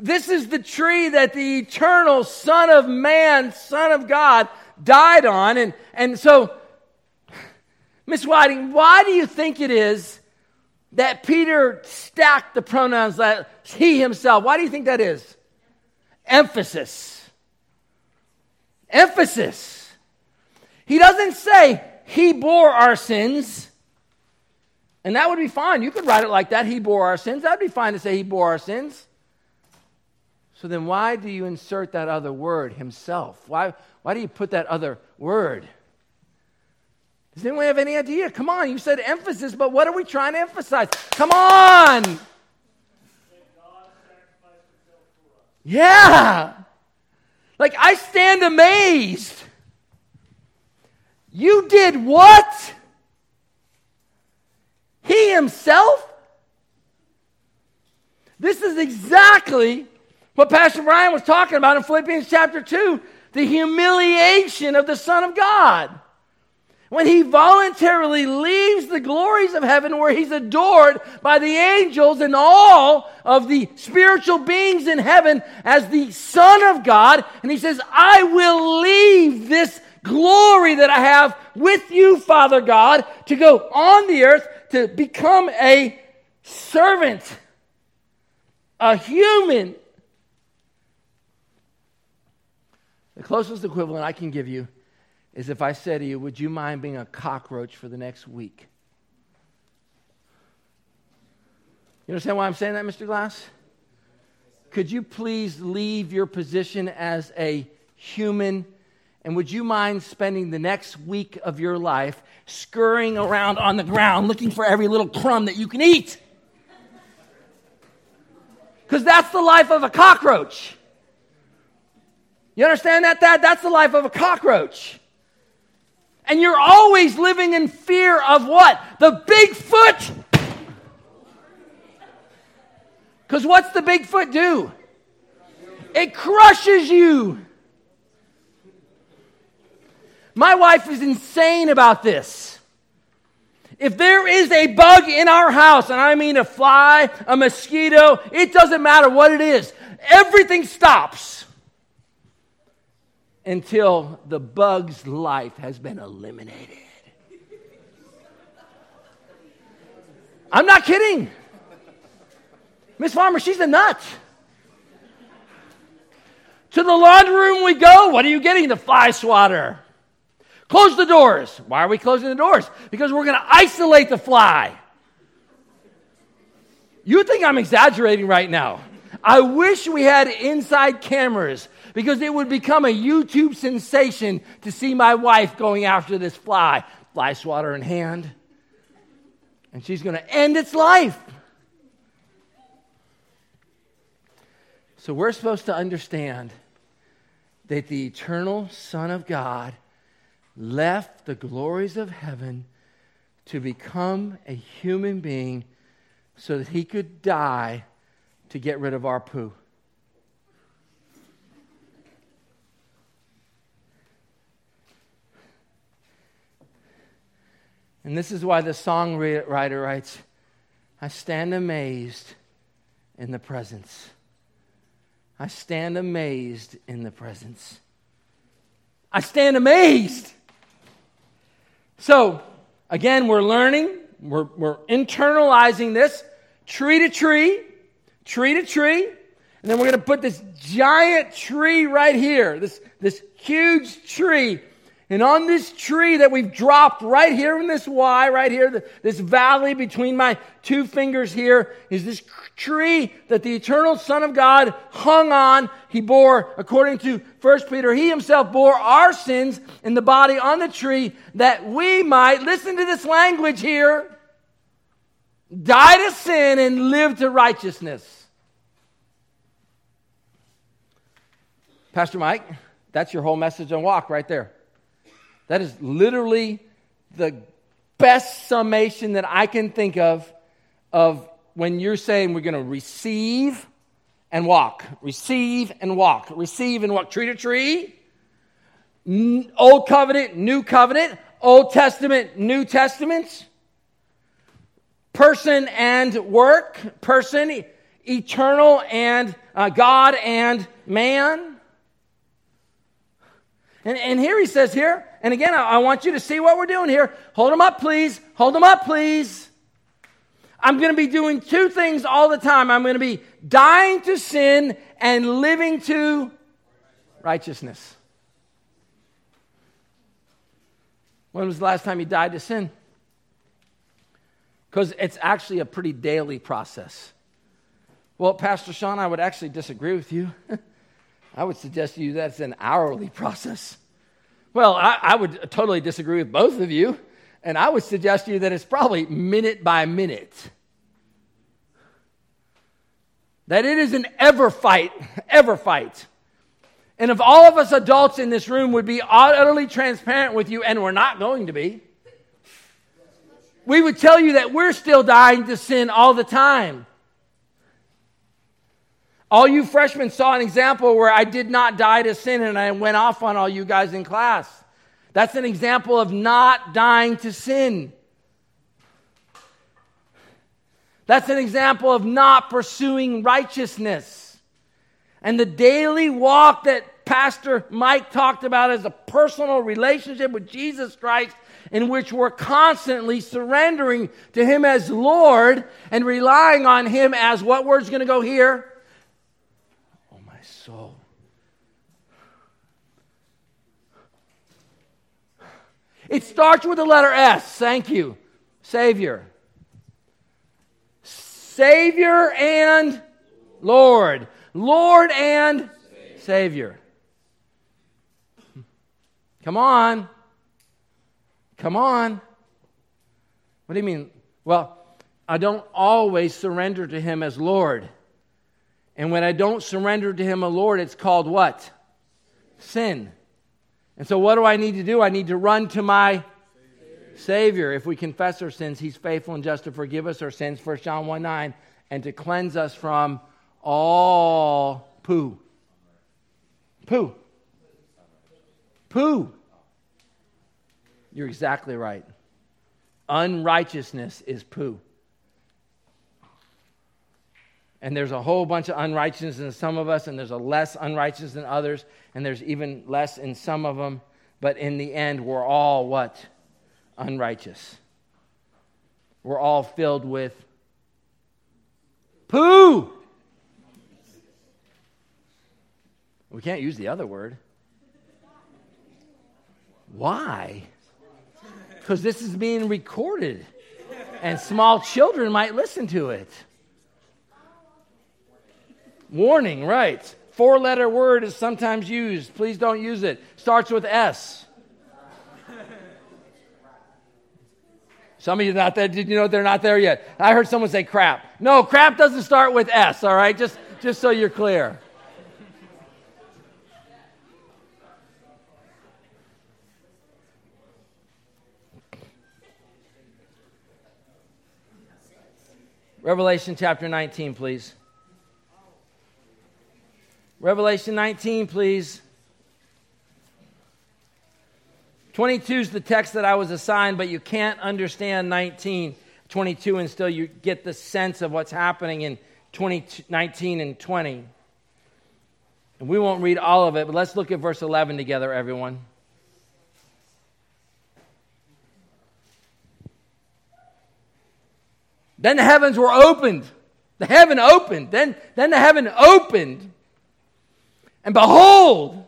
This 0.00 0.28
is 0.28 0.46
the 0.46 0.60
tree 0.60 1.08
that 1.08 1.32
the 1.32 1.58
eternal 1.58 2.22
Son 2.22 2.70
of 2.70 2.88
Man, 2.88 3.52
Son 3.52 3.90
of 3.90 4.06
God, 4.06 4.48
died 4.82 5.26
on. 5.26 5.56
And, 5.58 5.74
and 5.92 6.16
so, 6.16 6.54
Miss 8.06 8.24
Whiting, 8.24 8.72
why 8.72 9.02
do 9.02 9.10
you 9.10 9.26
think 9.26 9.58
it 9.58 9.72
is 9.72 10.20
that 10.92 11.24
Peter 11.24 11.82
stacked 11.84 12.54
the 12.54 12.62
pronouns 12.62 13.16
that 13.16 13.50
he 13.64 13.98
himself? 13.98 14.44
Why 14.44 14.56
do 14.56 14.62
you 14.62 14.68
think 14.68 14.84
that 14.84 15.00
is? 15.00 15.36
Emphasis. 16.24 17.28
Emphasis. 18.88 19.90
He 20.86 21.00
doesn't 21.00 21.32
say 21.32 21.82
he 22.04 22.34
bore 22.34 22.70
our 22.70 22.94
sins. 22.94 23.68
And 25.02 25.16
that 25.16 25.28
would 25.28 25.40
be 25.40 25.48
fine. 25.48 25.82
You 25.82 25.90
could 25.90 26.06
write 26.06 26.22
it 26.22 26.30
like 26.30 26.50
that. 26.50 26.66
He 26.66 26.78
bore 26.78 27.08
our 27.08 27.16
sins. 27.16 27.42
That'd 27.42 27.58
be 27.58 27.66
fine 27.66 27.94
to 27.94 27.98
say 27.98 28.16
he 28.16 28.22
bore 28.22 28.46
our 28.46 28.58
sins. 28.58 29.07
So 30.60 30.66
then, 30.66 30.86
why 30.86 31.14
do 31.14 31.30
you 31.30 31.44
insert 31.44 31.92
that 31.92 32.08
other 32.08 32.32
word, 32.32 32.72
himself? 32.72 33.48
Why, 33.48 33.74
why 34.02 34.14
do 34.14 34.20
you 34.20 34.26
put 34.26 34.50
that 34.50 34.66
other 34.66 34.98
word? 35.16 35.68
Does 37.34 37.46
anyone 37.46 37.66
have 37.66 37.78
any 37.78 37.96
idea? 37.96 38.28
Come 38.28 38.48
on, 38.48 38.68
you 38.68 38.78
said 38.78 38.98
emphasis, 38.98 39.54
but 39.54 39.70
what 39.70 39.86
are 39.86 39.94
we 39.94 40.02
trying 40.02 40.32
to 40.32 40.40
emphasize? 40.40 40.88
Come 41.12 41.30
on! 41.30 42.18
Yeah! 45.62 46.54
Like, 47.60 47.76
I 47.78 47.94
stand 47.94 48.42
amazed. 48.42 49.34
You 51.30 51.68
did 51.68 52.04
what? 52.04 52.74
He 55.04 55.32
himself? 55.32 56.04
This 58.40 58.60
is 58.62 58.76
exactly 58.76 59.86
what 60.38 60.50
Pastor 60.50 60.82
Brian 60.82 61.12
was 61.12 61.24
talking 61.24 61.56
about 61.56 61.76
in 61.76 61.82
Philippians 61.82 62.30
chapter 62.30 62.62
2 62.62 63.00
the 63.32 63.44
humiliation 63.44 64.76
of 64.76 64.86
the 64.86 64.94
Son 64.94 65.24
of 65.24 65.34
God. 65.34 65.90
When 66.90 67.08
he 67.08 67.22
voluntarily 67.22 68.24
leaves 68.24 68.86
the 68.86 69.00
glories 69.00 69.54
of 69.54 69.64
heaven 69.64 69.98
where 69.98 70.12
he's 70.12 70.30
adored 70.30 71.00
by 71.22 71.40
the 71.40 71.56
angels 71.56 72.20
and 72.20 72.36
all 72.36 73.10
of 73.24 73.48
the 73.48 73.68
spiritual 73.74 74.38
beings 74.38 74.86
in 74.86 75.00
heaven 75.00 75.42
as 75.64 75.88
the 75.88 76.12
Son 76.12 76.62
of 76.76 76.84
God, 76.84 77.24
and 77.42 77.50
he 77.50 77.58
says, 77.58 77.80
I 77.90 78.22
will 78.22 78.80
leave 78.80 79.48
this 79.48 79.80
glory 80.04 80.76
that 80.76 80.88
I 80.88 81.00
have 81.00 81.36
with 81.56 81.90
you, 81.90 82.20
Father 82.20 82.60
God, 82.60 83.04
to 83.26 83.34
go 83.34 83.58
on 83.58 84.06
the 84.06 84.22
earth 84.22 84.46
to 84.70 84.86
become 84.86 85.50
a 85.50 85.98
servant, 86.44 87.24
a 88.78 88.94
human 88.94 89.74
The 93.18 93.24
closest 93.24 93.64
equivalent 93.64 94.04
I 94.04 94.12
can 94.12 94.30
give 94.30 94.46
you 94.46 94.68
is 95.34 95.48
if 95.48 95.60
I 95.60 95.72
said 95.72 95.98
to 96.02 96.06
you, 96.06 96.20
Would 96.20 96.38
you 96.38 96.48
mind 96.48 96.80
being 96.80 96.96
a 96.96 97.04
cockroach 97.04 97.74
for 97.74 97.88
the 97.88 97.96
next 97.96 98.28
week? 98.28 98.68
You 102.06 102.12
understand 102.12 102.36
why 102.36 102.46
I'm 102.46 102.54
saying 102.54 102.74
that, 102.74 102.84
Mr. 102.84 103.06
Glass? 103.06 103.44
Could 104.70 104.92
you 104.92 105.02
please 105.02 105.60
leave 105.60 106.12
your 106.12 106.26
position 106.26 106.88
as 106.88 107.32
a 107.36 107.68
human? 107.96 108.64
And 109.24 109.34
would 109.34 109.50
you 109.50 109.64
mind 109.64 110.04
spending 110.04 110.50
the 110.50 110.60
next 110.60 111.00
week 111.00 111.40
of 111.42 111.58
your 111.58 111.76
life 111.76 112.22
scurrying 112.46 113.18
around 113.18 113.58
on 113.58 113.76
the 113.76 113.82
ground 113.82 114.28
looking 114.28 114.52
for 114.52 114.64
every 114.64 114.86
little 114.86 115.08
crumb 115.08 115.46
that 115.46 115.56
you 115.56 115.66
can 115.66 115.82
eat? 115.82 116.22
Because 118.86 119.02
that's 119.02 119.30
the 119.30 119.42
life 119.42 119.72
of 119.72 119.82
a 119.82 119.90
cockroach. 119.90 120.77
You 122.58 122.64
understand 122.64 123.04
that, 123.04 123.20
Dad? 123.20 123.40
That's 123.40 123.62
the 123.62 123.70
life 123.70 123.94
of 123.94 124.04
a 124.04 124.10
cockroach. 124.10 124.98
And 126.24 126.40
you're 126.40 126.58
always 126.58 127.16
living 127.16 127.54
in 127.54 127.68
fear 127.68 128.20
of 128.20 128.48
what? 128.48 128.82
The 128.98 129.22
Bigfoot. 129.28 130.24
Because 133.22 133.46
what's 133.46 133.70
the 133.70 133.80
Bigfoot 133.80 134.32
do? 134.32 134.72
It 135.94 136.12
crushes 136.12 136.90
you. 136.90 137.46
My 140.34 140.56
wife 140.56 140.90
is 140.90 141.00
insane 141.00 141.68
about 141.68 142.02
this. 142.02 142.58
If 143.78 143.96
there 143.96 144.26
is 144.26 144.50
a 144.50 144.66
bug 144.66 145.08
in 145.08 145.28
our 145.28 145.52
house, 145.52 145.90
and 145.90 146.00
I 146.00 146.16
mean 146.16 146.36
a 146.36 146.44
fly, 146.44 147.08
a 147.24 147.36
mosquito, 147.36 148.18
it 148.32 148.52
doesn't 148.52 148.82
matter 148.82 149.08
what 149.08 149.30
it 149.30 149.40
is, 149.40 149.72
everything 150.10 150.64
stops 150.64 151.44
until 153.48 154.20
the 154.26 154.38
bug's 154.38 155.06
life 155.06 155.56
has 155.56 155.78
been 155.78 155.98
eliminated. 155.98 156.76
I'm 160.52 160.66
not 160.66 160.84
kidding. 160.84 161.30
Miss 162.98 163.14
Farmer, 163.14 163.40
she's 163.40 163.58
a 163.58 163.66
nut. 163.66 164.00
To 166.72 166.82
the 166.82 166.92
laundry 166.92 167.34
room 167.34 167.64
we 167.64 167.74
go. 167.74 168.08
What 168.08 168.26
are 168.26 168.28
you 168.28 168.40
getting? 168.40 168.68
The 168.68 168.76
fly 168.76 169.12
swatter. 169.12 169.78
Close 170.68 170.98
the 170.98 171.06
doors. 171.06 171.58
Why 171.66 171.84
are 171.84 171.88
we 171.88 171.96
closing 171.96 172.28
the 172.28 172.34
doors? 172.34 172.70
Because 172.90 173.10
we're 173.12 173.24
going 173.24 173.38
to 173.38 173.46
isolate 173.48 174.10
the 174.10 174.18
fly. 174.18 174.78
You 177.02 177.24
think 177.24 177.44
I'm 177.44 177.56
exaggerating 177.56 178.26
right 178.26 178.50
now. 178.50 178.82
I 179.24 179.40
wish 179.40 179.88
we 179.88 180.02
had 180.02 180.28
inside 180.28 181.00
cameras 181.00 181.66
because 181.94 182.20
it 182.20 182.32
would 182.32 182.48
become 182.48 182.84
a 182.84 182.94
YouTube 182.94 183.54
sensation 183.54 184.40
to 184.62 184.72
see 184.72 184.94
my 184.94 185.14
wife 185.14 185.56
going 185.56 185.84
after 185.84 186.18
this 186.18 186.36
fly, 186.36 186.84
fly 187.12 187.32
swatter 187.32 187.74
in 187.74 187.82
hand. 187.82 188.30
And 189.72 189.84
she's 189.84 190.02
going 190.02 190.16
to 190.16 190.34
end 190.34 190.56
its 190.56 190.74
life. 190.74 191.18
So 194.96 195.14
we're 195.14 195.32
supposed 195.32 195.66
to 195.66 195.74
understand 195.74 196.52
that 197.68 197.88
the 197.88 198.06
eternal 198.06 198.68
Son 198.70 199.10
of 199.10 199.26
God 199.26 199.74
left 200.56 201.24
the 201.24 201.34
glories 201.34 201.96
of 201.96 202.10
heaven 202.10 202.64
to 203.46 203.60
become 203.60 204.38
a 204.46 204.54
human 204.54 205.20
being 205.20 205.64
so 206.36 206.58
that 206.58 206.68
he 206.68 206.84
could 206.84 207.22
die 207.22 207.84
to 208.50 208.58
get 208.58 208.80
rid 208.80 208.94
of 208.94 209.06
our 209.06 209.20
poo. 209.20 209.52
And 218.04 218.16
this 218.16 218.32
is 218.32 218.44
why 218.44 218.60
the 218.60 218.70
songwriter 218.70 219.82
writes, 219.82 220.18
I 221.00 221.08
stand 221.08 221.54
amazed 221.54 222.34
in 223.18 223.30
the 223.30 223.38
presence. 223.38 224.10
I 225.38 225.46
stand 225.46 225.96
amazed 225.96 226.76
in 226.86 227.02
the 227.02 227.10
presence. 227.10 227.80
I 229.12 229.20
stand 229.20 229.56
amazed. 229.56 230.32
So, 231.98 232.42
again, 232.90 233.26
we're 233.28 233.42
learning, 233.42 233.90
we're, 234.20 234.48
we're 234.56 234.76
internalizing 234.88 235.94
this 235.94 236.22
tree 236.66 237.00
to 237.00 237.08
tree, 237.08 237.60
tree 238.24 238.54
to 238.54 238.66
tree, 238.66 239.04
and 239.04 239.70
then 239.70 239.78
we're 239.78 239.86
going 239.86 239.98
to 239.98 240.04
put 240.06 240.22
this 240.22 240.42
giant 240.60 241.34
tree 241.34 241.86
right 241.86 242.14
here, 242.14 242.60
this, 242.60 242.80
this 243.00 243.22
huge 243.34 244.08
tree. 244.08 244.60
And 245.10 245.22
on 245.22 245.46
this 245.46 245.72
tree 245.72 246.18
that 246.18 246.30
we've 246.30 246.52
dropped 246.52 247.00
right 247.00 247.32
here 247.32 247.58
in 247.58 247.66
this 247.66 247.88
Y, 247.88 248.28
right 248.28 248.52
here, 248.52 248.84
this 249.02 249.18
valley 249.18 249.72
between 249.72 250.18
my 250.18 250.36
two 250.62 250.86
fingers 250.86 251.32
here, 251.32 251.74
is 251.88 252.04
this 252.04 252.22
tree 252.56 253.14
that 253.28 253.42
the 253.42 253.54
eternal 253.54 253.96
Son 253.96 254.22
of 254.22 254.34
God 254.34 254.74
hung 254.90 255.32
on. 255.32 255.70
He 255.88 256.02
bore, 256.02 256.52
according 256.58 256.98
to 256.98 257.22
1 257.40 257.60
Peter, 257.70 257.94
he 257.94 258.10
himself 258.10 258.52
bore 258.52 258.74
our 258.74 259.14
sins 259.14 259.62
in 259.82 259.94
the 259.94 260.02
body 260.02 260.38
on 260.38 260.58
the 260.58 260.68
tree 260.68 261.12
that 261.36 261.66
we 261.66 262.02
might, 262.02 262.42
listen 262.42 262.76
to 262.76 262.84
this 262.84 263.06
language 263.06 263.62
here, 263.62 264.14
die 265.62 266.06
to 266.06 266.12
sin 266.12 266.58
and 266.58 266.90
live 266.90 267.16
to 267.20 267.30
righteousness. 267.30 268.26
Pastor 271.94 272.18
Mike, 272.18 272.44
that's 272.92 273.14
your 273.14 273.22
whole 273.22 273.36
message 273.36 273.72
on 273.72 273.80
walk 273.82 274.10
right 274.10 274.28
there. 274.28 274.52
That 275.48 275.60
is 275.60 275.74
literally 275.80 276.60
the 277.16 277.34
best 277.98 278.46
summation 278.48 279.14
that 279.14 279.24
I 279.28 279.46
can 279.46 279.70
think 279.70 279.96
of 279.96 280.32
of 280.92 281.28
when 281.54 281.80
you're 281.80 281.96
saying 281.96 282.34
we're 282.34 282.40
going 282.40 282.54
to 282.54 282.62
receive 282.62 283.66
and 284.30 284.46
walk, 284.46 284.84
receive 285.02 285.72
and 285.80 285.96
walk, 285.96 286.28
receive 286.30 286.84
and 286.84 286.92
walk, 286.92 287.10
tree 287.10 287.26
to 287.26 287.34
tree, 287.34 287.94
Old 289.56 289.88
Covenant, 289.88 290.36
New 290.36 290.62
Covenant, 290.62 291.18
Old 291.40 291.72
Testament, 291.72 292.38
New 292.38 292.64
Testament, 292.64 293.46
person 295.12 295.66
and 295.68 296.14
work, 296.26 297.00
person, 297.00 297.64
eternal 298.04 298.82
and 298.90 299.34
uh, 299.54 299.70
God 299.70 300.14
and 300.14 300.66
man. 300.86 301.56
And, 303.84 303.96
and 303.96 304.20
here 304.20 304.38
he 304.38 304.46
says 304.46 304.74
here, 304.74 305.07
and 305.22 305.34
again, 305.34 305.54
I, 305.54 305.62
I 305.62 305.78
want 305.78 306.04
you 306.04 306.12
to 306.12 306.20
see 306.20 306.40
what 306.40 306.56
we're 306.56 306.66
doing 306.66 306.88
here. 306.88 307.12
Hold 307.34 307.52
them 307.52 307.60
up, 307.60 307.80
please. 307.80 308.20
Hold 308.34 308.54
them 308.54 308.64
up, 308.64 308.84
please. 308.84 309.48
I'm 310.60 310.78
going 310.78 310.90
to 310.90 310.96
be 310.96 311.06
doing 311.06 311.40
two 311.40 311.68
things 311.68 312.04
all 312.04 312.28
the 312.28 312.38
time. 312.38 312.70
I'm 312.70 312.82
going 312.82 312.94
to 312.94 313.00
be 313.00 313.20
dying 313.46 314.00
to 314.02 314.18
sin 314.18 314.76
and 315.00 315.40
living 315.40 315.80
to 315.82 316.32
righteousness. 317.22 317.96
When 321.32 321.46
was 321.46 321.58
the 321.58 321.64
last 321.64 321.84
time 321.84 322.00
you 322.00 322.06
died 322.06 322.32
to 322.32 322.40
sin? 322.40 322.70
Because 324.70 324.92
it's 324.98 325.18
actually 325.20 325.60
a 325.60 325.64
pretty 325.64 325.92
daily 325.92 326.38
process. 326.38 327.12
Well, 328.18 328.34
Pastor 328.34 328.72
Sean, 328.72 328.98
I 328.98 329.06
would 329.06 329.20
actually 329.20 329.50
disagree 329.50 329.94
with 329.94 330.12
you. 330.12 330.32
I 331.36 331.44
would 331.44 331.56
suggest 331.56 331.94
to 331.94 332.02
you 332.02 332.14
that's 332.14 332.40
an 332.40 332.56
hourly 332.58 333.08
process. 333.14 333.76
Well, 334.58 334.74
I, 334.74 334.98
I, 335.00 335.14
would 335.14 335.52
totally 335.52 335.80
disagree 335.80 336.18
with 336.18 336.32
both 336.32 336.60
of 336.60 336.72
you, 336.72 336.98
and 337.44 337.56
I 337.56 337.68
would 337.68 337.84
suggest 337.84 338.24
to 338.24 338.32
you 338.32 338.38
that 338.40 338.50
it's 338.50 338.64
probably 338.64 339.06
minute 339.06 339.62
by 339.62 339.86
minute. 339.86 340.34
That 343.46 343.64
it 343.64 343.78
is 343.78 343.92
an 343.92 344.06
ever 344.18 344.50
fight, 344.50 344.90
ever 345.28 345.56
fight. 345.56 346.08
And 346.98 347.12
if 347.12 347.20
all 347.20 347.44
of 347.44 347.56
us 347.56 347.70
adults 347.70 348.18
in 348.18 348.30
this 348.30 348.48
room 348.48 348.72
would 348.72 348.84
be 348.84 349.00
utterly 349.00 349.68
transparent 349.68 350.34
with 350.34 350.50
you, 350.50 350.64
and 350.64 350.82
we're 350.82 350.90
not 350.90 351.20
going 351.20 351.46
to 351.46 351.52
be, 351.52 351.80
we 353.64 353.80
would 353.80 353.96
tell 353.96 354.18
you 354.18 354.32
that 354.32 354.52
we're 354.52 354.72
still 354.72 355.04
dying 355.04 355.46
to 355.46 355.56
sin 355.56 355.88
all 355.88 356.14
the 356.14 356.24
time. 356.24 356.84
All 359.30 359.46
you 359.46 359.64
freshmen 359.64 360.10
saw 360.10 360.34
an 360.34 360.40
example 360.40 360.96
where 360.96 361.12
I 361.12 361.24
did 361.24 361.50
not 361.50 361.76
die 361.76 362.02
to 362.02 362.14
sin 362.14 362.42
and 362.42 362.58
I 362.58 362.70
went 362.70 362.96
off 362.96 363.22
on 363.22 363.36
all 363.36 363.48
you 363.48 363.64
guys 363.64 363.92
in 363.92 364.04
class. 364.04 364.48
That's 365.12 365.34
an 365.34 365.44
example 365.44 366.00
of 366.00 366.12
not 366.12 366.72
dying 366.72 367.16
to 367.18 367.32
sin. 367.32 367.92
That's 371.06 371.28
an 371.28 371.38
example 371.38 371.90
of 371.90 372.04
not 372.04 372.50
pursuing 372.50 373.22
righteousness. 373.22 374.38
And 375.22 375.38
the 375.38 375.46
daily 375.46 376.10
walk 376.10 376.64
that 376.64 377.04
Pastor 377.04 377.64
Mike 377.70 378.10
talked 378.10 378.44
about 378.44 378.70
as 378.70 378.84
a 378.84 378.90
personal 378.90 379.60
relationship 379.60 380.30
with 380.30 380.46
Jesus 380.46 380.94
Christ, 380.94 381.34
in 381.72 381.88
which 381.88 382.12
we're 382.12 382.30
constantly 382.30 383.20
surrendering 383.20 384.10
to 384.34 384.44
Him 384.44 384.66
as 384.66 384.90
Lord 384.90 385.64
and 385.90 386.04
relying 386.04 386.66
on 386.66 386.86
Him 386.86 387.14
as 387.14 387.42
what 387.42 387.64
word's 387.64 387.88
going 387.88 388.00
to 388.00 388.06
go 388.06 388.20
here? 388.20 388.70
soul. 390.68 390.94
It 396.10 396.24
starts 396.24 396.66
with 396.66 396.76
the 396.76 396.84
letter 396.84 397.08
S. 397.08 397.54
Thank 397.56 397.88
you. 397.88 398.18
Savior. 398.60 399.24
Savior 401.02 402.32
and 402.32 403.00
Lord. 403.62 404.28
Lord 404.52 405.10
and 405.10 405.70
Savior. 406.18 406.78
Come 409.42 409.56
on. 409.56 410.06
Come 411.56 411.76
on. 411.76 412.20
What 413.64 413.72
do 413.72 413.80
you 413.80 413.86
mean? 413.86 414.10
Well, 414.44 414.76
I 415.26 415.38
don't 415.38 415.64
always 415.72 416.34
surrender 416.34 416.86
to 416.86 417.00
Him 417.00 417.22
as 417.22 417.38
Lord. 417.38 417.88
And 418.98 419.12
when 419.12 419.22
I 419.22 419.30
don't 419.30 419.62
surrender 419.62 420.12
to 420.12 420.24
Him 420.24 420.42
as 420.42 420.52
Lord, 420.52 420.80
it's 420.80 420.96
called 420.96 421.28
what? 421.28 421.70
Sin. 422.58 423.12
And 423.96 424.06
so, 424.06 424.18
what 424.18 424.34
do 424.34 424.44
I 424.44 424.56
need 424.56 424.74
to 424.74 424.82
do? 424.82 425.00
I 425.00 425.08
need 425.08 425.28
to 425.28 425.36
run 425.36 425.68
to 425.68 425.82
my 425.82 426.24
Savior. 427.14 427.72
If 427.72 427.86
we 427.86 427.94
confess 427.94 428.42
our 428.42 428.50
sins, 428.50 428.80
He's 428.80 428.96
faithful 428.96 429.34
and 429.34 429.44
just 429.44 429.64
to 429.64 429.72
forgive 429.72 430.08
us 430.08 430.20
our 430.20 430.32
sins, 430.32 430.64
1 430.64 430.78
John 430.78 431.06
1 431.06 431.22
9, 431.22 431.54
and 431.90 432.02
to 432.02 432.12
cleanse 432.12 432.56
us 432.56 432.74
from 432.74 433.20
all 433.62 434.88
poo. 435.04 435.38
Poo. 436.86 437.14
Poo. 438.88 439.32
You're 441.12 441.28
exactly 441.28 441.76
right. 441.76 442.04
Unrighteousness 443.08 444.22
is 444.22 444.42
poo. 444.42 444.80
And 447.80 447.96
there's 447.96 448.10
a 448.10 448.20
whole 448.20 448.44
bunch 448.44 448.68
of 448.68 448.78
unrighteousness 448.78 449.38
in 449.38 449.52
some 449.52 449.78
of 449.78 449.88
us, 449.88 450.08
and 450.08 450.18
there's 450.18 450.32
a 450.32 450.36
less 450.36 450.76
unrighteousness 450.80 451.32
than 451.32 451.44
others, 451.44 451.84
and 452.14 452.26
there's 452.26 452.42
even 452.42 452.82
less 452.86 453.18
in 453.18 453.34
some 453.34 453.64
of 453.64 453.76
them. 453.76 454.00
But 454.40 454.56
in 454.56 454.78
the 454.78 454.92
end, 454.94 455.24
we're 455.24 455.44
all 455.44 455.86
what? 455.86 456.24
Unrighteous. 456.96 457.76
We're 459.22 459.38
all 459.38 459.62
filled 459.62 460.04
with 460.04 460.34
poo. 462.26 462.92
We 466.30 466.42
can't 466.42 466.60
use 466.60 466.76
the 466.76 466.88
other 466.88 467.06
word. 467.06 467.36
Why? 469.92 470.64
Because 471.70 472.02
this 472.02 472.20
is 472.20 472.36
being 472.36 472.68
recorded, 472.68 473.46
and 474.20 474.38
small 474.38 474.80
children 474.80 475.32
might 475.32 475.54
listen 475.54 475.86
to 475.88 476.10
it. 476.10 476.30
Warning, 479.10 479.64
right. 479.64 480.02
Four 480.32 480.58
letter 480.58 480.88
word 480.88 481.24
is 481.24 481.34
sometimes 481.34 481.88
used. 481.88 482.34
Please 482.34 482.58
don't 482.58 482.80
use 482.80 483.02
it. 483.02 483.22
Starts 483.36 483.70
with 483.70 483.84
S. 483.84 484.44
Some 488.18 488.40
of 488.40 488.46
you 488.46 488.52
not 488.52 488.74
there. 488.74 488.88
Did 488.88 489.08
you 489.08 489.14
know 489.14 489.28
they're 489.28 489.42
not 489.42 489.62
there 489.62 489.78
yet? 489.78 490.06
I 490.18 490.34
heard 490.34 490.48
someone 490.48 490.70
say 490.70 490.84
crap. 490.84 491.40
No, 491.40 491.62
crap 491.62 491.96
doesn't 491.96 492.22
start 492.22 492.52
with 492.52 492.68
S, 492.70 493.04
all 493.04 493.14
right? 493.14 493.36
Just, 493.36 493.58
just 493.80 494.00
so 494.00 494.10
you're 494.10 494.28
clear. 494.28 494.78
Revelation 506.02 506.56
chapter 506.56 506.88
19, 506.88 507.34
please. 507.34 507.74
Revelation 510.40 510.94
19, 510.94 511.48
please. 511.48 512.00
22 515.14 515.54
is 515.54 515.70
the 515.70 515.80
text 515.80 516.12
that 516.12 516.24
I 516.24 516.36
was 516.36 516.52
assigned, 516.52 516.96
but 516.96 517.08
you 517.08 517.18
can't 517.18 517.58
understand 517.58 518.28
19, 518.28 518.94
22 519.28 519.78
until 519.78 520.08
you 520.08 520.28
get 520.28 520.62
the 520.62 520.72
sense 520.72 521.22
of 521.22 521.32
what's 521.32 521.50
happening 521.50 522.02
in 522.02 522.18
20, 522.52 523.04
19 523.08 523.60
and 523.60 523.78
20. 523.78 524.24
And 525.80 525.88
we 525.88 525.98
won't 525.98 526.22
read 526.22 526.38
all 526.38 526.68
of 526.68 526.76
it, 526.76 526.86
but 526.86 526.94
let's 526.94 527.16
look 527.16 527.32
at 527.32 527.40
verse 527.40 527.60
11 527.60 527.96
together, 527.96 528.32
everyone. 528.32 528.78
Then 535.18 535.36
the 535.36 535.42
heavens 535.42 535.76
were 535.76 535.92
opened. 535.92 536.44
The 536.98 537.06
heaven 537.06 537.40
opened. 537.40 537.90
Then, 537.90 538.14
then 538.36 538.50
the 538.50 538.58
heaven 538.58 538.86
opened. 538.86 539.72
And 541.08 541.14
behold, 541.14 542.04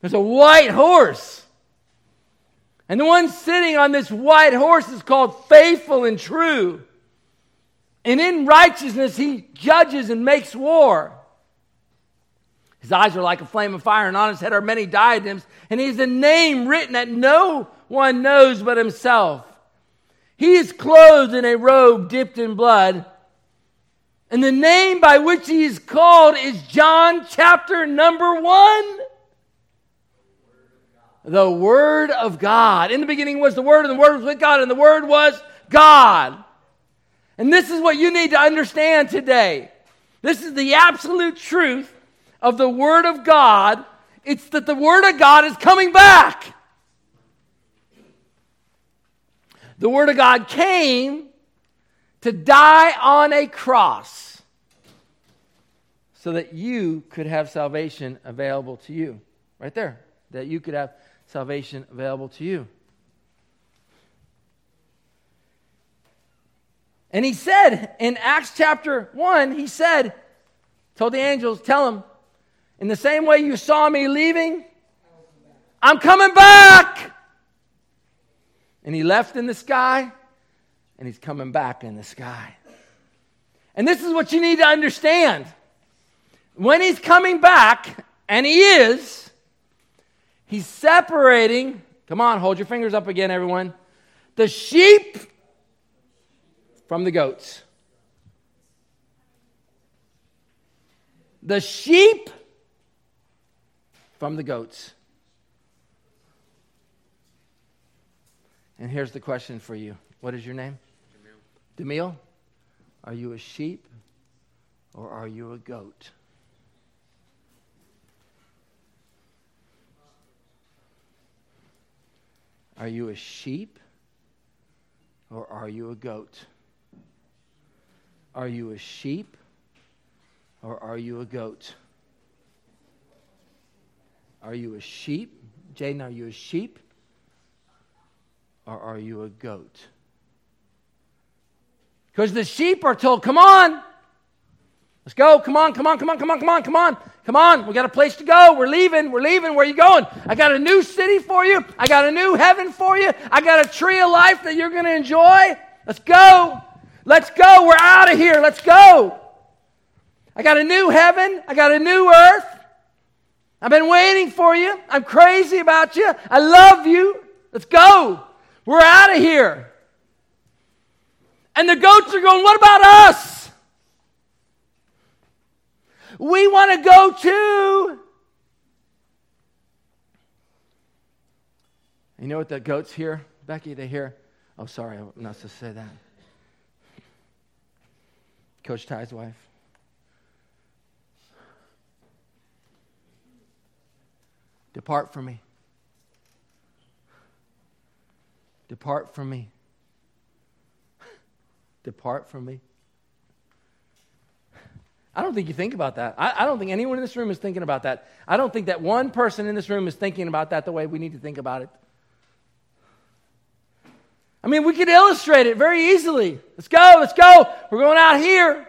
there's 0.00 0.14
a 0.14 0.18
white 0.18 0.70
horse. 0.70 1.44
And 2.88 2.98
the 2.98 3.04
one 3.04 3.28
sitting 3.28 3.76
on 3.76 3.92
this 3.92 4.10
white 4.10 4.54
horse 4.54 4.88
is 4.88 5.02
called 5.02 5.44
faithful 5.44 6.06
and 6.06 6.18
true. 6.18 6.82
And 8.06 8.18
in 8.18 8.46
righteousness, 8.46 9.14
he 9.14 9.44
judges 9.52 10.08
and 10.08 10.24
makes 10.24 10.56
war. 10.56 11.18
His 12.78 12.92
eyes 12.92 13.14
are 13.14 13.20
like 13.20 13.42
a 13.42 13.46
flame 13.46 13.74
of 13.74 13.82
fire, 13.82 14.08
and 14.08 14.16
on 14.16 14.30
his 14.30 14.40
head 14.40 14.54
are 14.54 14.62
many 14.62 14.86
diadems. 14.86 15.46
And 15.68 15.78
he 15.78 15.88
has 15.88 15.98
a 15.98 16.06
name 16.06 16.66
written 16.66 16.94
that 16.94 17.10
no 17.10 17.68
one 17.88 18.22
knows 18.22 18.62
but 18.62 18.78
himself. 18.78 19.44
He 20.38 20.54
is 20.54 20.72
clothed 20.72 21.34
in 21.34 21.44
a 21.44 21.56
robe 21.56 22.08
dipped 22.08 22.38
in 22.38 22.54
blood. 22.54 23.04
And 24.30 24.44
the 24.44 24.52
name 24.52 25.00
by 25.00 25.18
which 25.18 25.46
he 25.46 25.64
is 25.64 25.78
called 25.78 26.36
is 26.36 26.60
John 26.62 27.26
chapter 27.28 27.86
number 27.86 28.40
one. 28.40 28.98
The 31.24 31.50
Word 31.50 32.10
of 32.10 32.38
God. 32.38 32.90
In 32.90 33.00
the 33.00 33.06
beginning 33.06 33.40
was 33.40 33.54
the 33.54 33.62
Word, 33.62 33.86
and 33.86 33.94
the 33.94 34.00
Word 34.00 34.16
was 34.16 34.24
with 34.24 34.38
God, 34.38 34.60
and 34.60 34.70
the 34.70 34.74
Word 34.74 35.06
was 35.06 35.40
God. 35.70 36.42
And 37.38 37.52
this 37.52 37.70
is 37.70 37.80
what 37.80 37.96
you 37.96 38.12
need 38.12 38.30
to 38.30 38.38
understand 38.38 39.08
today. 39.08 39.70
This 40.20 40.42
is 40.42 40.54
the 40.54 40.74
absolute 40.74 41.36
truth 41.36 41.94
of 42.42 42.58
the 42.58 42.68
Word 42.68 43.06
of 43.06 43.24
God. 43.24 43.84
It's 44.24 44.48
that 44.50 44.66
the 44.66 44.74
Word 44.74 45.08
of 45.08 45.18
God 45.18 45.44
is 45.44 45.56
coming 45.56 45.92
back. 45.92 46.54
The 49.78 49.88
Word 49.88 50.08
of 50.08 50.16
God 50.16 50.48
came 50.48 51.27
to 52.22 52.32
die 52.32 52.92
on 53.00 53.32
a 53.32 53.46
cross 53.46 54.42
so 56.14 56.32
that 56.32 56.52
you 56.52 57.02
could 57.10 57.26
have 57.26 57.48
salvation 57.48 58.18
available 58.24 58.76
to 58.78 58.92
you. 58.92 59.20
Right 59.58 59.74
there. 59.74 60.00
That 60.32 60.46
you 60.46 60.60
could 60.60 60.74
have 60.74 60.92
salvation 61.26 61.86
available 61.90 62.28
to 62.30 62.44
you. 62.44 62.66
And 67.10 67.24
he 67.24 67.32
said 67.32 67.94
in 67.98 68.18
Acts 68.18 68.52
chapter 68.54 69.08
1, 69.12 69.58
he 69.58 69.66
said, 69.66 70.12
told 70.96 71.14
the 71.14 71.18
angels, 71.18 71.62
tell 71.62 71.90
them, 71.90 72.04
in 72.78 72.88
the 72.88 72.96
same 72.96 73.24
way 73.24 73.38
you 73.38 73.56
saw 73.56 73.88
me 73.88 74.08
leaving, 74.08 74.64
I'm 75.80 75.98
coming 75.98 76.34
back. 76.34 77.16
And 78.84 78.94
he 78.94 79.02
left 79.02 79.36
in 79.36 79.46
the 79.46 79.54
sky, 79.54 80.12
and 80.98 81.06
he's 81.06 81.18
coming 81.18 81.52
back 81.52 81.84
in 81.84 81.96
the 81.96 82.02
sky. 82.02 82.54
And 83.74 83.86
this 83.86 84.02
is 84.02 84.12
what 84.12 84.32
you 84.32 84.40
need 84.40 84.58
to 84.58 84.66
understand. 84.66 85.46
When 86.54 86.80
he's 86.80 86.98
coming 86.98 87.40
back, 87.40 88.04
and 88.28 88.44
he 88.44 88.60
is, 88.60 89.30
he's 90.46 90.66
separating, 90.66 91.80
come 92.06 92.20
on, 92.20 92.40
hold 92.40 92.58
your 92.58 92.66
fingers 92.66 92.94
up 92.94 93.06
again, 93.06 93.30
everyone, 93.30 93.72
the 94.34 94.48
sheep 94.48 95.16
from 96.88 97.04
the 97.04 97.10
goats. 97.10 97.62
The 101.42 101.60
sheep 101.60 102.30
from 104.18 104.36
the 104.36 104.42
goats. 104.42 104.92
And 108.80 108.90
here's 108.90 109.12
the 109.12 109.20
question 109.20 109.60
for 109.60 109.74
you 109.74 109.96
What 110.20 110.34
is 110.34 110.44
your 110.44 110.54
name? 110.54 110.78
Demil. 111.78 111.86
Demil? 111.86 112.16
Are 113.04 113.14
you 113.14 113.32
a 113.32 113.38
sheep 113.38 113.86
or 114.92 115.08
are 115.08 115.28
you 115.28 115.52
a 115.52 115.58
goat? 115.58 116.10
Are 122.76 122.88
you 122.88 123.08
a 123.08 123.14
sheep 123.14 123.78
or 125.30 125.46
are 125.46 125.68
you 125.68 125.90
a 125.90 125.94
goat? 125.94 126.44
Are 128.34 128.48
you 128.48 128.72
a 128.72 128.78
sheep 128.78 129.36
or 130.62 130.82
are 130.82 130.98
you 130.98 131.20
a 131.20 131.24
goat? 131.24 131.74
Are 134.42 134.54
you 134.54 134.74
a 134.74 134.80
sheep? 134.80 135.32
Jaden, 135.74 136.02
are 136.02 136.10
you 136.10 136.26
a 136.26 136.32
sheep 136.32 136.78
or 138.66 138.78
are 138.78 138.98
you 138.98 139.22
a 139.22 139.28
goat? 139.28 139.86
Because 142.12 142.32
the 142.32 142.44
sheep 142.44 142.84
are 142.84 142.94
told, 142.94 143.22
come 143.22 143.38
on, 143.38 143.82
Let's 145.08 145.14
go. 145.14 145.40
Come 145.40 145.56
on, 145.56 145.72
come 145.72 145.86
on, 145.86 145.98
come 145.98 146.10
on, 146.10 146.18
come 146.18 146.30
on, 146.30 146.38
come 146.38 146.50
on, 146.50 146.62
come 146.62 146.76
on. 146.76 146.96
Come 147.24 147.34
on. 147.34 147.66
We 147.66 147.72
got 147.72 147.86
a 147.86 147.88
place 147.88 148.14
to 148.16 148.24
go. 148.24 148.54
We're 148.58 148.68
leaving. 148.68 149.10
We're 149.10 149.22
leaving. 149.22 149.54
Where 149.54 149.64
are 149.64 149.66
you 149.66 149.74
going? 149.74 150.06
I 150.26 150.34
got 150.34 150.52
a 150.52 150.58
new 150.58 150.82
city 150.82 151.18
for 151.18 151.46
you. 151.46 151.64
I 151.78 151.86
got 151.86 152.04
a 152.04 152.10
new 152.10 152.34
heaven 152.34 152.70
for 152.72 152.98
you. 152.98 153.14
I 153.32 153.40
got 153.40 153.64
a 153.64 153.68
tree 153.70 154.02
of 154.02 154.10
life 154.10 154.42
that 154.42 154.54
you're 154.54 154.68
going 154.68 154.84
to 154.84 154.94
enjoy. 154.94 155.56
Let's 155.86 156.00
go. 156.00 156.60
Let's 157.06 157.30
go. 157.30 157.66
We're 157.66 157.78
out 157.78 158.12
of 158.12 158.18
here. 158.18 158.38
Let's 158.42 158.60
go. 158.60 159.18
I 160.36 160.42
got 160.42 160.58
a 160.58 160.64
new 160.64 160.90
heaven. 160.90 161.42
I 161.48 161.54
got 161.54 161.72
a 161.72 161.78
new 161.78 162.12
earth. 162.12 162.44
I've 163.62 163.70
been 163.70 163.88
waiting 163.88 164.30
for 164.30 164.54
you. 164.54 164.78
I'm 164.90 165.04
crazy 165.04 165.60
about 165.60 165.96
you. 165.96 166.12
I 166.30 166.38
love 166.38 166.86
you. 166.86 167.24
Let's 167.50 167.64
go. 167.64 168.22
We're 168.66 168.82
out 168.82 169.16
of 169.16 169.22
here. 169.22 169.72
And 171.58 171.68
the 171.68 171.74
goats 171.74 172.14
are 172.14 172.20
going, 172.20 172.44
What 172.44 172.56
about 172.56 172.84
us? 172.84 173.50
We 176.20 176.46
want 176.46 176.70
to 176.70 176.88
go 176.88 177.12
too. 177.20 177.98
You 182.20 182.28
know 182.28 182.38
what 182.38 182.48
the 182.48 182.60
goats 182.60 182.92
hear? 182.92 183.26
Becky, 183.44 183.74
they 183.74 183.88
hear, 183.88 184.14
oh, 184.56 184.66
sorry, 184.66 184.98
I'm 184.98 185.10
not 185.16 185.34
supposed 185.34 185.58
to 185.58 185.64
say 185.66 185.72
that. 185.72 185.88
Coach 188.62 188.86
Ty's 188.86 189.12
wife. 189.12 189.34
Depart 194.74 195.12
from 195.12 195.24
me. 195.24 195.40
Depart 198.68 199.12
from 199.12 199.28
me. 199.28 199.48
Depart 201.88 202.28
from 202.28 202.44
me. 202.44 202.60
I 205.16 205.22
don't 205.22 205.32
think 205.32 205.48
you 205.48 205.54
think 205.54 205.72
about 205.72 205.96
that. 205.96 206.16
I, 206.18 206.34
I, 206.40 206.44
don't 206.44 206.58
think 206.58 206.70
anyone 206.70 206.98
in 206.98 207.02
this 207.02 207.16
room 207.16 207.30
is 207.30 207.38
thinking 207.38 207.62
about 207.62 207.84
that. 207.84 208.06
I 208.28 208.36
don't 208.36 208.52
think 208.52 208.66
that 208.66 208.82
one 208.82 209.10
person 209.10 209.46
in 209.46 209.54
this 209.54 209.70
room 209.70 209.88
is 209.88 209.94
thinking 209.94 210.28
about 210.28 210.50
that 210.50 210.66
the 210.66 210.70
way 210.70 210.86
we 210.86 210.98
need 210.98 211.12
to 211.12 211.18
think 211.18 211.38
about 211.38 211.62
it. 211.62 211.70
I 214.44 214.48
mean, 214.48 214.64
we 214.64 214.74
could 214.74 214.90
illustrate 214.90 215.46
it 215.46 215.56
very 215.56 215.92
easily. 215.92 216.38
Let's 216.58 216.68
go, 216.68 216.96
let's 217.00 217.14
go. 217.14 217.50
We're 217.70 217.78
going 217.78 217.96
out 217.96 218.20
here. 218.20 218.68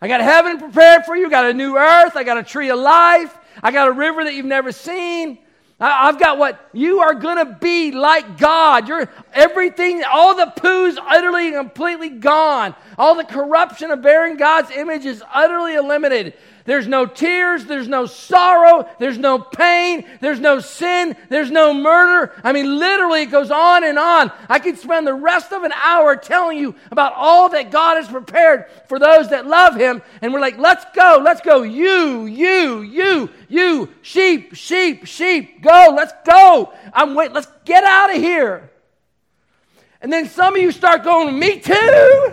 I 0.00 0.08
got 0.08 0.22
heaven 0.22 0.58
prepared 0.58 1.04
for 1.04 1.14
you. 1.14 1.26
I 1.26 1.30
got 1.30 1.44
a 1.44 1.52
new 1.52 1.76
earth. 1.76 2.16
I 2.16 2.24
got 2.24 2.38
a 2.38 2.42
tree 2.42 2.70
of 2.70 2.78
life. 2.78 3.36
I 3.62 3.72
got 3.72 3.86
a 3.86 3.92
river 3.92 4.24
that 4.24 4.32
you've 4.32 4.46
never 4.46 4.72
seen. 4.72 5.38
I've 5.80 6.18
got 6.18 6.36
what 6.36 6.68
you 6.74 7.00
are 7.00 7.14
going 7.14 7.38
to 7.38 7.56
be 7.58 7.90
like 7.90 8.36
God. 8.36 8.86
You're 8.86 9.10
everything, 9.32 10.02
all 10.04 10.36
the 10.36 10.52
poo's 10.56 10.98
utterly 10.98 11.48
and 11.48 11.56
completely 11.56 12.10
gone. 12.10 12.74
All 12.98 13.14
the 13.14 13.24
corruption 13.24 13.90
of 13.90 14.02
bearing 14.02 14.36
God's 14.36 14.70
image 14.72 15.06
is 15.06 15.22
utterly 15.32 15.76
eliminated. 15.76 16.34
There's 16.64 16.86
no 16.86 17.06
tears, 17.06 17.64
there's 17.64 17.88
no 17.88 18.06
sorrow, 18.06 18.88
there's 18.98 19.18
no 19.18 19.38
pain, 19.38 20.06
there's 20.20 20.40
no 20.40 20.60
sin, 20.60 21.16
there's 21.28 21.50
no 21.50 21.72
murder. 21.72 22.32
I 22.44 22.52
mean, 22.52 22.78
literally, 22.78 23.22
it 23.22 23.30
goes 23.30 23.50
on 23.50 23.84
and 23.84 23.98
on. 23.98 24.30
I 24.48 24.58
could 24.58 24.78
spend 24.78 25.06
the 25.06 25.14
rest 25.14 25.52
of 25.52 25.62
an 25.62 25.72
hour 25.72 26.16
telling 26.16 26.58
you 26.58 26.74
about 26.90 27.14
all 27.16 27.48
that 27.50 27.70
God 27.70 27.96
has 27.96 28.08
prepared 28.08 28.66
for 28.88 28.98
those 28.98 29.30
that 29.30 29.46
love 29.46 29.76
Him. 29.76 30.02
And 30.20 30.32
we're 30.32 30.40
like, 30.40 30.58
let's 30.58 30.84
go, 30.94 31.20
let's 31.22 31.40
go. 31.40 31.62
You, 31.62 32.26
you, 32.26 32.82
you, 32.82 33.30
you, 33.48 33.88
sheep, 34.02 34.54
sheep, 34.54 35.06
sheep, 35.06 35.62
go, 35.62 35.94
let's 35.96 36.12
go. 36.24 36.72
I'm 36.92 37.14
waiting, 37.14 37.34
let's 37.34 37.48
get 37.64 37.84
out 37.84 38.14
of 38.14 38.16
here. 38.16 38.70
And 40.02 40.12
then 40.12 40.28
some 40.28 40.54
of 40.54 40.60
you 40.60 40.72
start 40.72 41.04
going, 41.04 41.38
me 41.38 41.60
too. 41.60 42.32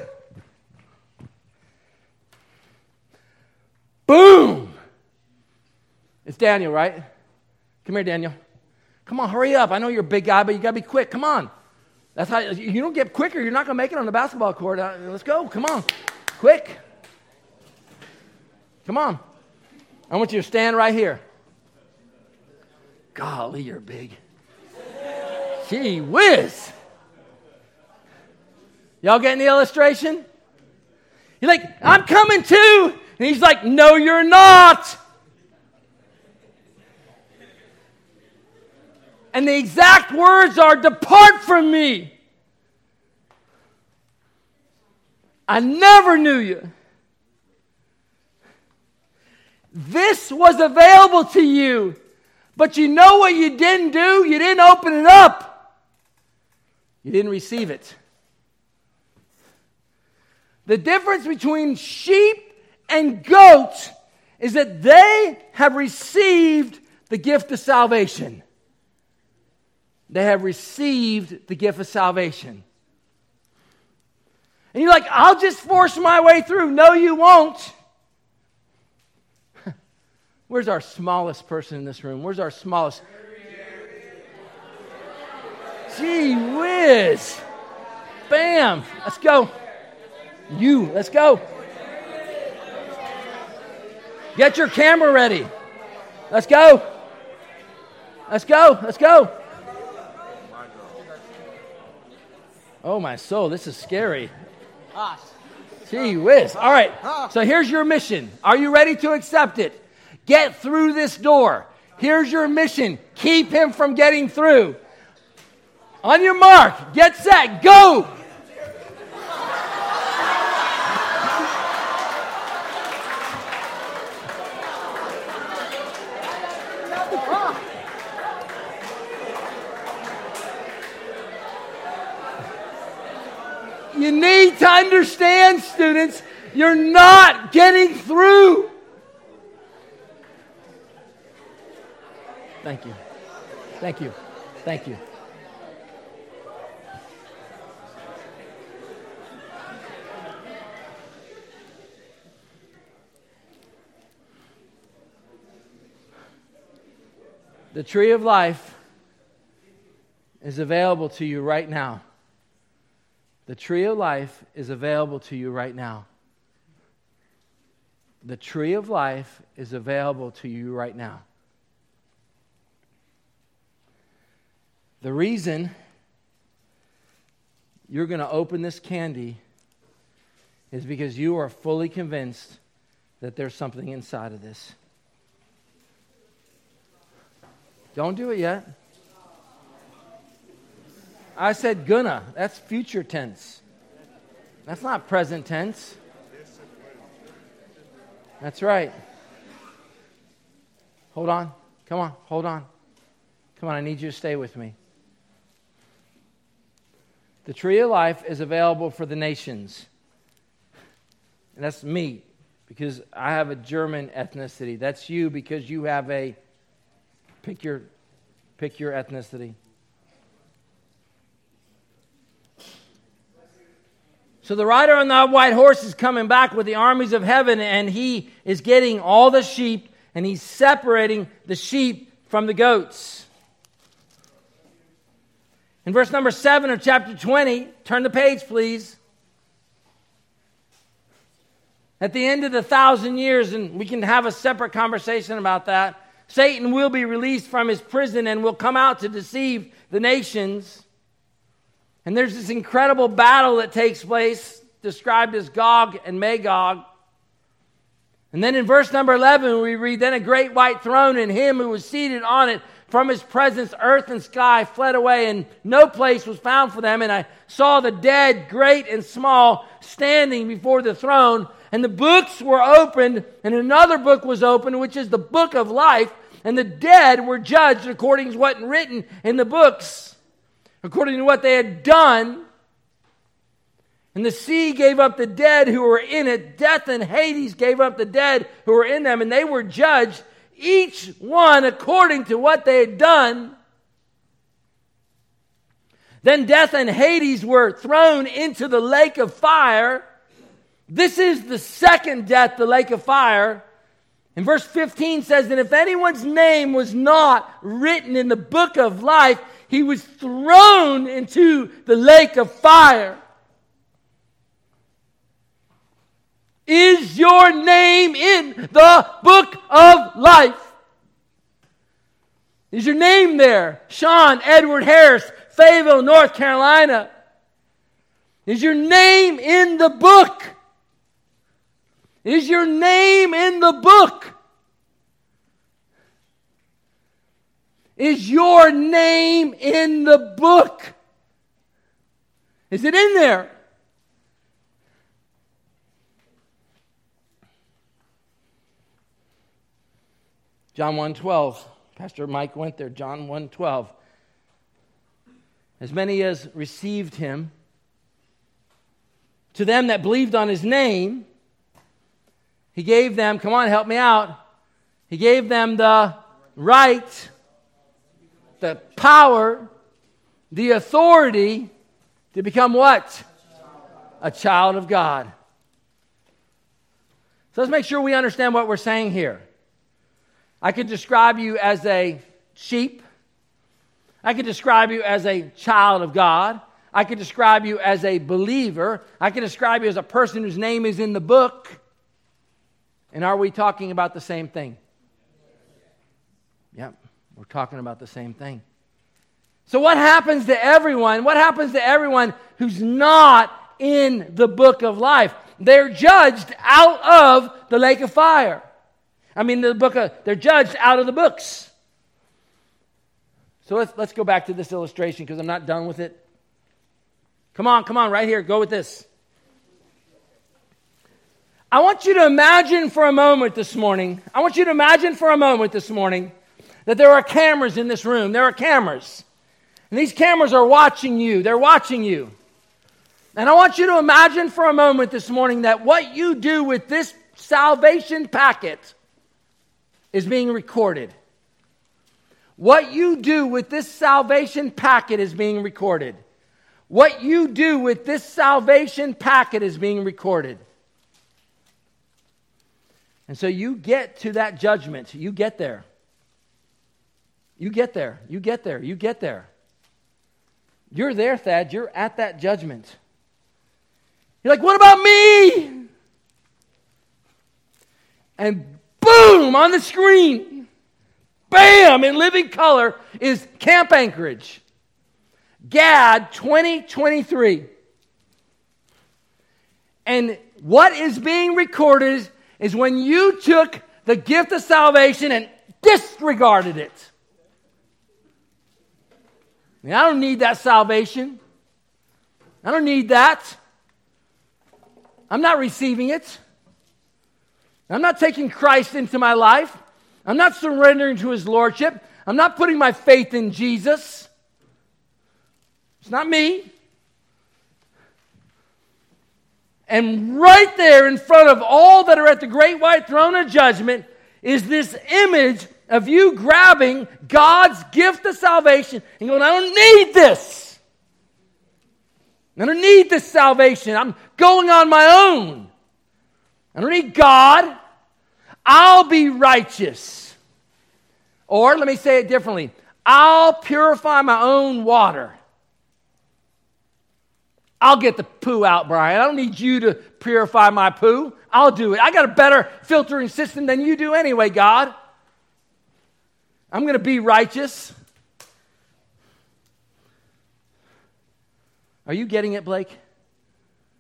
Boom! 4.07 4.73
It's 6.25 6.37
Daniel, 6.37 6.71
right? 6.71 7.03
Come 7.85 7.95
here, 7.95 8.03
Daniel. 8.03 8.33
Come 9.05 9.19
on, 9.19 9.29
hurry 9.29 9.55
up. 9.55 9.71
I 9.71 9.77
know 9.77 9.89
you're 9.89 10.01
a 10.01 10.03
big 10.03 10.25
guy, 10.25 10.43
but 10.43 10.55
you 10.55 10.59
got 10.59 10.71
to 10.71 10.73
be 10.73 10.81
quick. 10.81 11.11
Come 11.11 11.23
on. 11.23 11.49
That's 12.15 12.29
how 12.29 12.39
you 12.39 12.81
don't 12.81 12.93
get 12.93 13.13
quicker. 13.13 13.39
You're 13.39 13.51
not 13.51 13.65
going 13.65 13.77
to 13.77 13.83
make 13.83 13.91
it 13.91 13.97
on 13.97 14.05
the 14.05 14.11
basketball 14.11 14.53
court. 14.53 14.79
Uh, 14.79 14.95
let's 15.07 15.23
go. 15.23 15.47
Come 15.47 15.65
on. 15.65 15.83
Quick. 16.39 16.79
Come 18.85 18.97
on. 18.97 19.19
I 20.09 20.17
want 20.17 20.31
you 20.33 20.39
to 20.41 20.47
stand 20.47 20.75
right 20.75 20.93
here. 20.93 21.21
Golly, 23.13 23.61
you're 23.61 23.79
big. 23.79 24.17
Gee 25.69 26.01
whiz. 26.01 26.71
Y'all 29.01 29.19
getting 29.19 29.39
the 29.39 29.47
illustration? 29.47 30.25
You're 31.39 31.51
like, 31.51 31.63
I'm 31.81 32.03
coming 32.05 32.41
too. 32.43 32.97
And 33.19 33.27
he's 33.27 33.41
like, 33.41 33.63
No, 33.63 33.95
you're 33.95 34.23
not. 34.23 34.97
And 39.33 39.47
the 39.47 39.55
exact 39.55 40.11
words 40.11 40.57
are, 40.57 40.75
Depart 40.75 41.41
from 41.41 41.71
me. 41.71 42.13
I 45.47 45.59
never 45.59 46.17
knew 46.17 46.37
you. 46.37 46.71
This 49.71 50.31
was 50.31 50.59
available 50.59 51.25
to 51.25 51.41
you. 51.41 51.95
But 52.55 52.77
you 52.77 52.87
know 52.87 53.19
what 53.19 53.35
you 53.35 53.57
didn't 53.57 53.91
do? 53.91 54.25
You 54.27 54.39
didn't 54.39 54.59
open 54.59 54.93
it 54.93 55.05
up. 55.05 55.83
You 57.03 57.11
didn't 57.11 57.29
receive 57.29 57.69
it. 57.69 57.95
The 60.65 60.77
difference 60.77 61.27
between 61.27 61.75
sheep 61.75 62.46
and 62.89 63.23
goats 63.23 63.89
is 64.39 64.53
that 64.53 64.81
they 64.81 65.39
have 65.53 65.75
received 65.75 66.79
the 67.09 67.17
gift 67.17 67.51
of 67.51 67.59
salvation. 67.59 68.43
They 70.09 70.23
have 70.23 70.43
received 70.43 71.47
the 71.47 71.55
gift 71.55 71.79
of 71.79 71.87
salvation. 71.87 72.63
And 74.73 74.83
you're 74.83 74.91
like, 74.91 75.07
I'll 75.09 75.39
just 75.39 75.59
force 75.59 75.97
my 75.97 76.21
way 76.21 76.41
through. 76.41 76.71
No, 76.71 76.93
you 76.93 77.15
won't. 77.15 77.73
Where's 80.47 80.67
our 80.67 80.81
smallest 80.81 81.47
person 81.47 81.79
in 81.79 81.85
this 81.85 82.03
room? 82.03 82.23
Where's 82.23 82.39
our 82.39 82.51
smallest? 82.51 83.01
Gee 85.97 86.35
whiz. 86.35 87.41
Bam. 88.29 88.83
Let's 89.03 89.17
go. 89.17 89.49
You, 90.51 90.91
let's 90.91 91.09
go. 91.09 91.41
Get 94.37 94.55
your 94.55 94.67
camera 94.67 95.11
ready. 95.11 95.47
Let's 96.31 96.45
go. 96.45 96.81
Let's 98.29 98.45
go. 98.45 98.79
Let's 98.83 98.97
go. 98.97 99.31
Oh, 102.83 102.99
my 102.99 103.15
soul. 103.15 103.49
This 103.49 103.65
is 103.65 103.75
scary. 103.75 104.29
Gee 105.89 106.17
whiz. 106.17 106.55
All 106.55 106.71
right. 106.71 106.91
So 107.31 107.41
here's 107.41 107.69
your 107.69 107.83
mission. 107.83 108.29
Are 108.43 108.55
you 108.55 108.71
ready 108.71 108.95
to 108.97 109.13
accept 109.13 109.57
it? 109.57 109.83
Get 110.27 110.57
through 110.57 110.93
this 110.93 111.17
door. 111.17 111.65
Here's 111.97 112.31
your 112.31 112.47
mission. 112.47 112.99
Keep 113.15 113.49
him 113.49 113.71
from 113.71 113.95
getting 113.95 114.29
through. 114.29 114.75
On 116.03 116.21
your 116.21 116.37
mark. 116.37 116.93
Get 116.93 117.15
set. 117.15 117.63
Go. 117.63 118.07
You 133.97 134.11
need 134.11 134.59
to 134.59 134.67
understand, 134.67 135.61
students, 135.63 136.21
you're 136.53 136.75
not 136.75 137.51
getting 137.51 137.95
through. 137.95 138.69
Thank 142.63 142.85
you. 142.85 142.93
Thank 143.79 144.01
you. 144.01 144.13
Thank 144.63 144.87
you. 144.87 144.97
The 157.73 157.83
tree 157.83 158.11
of 158.11 158.23
life 158.23 158.75
is 160.41 160.57
available 160.57 161.09
to 161.09 161.25
you 161.25 161.41
right 161.41 161.69
now. 161.69 162.01
The 163.47 163.55
tree 163.55 163.85
of 163.85 163.97
life 163.97 164.43
is 164.55 164.69
available 164.69 165.19
to 165.21 165.35
you 165.35 165.51
right 165.51 165.73
now. 165.73 166.05
The 168.23 168.37
tree 168.37 168.73
of 168.73 168.89
life 168.89 169.41
is 169.55 169.71
available 169.71 170.31
to 170.31 170.49
you 170.49 170.73
right 170.73 170.95
now. 170.95 171.21
The 175.01 175.13
reason 175.13 175.71
you're 177.87 178.05
going 178.05 178.19
to 178.19 178.29
open 178.29 178.61
this 178.61 178.79
candy 178.79 179.37
is 180.73 180.85
because 180.85 181.17
you 181.17 181.37
are 181.37 181.47
fully 181.47 181.87
convinced 181.87 182.59
that 183.21 183.37
there's 183.37 183.55
something 183.55 183.87
inside 183.87 184.33
of 184.33 184.41
this. 184.41 184.73
Don't 187.95 188.15
do 188.15 188.31
it 188.31 188.39
yet. 188.39 188.67
I 191.37 191.53
said 191.53 191.85
gonna. 191.85 192.23
That's 192.35 192.57
future 192.57 193.03
tense. 193.03 193.61
That's 194.65 194.81
not 194.81 195.07
present 195.07 195.45
tense. 195.45 195.95
That's 198.41 198.61
right. 198.61 198.91
Hold 201.13 201.29
on. 201.29 201.51
Come 201.85 201.99
on. 201.99 202.13
Hold 202.25 202.45
on. 202.45 202.65
Come 203.59 203.69
on. 203.69 203.75
I 203.75 203.81
need 203.81 204.01
you 204.01 204.11
to 204.11 204.17
stay 204.17 204.35
with 204.35 204.55
me. 204.57 204.73
The 207.45 207.53
tree 207.53 207.79
of 207.79 207.89
life 207.89 208.23
is 208.27 208.39
available 208.39 208.89
for 208.91 209.05
the 209.05 209.15
nations. 209.15 209.85
And 211.55 211.63
that's 211.63 211.83
me 211.83 212.23
because 212.67 213.01
I 213.13 213.31
have 213.31 213.49
a 213.49 213.55
German 213.55 214.09
ethnicity. 214.09 214.77
That's 214.77 215.09
you 215.09 215.29
because 215.29 215.69
you 215.69 215.83
have 215.83 216.11
a 216.11 216.35
pick 217.41 217.63
your 217.63 217.83
pick 218.57 218.79
your 218.79 218.91
ethnicity. 218.91 219.53
So 224.47 224.55
the 224.55 224.65
rider 224.65 224.95
on 224.95 225.09
the 225.09 225.25
white 225.25 225.51
horse 225.51 225.83
is 225.83 225.93
coming 225.93 226.29
back 226.29 226.53
with 226.53 226.65
the 226.65 226.75
armies 226.75 227.11
of 227.11 227.21
heaven, 227.21 227.59
and 227.59 227.89
he 227.89 228.29
is 228.45 228.61
getting 228.61 229.01
all 229.01 229.29
the 229.29 229.43
sheep, 229.43 229.89
and 230.15 230.25
he's 230.25 230.41
separating 230.41 231.27
the 231.45 231.55
sheep 231.55 232.13
from 232.29 232.45
the 232.45 232.53
goats. 232.53 233.25
In 235.85 235.91
verse 235.91 236.11
number 236.11 236.31
7 236.31 236.69
of 236.69 236.81
chapter 236.81 237.13
20, 237.13 237.67
turn 237.83 238.03
the 238.03 238.09
page, 238.09 238.43
please. 238.47 238.95
At 241.99 242.13
the 242.13 242.25
end 242.25 242.45
of 242.45 242.53
the 242.53 242.63
thousand 242.63 243.17
years, 243.17 243.51
and 243.51 243.77
we 243.77 243.85
can 243.85 244.01
have 244.01 244.25
a 244.25 244.31
separate 244.31 244.71
conversation 244.71 245.37
about 245.37 245.65
that, 245.65 246.09
Satan 246.29 246.71
will 246.71 246.89
be 246.89 247.03
released 247.03 247.47
from 247.47 247.67
his 247.67 247.81
prison 247.81 248.27
and 248.27 248.41
will 248.45 248.55
come 248.55 248.77
out 248.77 248.99
to 248.99 249.09
deceive 249.09 249.73
the 249.91 249.99
nations. 249.99 250.85
And 252.07 252.15
there's 252.15 252.35
this 252.35 252.49
incredible 252.49 253.09
battle 253.09 253.57
that 253.57 253.73
takes 253.73 254.01
place, 254.01 254.61
described 254.81 255.35
as 255.35 255.49
Gog 255.49 255.99
and 256.05 256.21
Magog. 256.21 256.85
And 258.31 258.41
then 258.41 258.55
in 258.55 258.65
verse 258.65 258.93
number 258.93 259.13
11, 259.13 259.59
we 259.59 259.75
read, 259.75 259.99
Then 259.99 260.13
a 260.13 260.19
great 260.21 260.53
white 260.53 260.81
throne, 260.81 261.17
and 261.17 261.29
him 261.29 261.57
who 261.57 261.67
was 261.67 261.83
seated 261.83 262.23
on 262.23 262.47
it, 262.47 262.61
from 262.87 263.09
his 263.09 263.21
presence, 263.21 263.73
earth 263.81 264.09
and 264.09 264.23
sky 264.23 264.63
fled 264.63 264.95
away, 264.95 265.29
and 265.29 265.47
no 265.65 265.85
place 265.85 266.25
was 266.25 266.39
found 266.39 266.71
for 266.71 266.79
them. 266.79 267.01
And 267.01 267.11
I 267.11 267.25
saw 267.47 267.81
the 267.81 267.91
dead, 267.91 268.47
great 268.47 268.87
and 268.87 269.03
small, 269.03 269.67
standing 269.81 270.47
before 270.47 270.81
the 270.81 270.95
throne. 270.95 271.49
And 271.73 271.83
the 271.83 271.89
books 271.89 272.41
were 272.41 272.63
opened, 272.63 273.25
and 273.43 273.53
another 273.53 273.97
book 273.97 274.23
was 274.23 274.43
opened, 274.43 274.79
which 274.79 274.95
is 274.95 275.09
the 275.09 275.17
book 275.17 275.55
of 275.55 275.69
life. 275.69 276.13
And 276.45 276.57
the 276.57 276.63
dead 276.63 277.27
were 277.27 277.37
judged 277.37 277.85
according 277.85 278.31
to 278.31 278.37
what 278.37 278.61
written 278.61 279.03
in 279.25 279.35
the 279.35 279.43
books 279.43 280.13
according 280.87 281.17
to 281.17 281.25
what 281.25 281.41
they 281.41 281.55
had 281.55 281.83
done. 281.83 282.45
And 284.15 284.25
the 284.25 284.31
sea 284.31 284.71
gave 284.71 284.99
up 284.99 285.17
the 285.17 285.27
dead 285.27 285.67
who 285.67 285.81
were 285.81 285.99
in 285.99 286.27
it. 286.27 286.57
Death 286.57 286.87
and 286.87 287.03
Hades 287.03 287.55
gave 287.55 287.81
up 287.81 287.97
the 287.97 288.05
dead 288.05 288.47
who 288.65 288.71
were 288.71 288.85
in 288.85 289.03
them, 289.03 289.21
and 289.21 289.29
they 289.29 289.43
were 289.43 289.63
judged, 289.63 290.23
each 290.55 291.13
one 291.19 291.65
according 291.65 292.23
to 292.25 292.37
what 292.37 292.63
they 292.63 292.79
had 292.79 292.97
done. 292.97 293.53
Then 296.23 296.45
death 296.45 296.73
and 296.73 296.89
Hades 296.89 297.45
were 297.45 297.73
thrown 297.73 298.25
into 298.25 298.69
the 298.69 298.79
lake 298.79 299.17
of 299.17 299.33
fire. 299.33 300.05
This 300.87 301.17
is 301.17 301.45
the 301.45 301.59
second 301.59 302.27
death, 302.27 302.55
the 302.57 302.65
lake 302.65 302.91
of 302.91 303.03
fire. 303.03 303.61
And 304.37 304.45
verse 304.45 304.65
15 304.65 305.23
says 305.23 305.49
that 305.49 305.59
if 305.59 305.73
anyone's 305.73 306.23
name 306.23 306.71
was 306.71 306.93
not 306.93 307.53
written 307.61 308.15
in 308.15 308.29
the 308.29 308.37
book 308.37 308.77
of 308.77 309.03
life, 309.03 309.41
he 309.67 309.83
was 309.83 310.03
thrown 310.03 311.07
into 311.07 311.69
the 311.85 311.95
lake 311.95 312.37
of 312.37 312.51
fire. 312.51 313.17
Is 316.65 317.17
your 317.17 317.53
name 317.63 318.15
in 318.15 318.69
the 318.71 319.09
book 319.23 319.55
of 319.69 320.17
life? 320.17 320.73
Is 322.71 322.85
your 322.85 322.95
name 322.95 323.37
there? 323.37 323.81
Sean 323.87 324.41
Edward 324.43 324.83
Harris, 324.83 325.23
Fayetteville, 325.51 326.01
North 326.01 326.33
Carolina. 326.33 327.09
Is 328.45 328.61
your 328.61 328.75
name 328.75 329.39
in 329.39 329.77
the 329.77 329.89
book? 329.89 330.43
Is 332.23 332.49
your 332.49 332.65
name 332.65 333.33
in 333.33 333.61
the 333.61 333.73
book? 333.73 334.36
Is 337.97 338.29
your 338.29 338.71
name 338.71 339.53
in 339.55 340.03
the 340.03 340.35
book? 340.37 340.93
Is 342.69 342.83
it 342.83 342.93
in 342.93 343.13
there? 343.15 343.49
John 350.75 350.95
1:12. 350.95 351.57
Pastor 351.95 352.27
Mike 352.27 352.55
went 352.55 352.77
there. 352.77 352.89
John 352.89 353.27
1:12. 353.27 353.87
As 355.79 355.91
many 355.91 356.21
as 356.21 356.47
received 356.53 357.15
him, 357.15 357.51
to 359.53 359.65
them 359.65 359.87
that 359.87 360.03
believed 360.03 360.35
on 360.35 360.49
his 360.49 360.63
name, 360.63 361.25
he 362.73 362.83
gave 362.83 363.15
them, 363.15 363.39
come 363.39 363.53
on, 363.53 363.67
help 363.69 363.87
me 363.87 363.95
out. 363.95 364.39
He 365.07 365.17
gave 365.17 365.49
them 365.49 365.77
the 365.77 366.13
right 366.55 367.29
the 368.59 368.75
power, 368.95 369.67
the 370.51 370.71
authority 370.71 371.69
to 372.33 372.43
become 372.43 372.73
what? 372.73 373.23
A 374.21 374.31
child 374.31 374.75
of 374.75 374.87
God. 374.87 375.31
So 377.53 377.61
let's 377.61 377.71
make 377.71 377.85
sure 377.85 377.99
we 378.01 378.13
understand 378.13 378.53
what 378.53 378.67
we're 378.67 378.77
saying 378.77 379.11
here. 379.11 379.41
I 380.61 380.71
could 380.71 380.87
describe 380.87 381.39
you 381.39 381.57
as 381.57 381.85
a 381.85 382.19
sheep. 382.53 383.01
I 384.23 384.33
could 384.33 384.45
describe 384.45 384.91
you 384.91 385.03
as 385.03 385.25
a 385.25 385.49
child 385.55 386.01
of 386.01 386.13
God. 386.13 386.61
I 386.93 387.03
could 387.03 387.17
describe 387.17 387.65
you 387.65 387.79
as 387.79 388.03
a 388.05 388.17
believer. 388.17 389.01
I 389.19 389.31
could 389.31 389.41
describe 389.41 389.83
you 389.83 389.89
as 389.89 389.97
a 389.97 390.03
person 390.03 390.43
whose 390.43 390.57
name 390.57 390.85
is 390.85 390.99
in 390.99 391.13
the 391.13 391.19
book. 391.19 391.79
And 393.13 393.23
are 393.23 393.37
we 393.37 393.51
talking 393.51 393.91
about 393.91 394.13
the 394.13 394.21
same 394.21 394.47
thing? 394.47 394.77
Yep. 396.75 396.95
We're 397.37 397.45
talking 397.45 397.77
about 397.77 397.99
the 397.99 398.07
same 398.07 398.33
thing. 398.33 398.63
So, 399.67 399.79
what 399.79 399.97
happens 399.97 400.47
to 400.47 400.65
everyone? 400.65 401.23
What 401.23 401.37
happens 401.37 401.73
to 401.73 401.85
everyone 401.85 402.33
who's 402.57 402.81
not 402.81 403.53
in 403.77 404.31
the 404.33 404.47
book 404.47 404.81
of 404.81 404.97
life? 404.97 405.33
They're 405.59 405.89
judged 405.89 406.53
out 406.59 406.99
of 407.03 407.69
the 407.69 407.77
lake 407.77 408.01
of 408.01 408.11
fire. 408.11 408.63
I 409.35 409.43
mean, 409.43 409.61
the 409.61 409.75
book 409.75 409.95
of, 409.95 410.11
they're 410.23 410.35
judged 410.35 410.75
out 410.79 410.97
of 410.97 411.05
the 411.05 411.11
books. 411.11 411.69
So 413.67 413.75
let's, 413.75 413.95
let's 413.97 414.13
go 414.13 414.23
back 414.23 414.47
to 414.47 414.53
this 414.53 414.71
illustration 414.71 415.25
because 415.25 415.39
I'm 415.39 415.45
not 415.45 415.67
done 415.67 415.85
with 415.85 415.99
it. 415.99 416.17
Come 417.53 417.67
on, 417.67 417.83
come 417.83 417.97
on, 417.97 418.09
right 418.09 418.27
here. 418.27 418.41
Go 418.41 418.59
with 418.59 418.69
this. 418.69 419.05
I 421.71 421.81
want 421.81 422.05
you 422.05 422.15
to 422.15 422.25
imagine 422.25 422.89
for 422.89 423.05
a 423.05 423.11
moment 423.11 423.53
this 423.53 423.75
morning. 423.75 424.21
I 424.33 424.39
want 424.39 424.55
you 424.55 424.65
to 424.65 424.71
imagine 424.71 425.15
for 425.15 425.29
a 425.31 425.37
moment 425.37 425.71
this 425.71 425.89
morning 425.89 426.31
that 426.87 426.97
there 426.97 427.11
are 427.11 427.21
cameras 427.21 427.75
in 427.75 427.89
this 427.89 428.05
room. 428.05 428.31
There 428.31 428.45
are 428.45 428.53
cameras. 428.53 429.25
And 429.91 429.99
these 429.99 430.13
cameras 430.13 430.53
are 430.53 430.65
watching 430.65 431.19
you. 431.19 431.43
They're 431.43 431.57
watching 431.57 432.01
you. 432.01 432.31
And 433.35 433.49
I 433.49 433.53
want 433.53 433.77
you 433.77 433.87
to 433.87 433.99
imagine 433.99 434.49
for 434.49 434.69
a 434.69 434.73
moment 434.73 435.11
this 435.11 435.29
morning 435.29 435.63
that 435.63 435.83
what 435.83 436.15
you 436.15 436.35
do 436.35 436.63
with 436.63 436.87
this 436.87 437.13
salvation 437.35 438.29
packet 438.29 438.79
is 440.13 440.25
being 440.25 440.49
recorded. 440.49 441.13
What 442.55 442.93
you 442.93 443.17
do 443.17 443.47
with 443.47 443.69
this 443.69 443.91
salvation 443.91 444.71
packet 444.71 445.19
is 445.19 445.33
being 445.33 445.63
recorded. 445.63 446.15
What 446.87 447.21
you 447.21 447.49
do 447.49 447.79
with 447.79 448.05
this 448.05 448.23
salvation 448.23 449.13
packet 449.13 449.61
is 449.61 449.77
being 449.77 450.05
recorded. 450.05 450.57
And 453.27 453.37
so 453.37 453.47
you 453.47 453.75
get 453.75 454.21
to 454.21 454.31
that 454.31 454.57
judgment. 454.57 455.13
You 455.13 455.33
get 455.33 455.57
there. 455.57 455.83
You 457.57 457.69
get 457.69 457.93
there. 457.93 458.19
You 458.29 458.39
get 458.39 458.63
there. 458.63 458.81
You 458.81 458.95
get 458.95 459.19
there. 459.19 459.49
You're 460.91 461.13
there, 461.13 461.37
Thad. 461.37 461.73
You're 461.73 461.89
at 461.89 462.17
that 462.17 462.39
judgment. 462.39 462.95
You're 464.43 464.53
like, 464.53 464.63
what 464.63 464.75
about 464.75 465.01
me? 465.01 465.87
And 468.37 468.77
boom, 468.99 469.55
on 469.55 469.71
the 469.71 469.79
screen, 469.79 470.67
bam, 471.49 472.03
in 472.03 472.15
living 472.15 472.49
color 472.49 472.95
is 473.19 473.45
Camp 473.59 473.91
Anchorage. 473.91 474.61
Gad 475.67 476.31
2023. 476.31 477.65
And 480.05 480.37
what 480.61 480.93
is 480.93 481.19
being 481.19 481.55
recorded 481.55 482.29
is 482.59 482.75
when 482.75 482.97
you 482.97 483.41
took 483.41 483.81
the 484.05 484.15
gift 484.15 484.53
of 484.53 484.61
salvation 484.61 485.31
and 485.33 485.49
disregarded 485.81 486.77
it. 486.77 487.11
I, 489.87 489.89
mean, 489.89 489.95
I 489.95 490.01
don't 490.03 490.19
need 490.19 490.39
that 490.39 490.57
salvation. 490.57 491.39
I 492.61 492.71
don't 492.71 492.83
need 492.83 493.07
that. 493.07 493.41
I'm 495.29 495.39
not 495.39 495.59
receiving 495.59 496.09
it. 496.09 496.39
I'm 497.89 498.01
not 498.01 498.19
taking 498.19 498.49
Christ 498.49 498.95
into 498.95 499.17
my 499.17 499.31
life. 499.31 499.77
I'm 500.25 500.35
not 500.35 500.57
surrendering 500.57 501.15
to 501.17 501.29
his 501.29 501.47
lordship. 501.47 502.03
I'm 502.25 502.35
not 502.35 502.57
putting 502.57 502.77
my 502.77 502.91
faith 502.91 503.33
in 503.33 503.53
Jesus. 503.53 504.27
It's 506.01 506.11
not 506.11 506.27
me. 506.27 506.69
And 509.87 510.37
right 510.37 510.75
there 510.75 511.07
in 511.07 511.17
front 511.17 511.47
of 511.47 511.61
all 511.61 512.03
that 512.03 512.17
are 512.17 512.27
at 512.27 512.41
the 512.41 512.47
great 512.47 512.81
white 512.81 513.07
throne 513.07 513.35
of 513.35 513.47
judgment 513.47 514.03
is 514.41 514.67
this 514.67 514.97
image 515.09 515.65
of 515.89 516.07
you 516.07 516.33
grabbing 516.33 517.07
God's 517.27 517.83
gift 517.91 518.25
of 518.25 518.35
salvation 518.35 519.01
and 519.19 519.29
going, 519.29 519.41
I 519.41 519.49
don't 519.49 519.75
need 519.75 520.13
this. 520.13 520.79
I 522.59 522.65
don't 522.65 522.81
need 522.81 523.09
this 523.09 523.25
salvation. 523.25 523.95
I'm 523.95 524.15
going 524.35 524.69
on 524.69 524.89
my 524.89 525.05
own. 525.05 525.69
I 526.73 526.81
don't 526.81 526.89
need 526.89 527.13
God. 527.13 527.77
I'll 528.65 529.05
be 529.05 529.29
righteous. 529.29 530.35
Or 531.47 531.77
let 531.77 531.87
me 531.87 531.95
say 531.95 532.19
it 532.19 532.27
differently 532.27 532.71
I'll 533.05 533.53
purify 533.53 534.21
my 534.21 534.41
own 534.41 534.83
water. 534.83 535.33
I'll 537.79 537.97
get 537.97 538.17
the 538.17 538.23
poo 538.23 538.65
out, 538.65 538.87
Brian. 538.87 539.21
I 539.21 539.23
don't 539.23 539.35
need 539.35 539.59
you 539.59 539.81
to 539.81 539.93
purify 539.93 540.71
my 540.71 540.89
poo. 540.89 541.33
I'll 541.51 541.71
do 541.71 541.93
it. 541.93 541.99
I 541.99 542.11
got 542.11 542.25
a 542.25 542.33
better 542.33 542.67
filtering 542.83 543.27
system 543.27 543.67
than 543.67 543.81
you 543.81 543.95
do 543.95 544.13
anyway, 544.13 544.49
God. 544.49 544.93
I'm 546.71 546.81
going 546.81 546.93
to 546.93 546.99
be 546.99 547.19
righteous. 547.19 547.93
Are 552.05 552.13
you 552.13 552.25
getting 552.25 552.53
it, 552.53 552.63
Blake? 552.63 552.97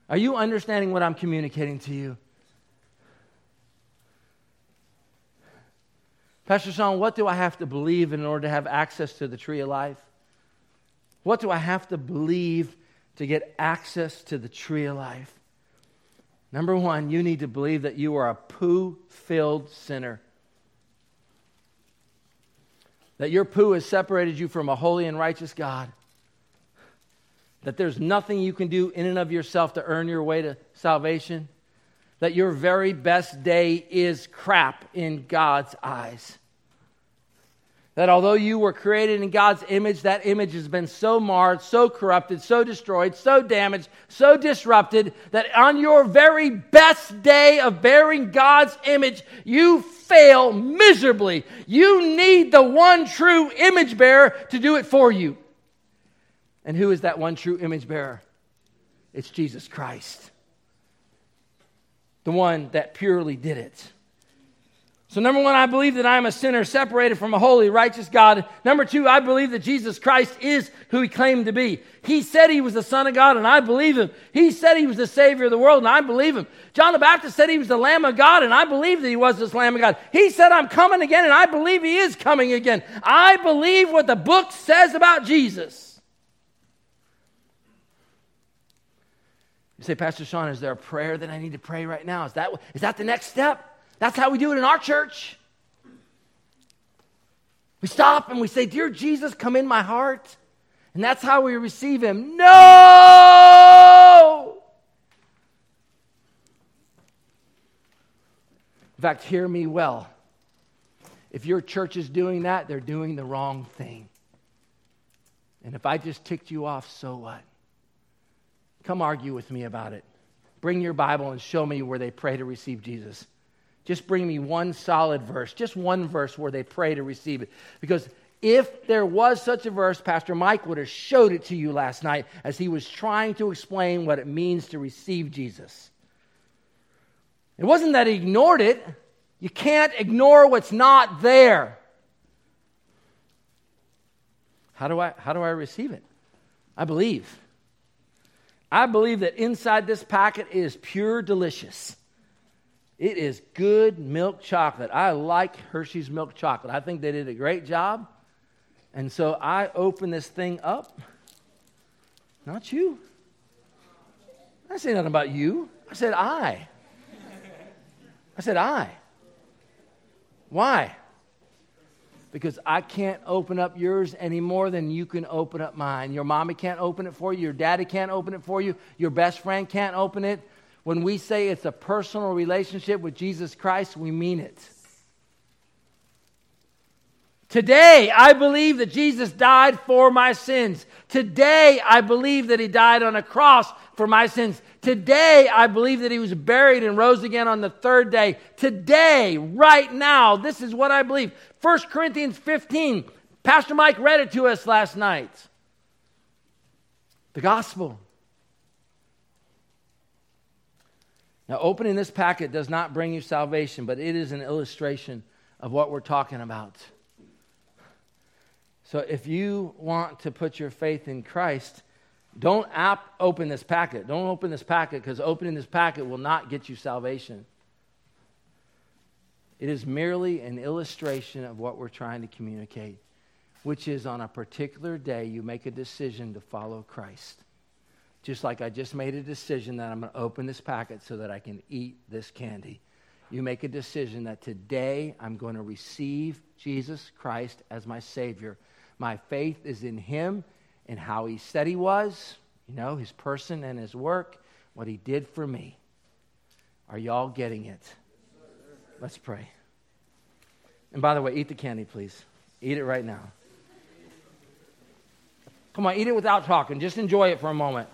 Are 0.09 0.17
you 0.17 0.35
understanding 0.35 0.91
what 0.91 1.03
I'm 1.03 1.13
communicating 1.13 1.79
to 1.79 1.93
you? 1.93 2.17
Pastor 6.45 6.71
Sean, 6.71 6.97
what 6.99 7.15
do 7.15 7.27
I 7.27 7.35
have 7.35 7.57
to 7.57 7.65
believe 7.65 8.13
in 8.13 8.25
order 8.25 8.47
to 8.47 8.49
have 8.49 8.67
access 8.67 9.13
to 9.13 9.27
the 9.27 9.35
tree 9.35 9.59
of 9.59 9.67
life? 9.67 9.97
What 11.23 11.41
do 11.41 11.51
I 11.51 11.57
have 11.57 11.89
to 11.89 11.97
believe 11.97 12.73
to 13.17 13.27
get 13.27 13.53
access 13.59 14.23
to 14.23 14.37
the 14.37 14.47
tree 14.47 14.85
of 14.85 14.95
life? 14.95 15.33
Number 16.53 16.77
one, 16.77 17.09
you 17.09 17.21
need 17.21 17.39
to 17.39 17.49
believe 17.49 17.81
that 17.81 17.97
you 17.97 18.15
are 18.15 18.29
a 18.29 18.35
poo 18.35 18.97
filled 19.09 19.69
sinner. 19.69 20.21
That 23.17 23.31
your 23.31 23.45
poo 23.45 23.71
has 23.71 23.85
separated 23.85 24.37
you 24.37 24.47
from 24.47 24.69
a 24.69 24.75
holy 24.75 25.05
and 25.05 25.17
righteous 25.17 25.53
God. 25.53 25.91
That 27.63 27.77
there's 27.77 27.99
nothing 27.99 28.39
you 28.39 28.53
can 28.53 28.67
do 28.67 28.89
in 28.89 29.05
and 29.05 29.17
of 29.17 29.31
yourself 29.31 29.73
to 29.73 29.83
earn 29.83 30.07
your 30.07 30.23
way 30.23 30.41
to 30.43 30.57
salvation 30.73 31.49
that 32.19 32.33
your 32.33 32.51
very 32.51 32.93
best 32.93 33.43
day 33.43 33.85
is 33.89 34.27
crap 34.27 34.85
in 34.93 35.25
God's 35.27 35.75
eyes. 35.83 36.37
That 37.97 38.09
although 38.09 38.33
you 38.33 38.59
were 38.59 38.73
created 38.73 39.23
in 39.23 39.31
God's 39.31 39.63
image, 39.69 40.03
that 40.03 40.27
image 40.27 40.53
has 40.53 40.67
been 40.67 40.85
so 40.85 41.19
marred, 41.19 41.63
so 41.63 41.89
corrupted, 41.89 42.43
so 42.43 42.63
destroyed, 42.63 43.15
so 43.15 43.41
damaged, 43.41 43.89
so 44.07 44.37
disrupted, 44.37 45.15
that 45.31 45.47
on 45.57 45.79
your 45.79 46.03
very 46.03 46.51
best 46.51 47.23
day 47.23 47.59
of 47.59 47.81
bearing 47.81 48.29
God's 48.29 48.77
image, 48.85 49.23
you 49.45 49.81
fail 49.81 50.53
miserably. 50.53 51.43
You 51.65 52.15
need 52.15 52.51
the 52.51 52.61
one 52.61 53.07
true 53.07 53.49
image 53.49 53.97
bearer 53.97 54.29
to 54.51 54.59
do 54.59 54.75
it 54.75 54.85
for 54.85 55.11
you. 55.11 55.35
And 56.65 56.77
who 56.77 56.91
is 56.91 57.01
that 57.01 57.17
one 57.17 57.33
true 57.33 57.57
image 57.59 57.87
bearer? 57.87 58.21
It's 59.11 59.31
Jesus 59.31 59.67
Christ 59.67 60.29
the 62.27 62.31
one 62.33 62.67
that 62.73 62.93
purely 62.93 63.37
did 63.37 63.57
it. 63.57 63.93
So, 65.09 65.21
number 65.21 65.41
one, 65.41 65.55
I 65.55 65.67
believe 65.67 65.95
that 65.95 66.05
I 66.05 66.17
am 66.17 66.25
a 66.25 66.33
sinner 66.33 66.65
separated 66.65 67.17
from 67.17 67.33
a 67.33 67.39
holy, 67.39 67.69
righteous 67.69 68.09
God. 68.09 68.43
Number 68.65 68.83
two, 68.83 69.07
I 69.07 69.21
believe 69.21 69.51
that 69.51 69.59
Jesus 69.59 69.99
Christ 69.99 70.37
is 70.41 70.69
who 70.89 70.99
he 70.99 71.07
claimed 71.07 71.45
to 71.45 71.53
be. 71.53 71.81
He 72.03 72.21
said 72.21 72.49
he 72.49 72.59
was 72.59 72.73
the 72.73 72.83
Son 72.83 73.07
of 73.07 73.13
God, 73.13 73.37
and 73.37 73.47
I 73.47 73.61
believe 73.61 73.97
him. 73.97 74.11
He 74.33 74.51
said 74.51 74.75
he 74.75 74.85
was 74.85 74.97
the 74.97 75.07
Savior 75.07 75.45
of 75.45 75.51
the 75.51 75.57
world, 75.57 75.79
and 75.79 75.87
I 75.87 76.01
believe 76.01 76.35
him. 76.35 76.45
John 76.73 76.91
the 76.91 76.99
Baptist 76.99 77.37
said 77.37 77.49
he 77.49 77.57
was 77.57 77.69
the 77.69 77.77
Lamb 77.77 78.03
of 78.03 78.17
God, 78.17 78.43
and 78.43 78.53
I 78.53 78.65
believe 78.65 79.01
that 79.01 79.07
he 79.07 79.15
was 79.15 79.37
this 79.37 79.53
Lamb 79.53 79.75
of 79.75 79.81
God. 79.81 79.95
He 80.11 80.29
said, 80.29 80.51
I'm 80.51 80.67
coming 80.67 81.01
again, 81.01 81.23
and 81.23 81.33
I 81.33 81.45
believe 81.45 81.83
he 81.83 81.97
is 81.97 82.17
coming 82.17 82.51
again. 82.51 82.83
I 83.01 83.37
believe 83.37 83.89
what 83.89 84.07
the 84.07 84.15
book 84.17 84.51
says 84.51 84.93
about 84.93 85.23
Jesus. 85.23 86.01
You 89.77 89.85
say, 89.85 89.95
Pastor 89.95 90.25
Sean, 90.25 90.49
is 90.49 90.59
there 90.59 90.73
a 90.73 90.77
prayer 90.77 91.17
that 91.17 91.29
I 91.29 91.37
need 91.37 91.53
to 91.53 91.59
pray 91.59 91.85
right 91.85 92.05
now? 92.05 92.25
Is 92.25 92.33
that, 92.33 92.49
is 92.73 92.81
that 92.81 92.97
the 92.97 93.05
next 93.05 93.27
step? 93.27 93.76
That's 93.99 94.15
how 94.15 94.29
we 94.29 94.37
do 94.37 94.51
it 94.51 94.57
in 94.57 94.63
our 94.63 94.77
church. 94.77 95.37
We 97.81 97.87
stop 97.87 98.29
and 98.29 98.39
we 98.39 98.47
say, 98.47 98.65
Dear 98.65 98.89
Jesus, 98.89 99.33
come 99.33 99.55
in 99.55 99.67
my 99.67 99.81
heart. 99.81 100.35
And 100.93 101.03
that's 101.03 101.21
how 101.21 101.41
we 101.41 101.55
receive 101.55 102.03
him. 102.03 102.37
No! 102.37 102.47
In 108.97 109.01
fact, 109.01 109.23
hear 109.23 109.47
me 109.47 109.67
well. 109.67 110.09
If 111.29 111.45
your 111.45 111.61
church 111.61 111.97
is 111.97 112.09
doing 112.09 112.41
that, 112.43 112.67
they're 112.67 112.79
doing 112.79 113.15
the 113.15 113.23
wrong 113.23 113.67
thing. 113.77 114.09
And 115.63 115.75
if 115.75 115.85
I 115.85 115.99
just 115.99 116.25
ticked 116.25 116.49
you 116.49 116.65
off, 116.65 116.89
so 116.89 117.15
what? 117.17 117.41
Come 118.83 119.03
argue 119.03 119.35
with 119.35 119.51
me 119.51 119.65
about 119.65 119.93
it. 119.93 120.03
Bring 120.61 120.81
your 120.81 120.93
Bible 120.93 121.29
and 121.29 121.39
show 121.39 121.63
me 121.63 121.83
where 121.83 121.99
they 121.99 122.09
pray 122.09 122.37
to 122.37 122.45
receive 122.45 122.81
Jesus. 122.81 123.27
Just 123.87 124.05
bring 124.05 124.27
me 124.27 124.37
one 124.37 124.73
solid 124.73 125.23
verse, 125.23 125.53
just 125.53 125.77
one 125.77 126.09
verse 126.09 126.37
where 126.37 126.51
they 126.51 126.61
pray 126.61 126.93
to 126.95 127.03
receive 127.03 127.41
it. 127.41 127.49
Because 127.79 128.07
if 128.41 128.85
there 128.85 129.05
was 129.05 129.41
such 129.41 129.65
a 129.65 129.71
verse, 129.71 130.01
Pastor 130.01 130.35
Mike 130.35 130.67
would 130.67 130.77
have 130.77 130.89
showed 130.89 131.31
it 131.31 131.45
to 131.45 131.55
you 131.55 131.71
last 131.71 132.03
night 132.03 132.25
as 132.43 132.57
he 132.57 132.67
was 132.67 132.85
trying 132.87 133.35
to 133.35 133.49
explain 133.49 134.05
what 134.05 134.19
it 134.19 134.27
means 134.27 134.67
to 134.67 134.77
receive 134.77 135.31
Jesus. 135.31 135.89
It 137.57 137.63
wasn't 137.63 137.93
that 137.93 138.07
he 138.07 138.13
ignored 138.15 138.59
it. 138.59 138.85
You 139.39 139.49
can't 139.49 139.93
ignore 139.97 140.49
what's 140.49 140.73
not 140.73 141.21
there. 141.21 141.79
How 144.73 144.89
do 144.89 144.99
I, 144.99 145.13
how 145.17 145.31
do 145.31 145.41
I 145.41 145.51
receive 145.51 145.93
it? 145.93 146.03
I 146.75 146.83
believe. 146.83 147.39
I 148.69 148.85
believe 148.85 149.21
that 149.21 149.37
inside 149.37 149.87
this 149.87 150.03
packet 150.03 150.47
is 150.51 150.75
pure 150.75 151.21
delicious. 151.21 151.95
It 152.99 153.17
is 153.17 153.41
good 153.53 153.99
milk 153.99 154.41
chocolate. 154.41 154.89
I 154.91 155.11
like 155.11 155.55
Hershey's 155.71 156.09
milk 156.09 156.33
chocolate. 156.33 156.73
I 156.73 156.79
think 156.79 157.01
they 157.01 157.11
did 157.11 157.27
a 157.27 157.33
great 157.33 157.65
job. 157.65 158.07
And 158.93 159.11
so 159.11 159.37
I 159.39 159.69
open 159.75 160.09
this 160.09 160.27
thing 160.27 160.59
up. 160.63 160.99
Not 162.45 162.71
you. 162.71 162.97
I 164.69 164.77
say 164.77 164.93
nothing 164.93 165.07
about 165.07 165.29
you. 165.29 165.69
I 165.89 165.93
said 165.93 166.13
I. 166.13 166.67
I 168.37 168.41
said 168.41 168.57
I. 168.57 168.89
Why? 170.49 170.95
because 172.31 172.59
I 172.65 172.81
can't 172.81 173.19
open 173.25 173.57
up 173.57 173.79
yours 173.79 174.15
any 174.19 174.39
more 174.39 174.69
than 174.69 174.91
you 174.91 175.07
can 175.07 175.25
open 175.27 175.59
up 175.59 175.75
mine. 175.75 176.13
Your 176.13 176.23
mommy 176.23 176.53
can't 176.53 176.79
open 176.79 177.07
it 177.07 177.15
for 177.15 177.33
you. 177.33 177.41
Your 177.41 177.53
daddy 177.53 177.85
can't 177.85 178.11
open 178.11 178.35
it 178.35 178.43
for 178.43 178.61
you. 178.61 178.75
Your 178.97 179.09
best 179.09 179.39
friend 179.39 179.67
can't 179.67 179.95
open 179.95 180.23
it. 180.23 180.39
When 180.87 181.03
we 181.03 181.17
say 181.17 181.49
it's 181.49 181.65
a 181.65 181.71
personal 181.73 182.31
relationship 182.31 183.01
with 183.01 183.13
Jesus 183.13 183.55
Christ, 183.55 183.97
we 183.97 184.09
mean 184.09 184.39
it. 184.39 184.57
Today, 187.49 188.09
I 188.09 188.31
believe 188.31 188.77
that 188.77 188.89
Jesus 188.89 189.29
died 189.33 189.77
for 189.81 190.09
my 190.11 190.31
sins. 190.31 190.85
Today, 191.09 191.81
I 191.85 191.99
believe 191.99 192.47
that 192.47 192.61
he 192.61 192.69
died 192.69 193.03
on 193.03 193.17
a 193.17 193.21
cross 193.21 193.69
for 193.97 194.07
my 194.07 194.27
sins. 194.27 194.61
Today, 194.79 195.49
I 195.53 195.67
believe 195.67 195.99
that 195.99 196.11
he 196.13 196.19
was 196.19 196.33
buried 196.33 196.85
and 196.85 196.97
rose 196.97 197.21
again 197.21 197.49
on 197.49 197.59
the 197.59 197.69
third 197.69 198.09
day. 198.09 198.37
Today, 198.55 199.37
right 199.37 199.91
now, 199.91 200.37
this 200.37 200.61
is 200.61 200.73
what 200.73 200.91
I 200.91 201.03
believe. 201.03 201.33
1 201.61 201.79
Corinthians 201.91 202.37
15. 202.37 203.03
Pastor 203.43 203.75
Mike 203.75 203.99
read 203.99 204.21
it 204.21 204.31
to 204.31 204.47
us 204.47 204.65
last 204.65 204.95
night. 204.95 205.49
The 207.33 207.41
gospel. 207.41 207.99
Now, 211.47 211.59
opening 211.59 211.95
this 211.95 212.11
packet 212.11 212.51
does 212.51 212.69
not 212.69 212.93
bring 212.93 213.13
you 213.13 213.21
salvation, 213.21 213.85
but 213.85 213.99
it 213.99 214.15
is 214.15 214.31
an 214.31 214.41
illustration 214.41 215.23
of 215.59 215.71
what 215.71 215.89
we're 215.89 216.01
talking 216.01 216.41
about. 216.41 216.77
So, 218.83 218.99
if 218.99 219.27
you 219.27 219.73
want 219.77 220.19
to 220.21 220.31
put 220.31 220.59
your 220.59 220.69
faith 220.69 221.07
in 221.07 221.23
Christ, 221.23 221.83
Don't 222.39 222.67
app 222.71 223.13
open 223.19 223.47
this 223.49 223.63
packet. 223.63 224.07
Don't 224.07 224.27
open 224.27 224.51
this 224.51 224.63
packet 224.63 225.01
because 225.01 225.19
opening 225.19 225.55
this 225.55 225.65
packet 225.65 226.05
will 226.05 226.19
not 226.19 226.49
get 226.49 226.69
you 226.69 226.75
salvation. 226.75 227.45
It 229.59 229.69
is 229.69 229.87
merely 229.87 230.41
an 230.41 230.59
illustration 230.59 231.43
of 231.43 231.57
what 231.57 231.77
we're 231.77 231.89
trying 231.89 232.21
to 232.21 232.27
communicate, 232.27 232.99
which 233.63 233.87
is 233.87 234.05
on 234.05 234.21
a 234.21 234.27
particular 234.27 234.99
day 234.99 235.25
you 235.25 235.41
make 235.41 235.65
a 235.65 235.71
decision 235.71 236.35
to 236.35 236.41
follow 236.41 236.85
Christ. 236.87 237.43
Just 238.27 238.43
like 238.43 238.59
I 238.59 238.69
just 238.69 238.93
made 238.93 239.15
a 239.15 239.21
decision 239.21 239.77
that 239.77 239.89
I'm 239.89 240.01
going 240.01 240.11
to 240.11 240.19
open 240.19 240.45
this 240.45 240.59
packet 240.59 241.01
so 241.01 241.15
that 241.15 241.31
I 241.31 241.39
can 241.39 241.63
eat 241.69 241.95
this 242.09 242.29
candy. 242.29 242.81
You 243.29 243.41
make 243.41 243.63
a 243.63 243.69
decision 243.69 244.25
that 244.25 244.41
today 244.41 245.15
I'm 245.17 245.37
going 245.37 245.55
to 245.55 245.61
receive 245.61 246.41
Jesus 246.57 247.09
Christ 247.17 247.63
as 247.71 247.87
my 247.87 248.01
Savior. 248.01 248.57
My 248.99 249.15
faith 249.29 249.65
is 249.65 249.85
in 249.85 249.97
Him 249.97 250.43
and 250.89 250.99
how 250.99 251.25
He 251.25 251.37
said 251.37 251.67
He 251.67 251.77
was, 251.77 252.35
you 252.67 252.75
know, 252.75 252.97
His 252.97 253.13
person 253.13 253.63
and 253.63 253.79
His 253.79 253.95
work, 253.95 254.43
what 254.73 254.89
He 254.89 254.97
did 254.97 255.25
for 255.29 255.47
me. 255.47 255.77
Are 256.89 256.97
y'all 256.97 257.29
getting 257.29 257.63
it? 257.63 257.95
Let's 258.99 259.17
pray. 259.17 259.47
And 260.91 261.01
by 261.01 261.13
the 261.13 261.21
way, 261.21 261.33
eat 261.33 261.47
the 261.47 261.55
candy, 261.55 261.85
please. 261.85 262.25
Eat 262.59 262.77
it 262.77 262.83
right 262.83 263.05
now. 263.05 263.31
Come 265.71 265.85
on, 265.85 265.95
eat 265.95 266.09
it 266.09 266.15
without 266.15 266.43
talking. 266.43 266.81
Just 266.81 266.97
enjoy 266.97 267.29
it 267.29 267.39
for 267.39 267.49
a 267.49 267.53
moment. 267.53 267.87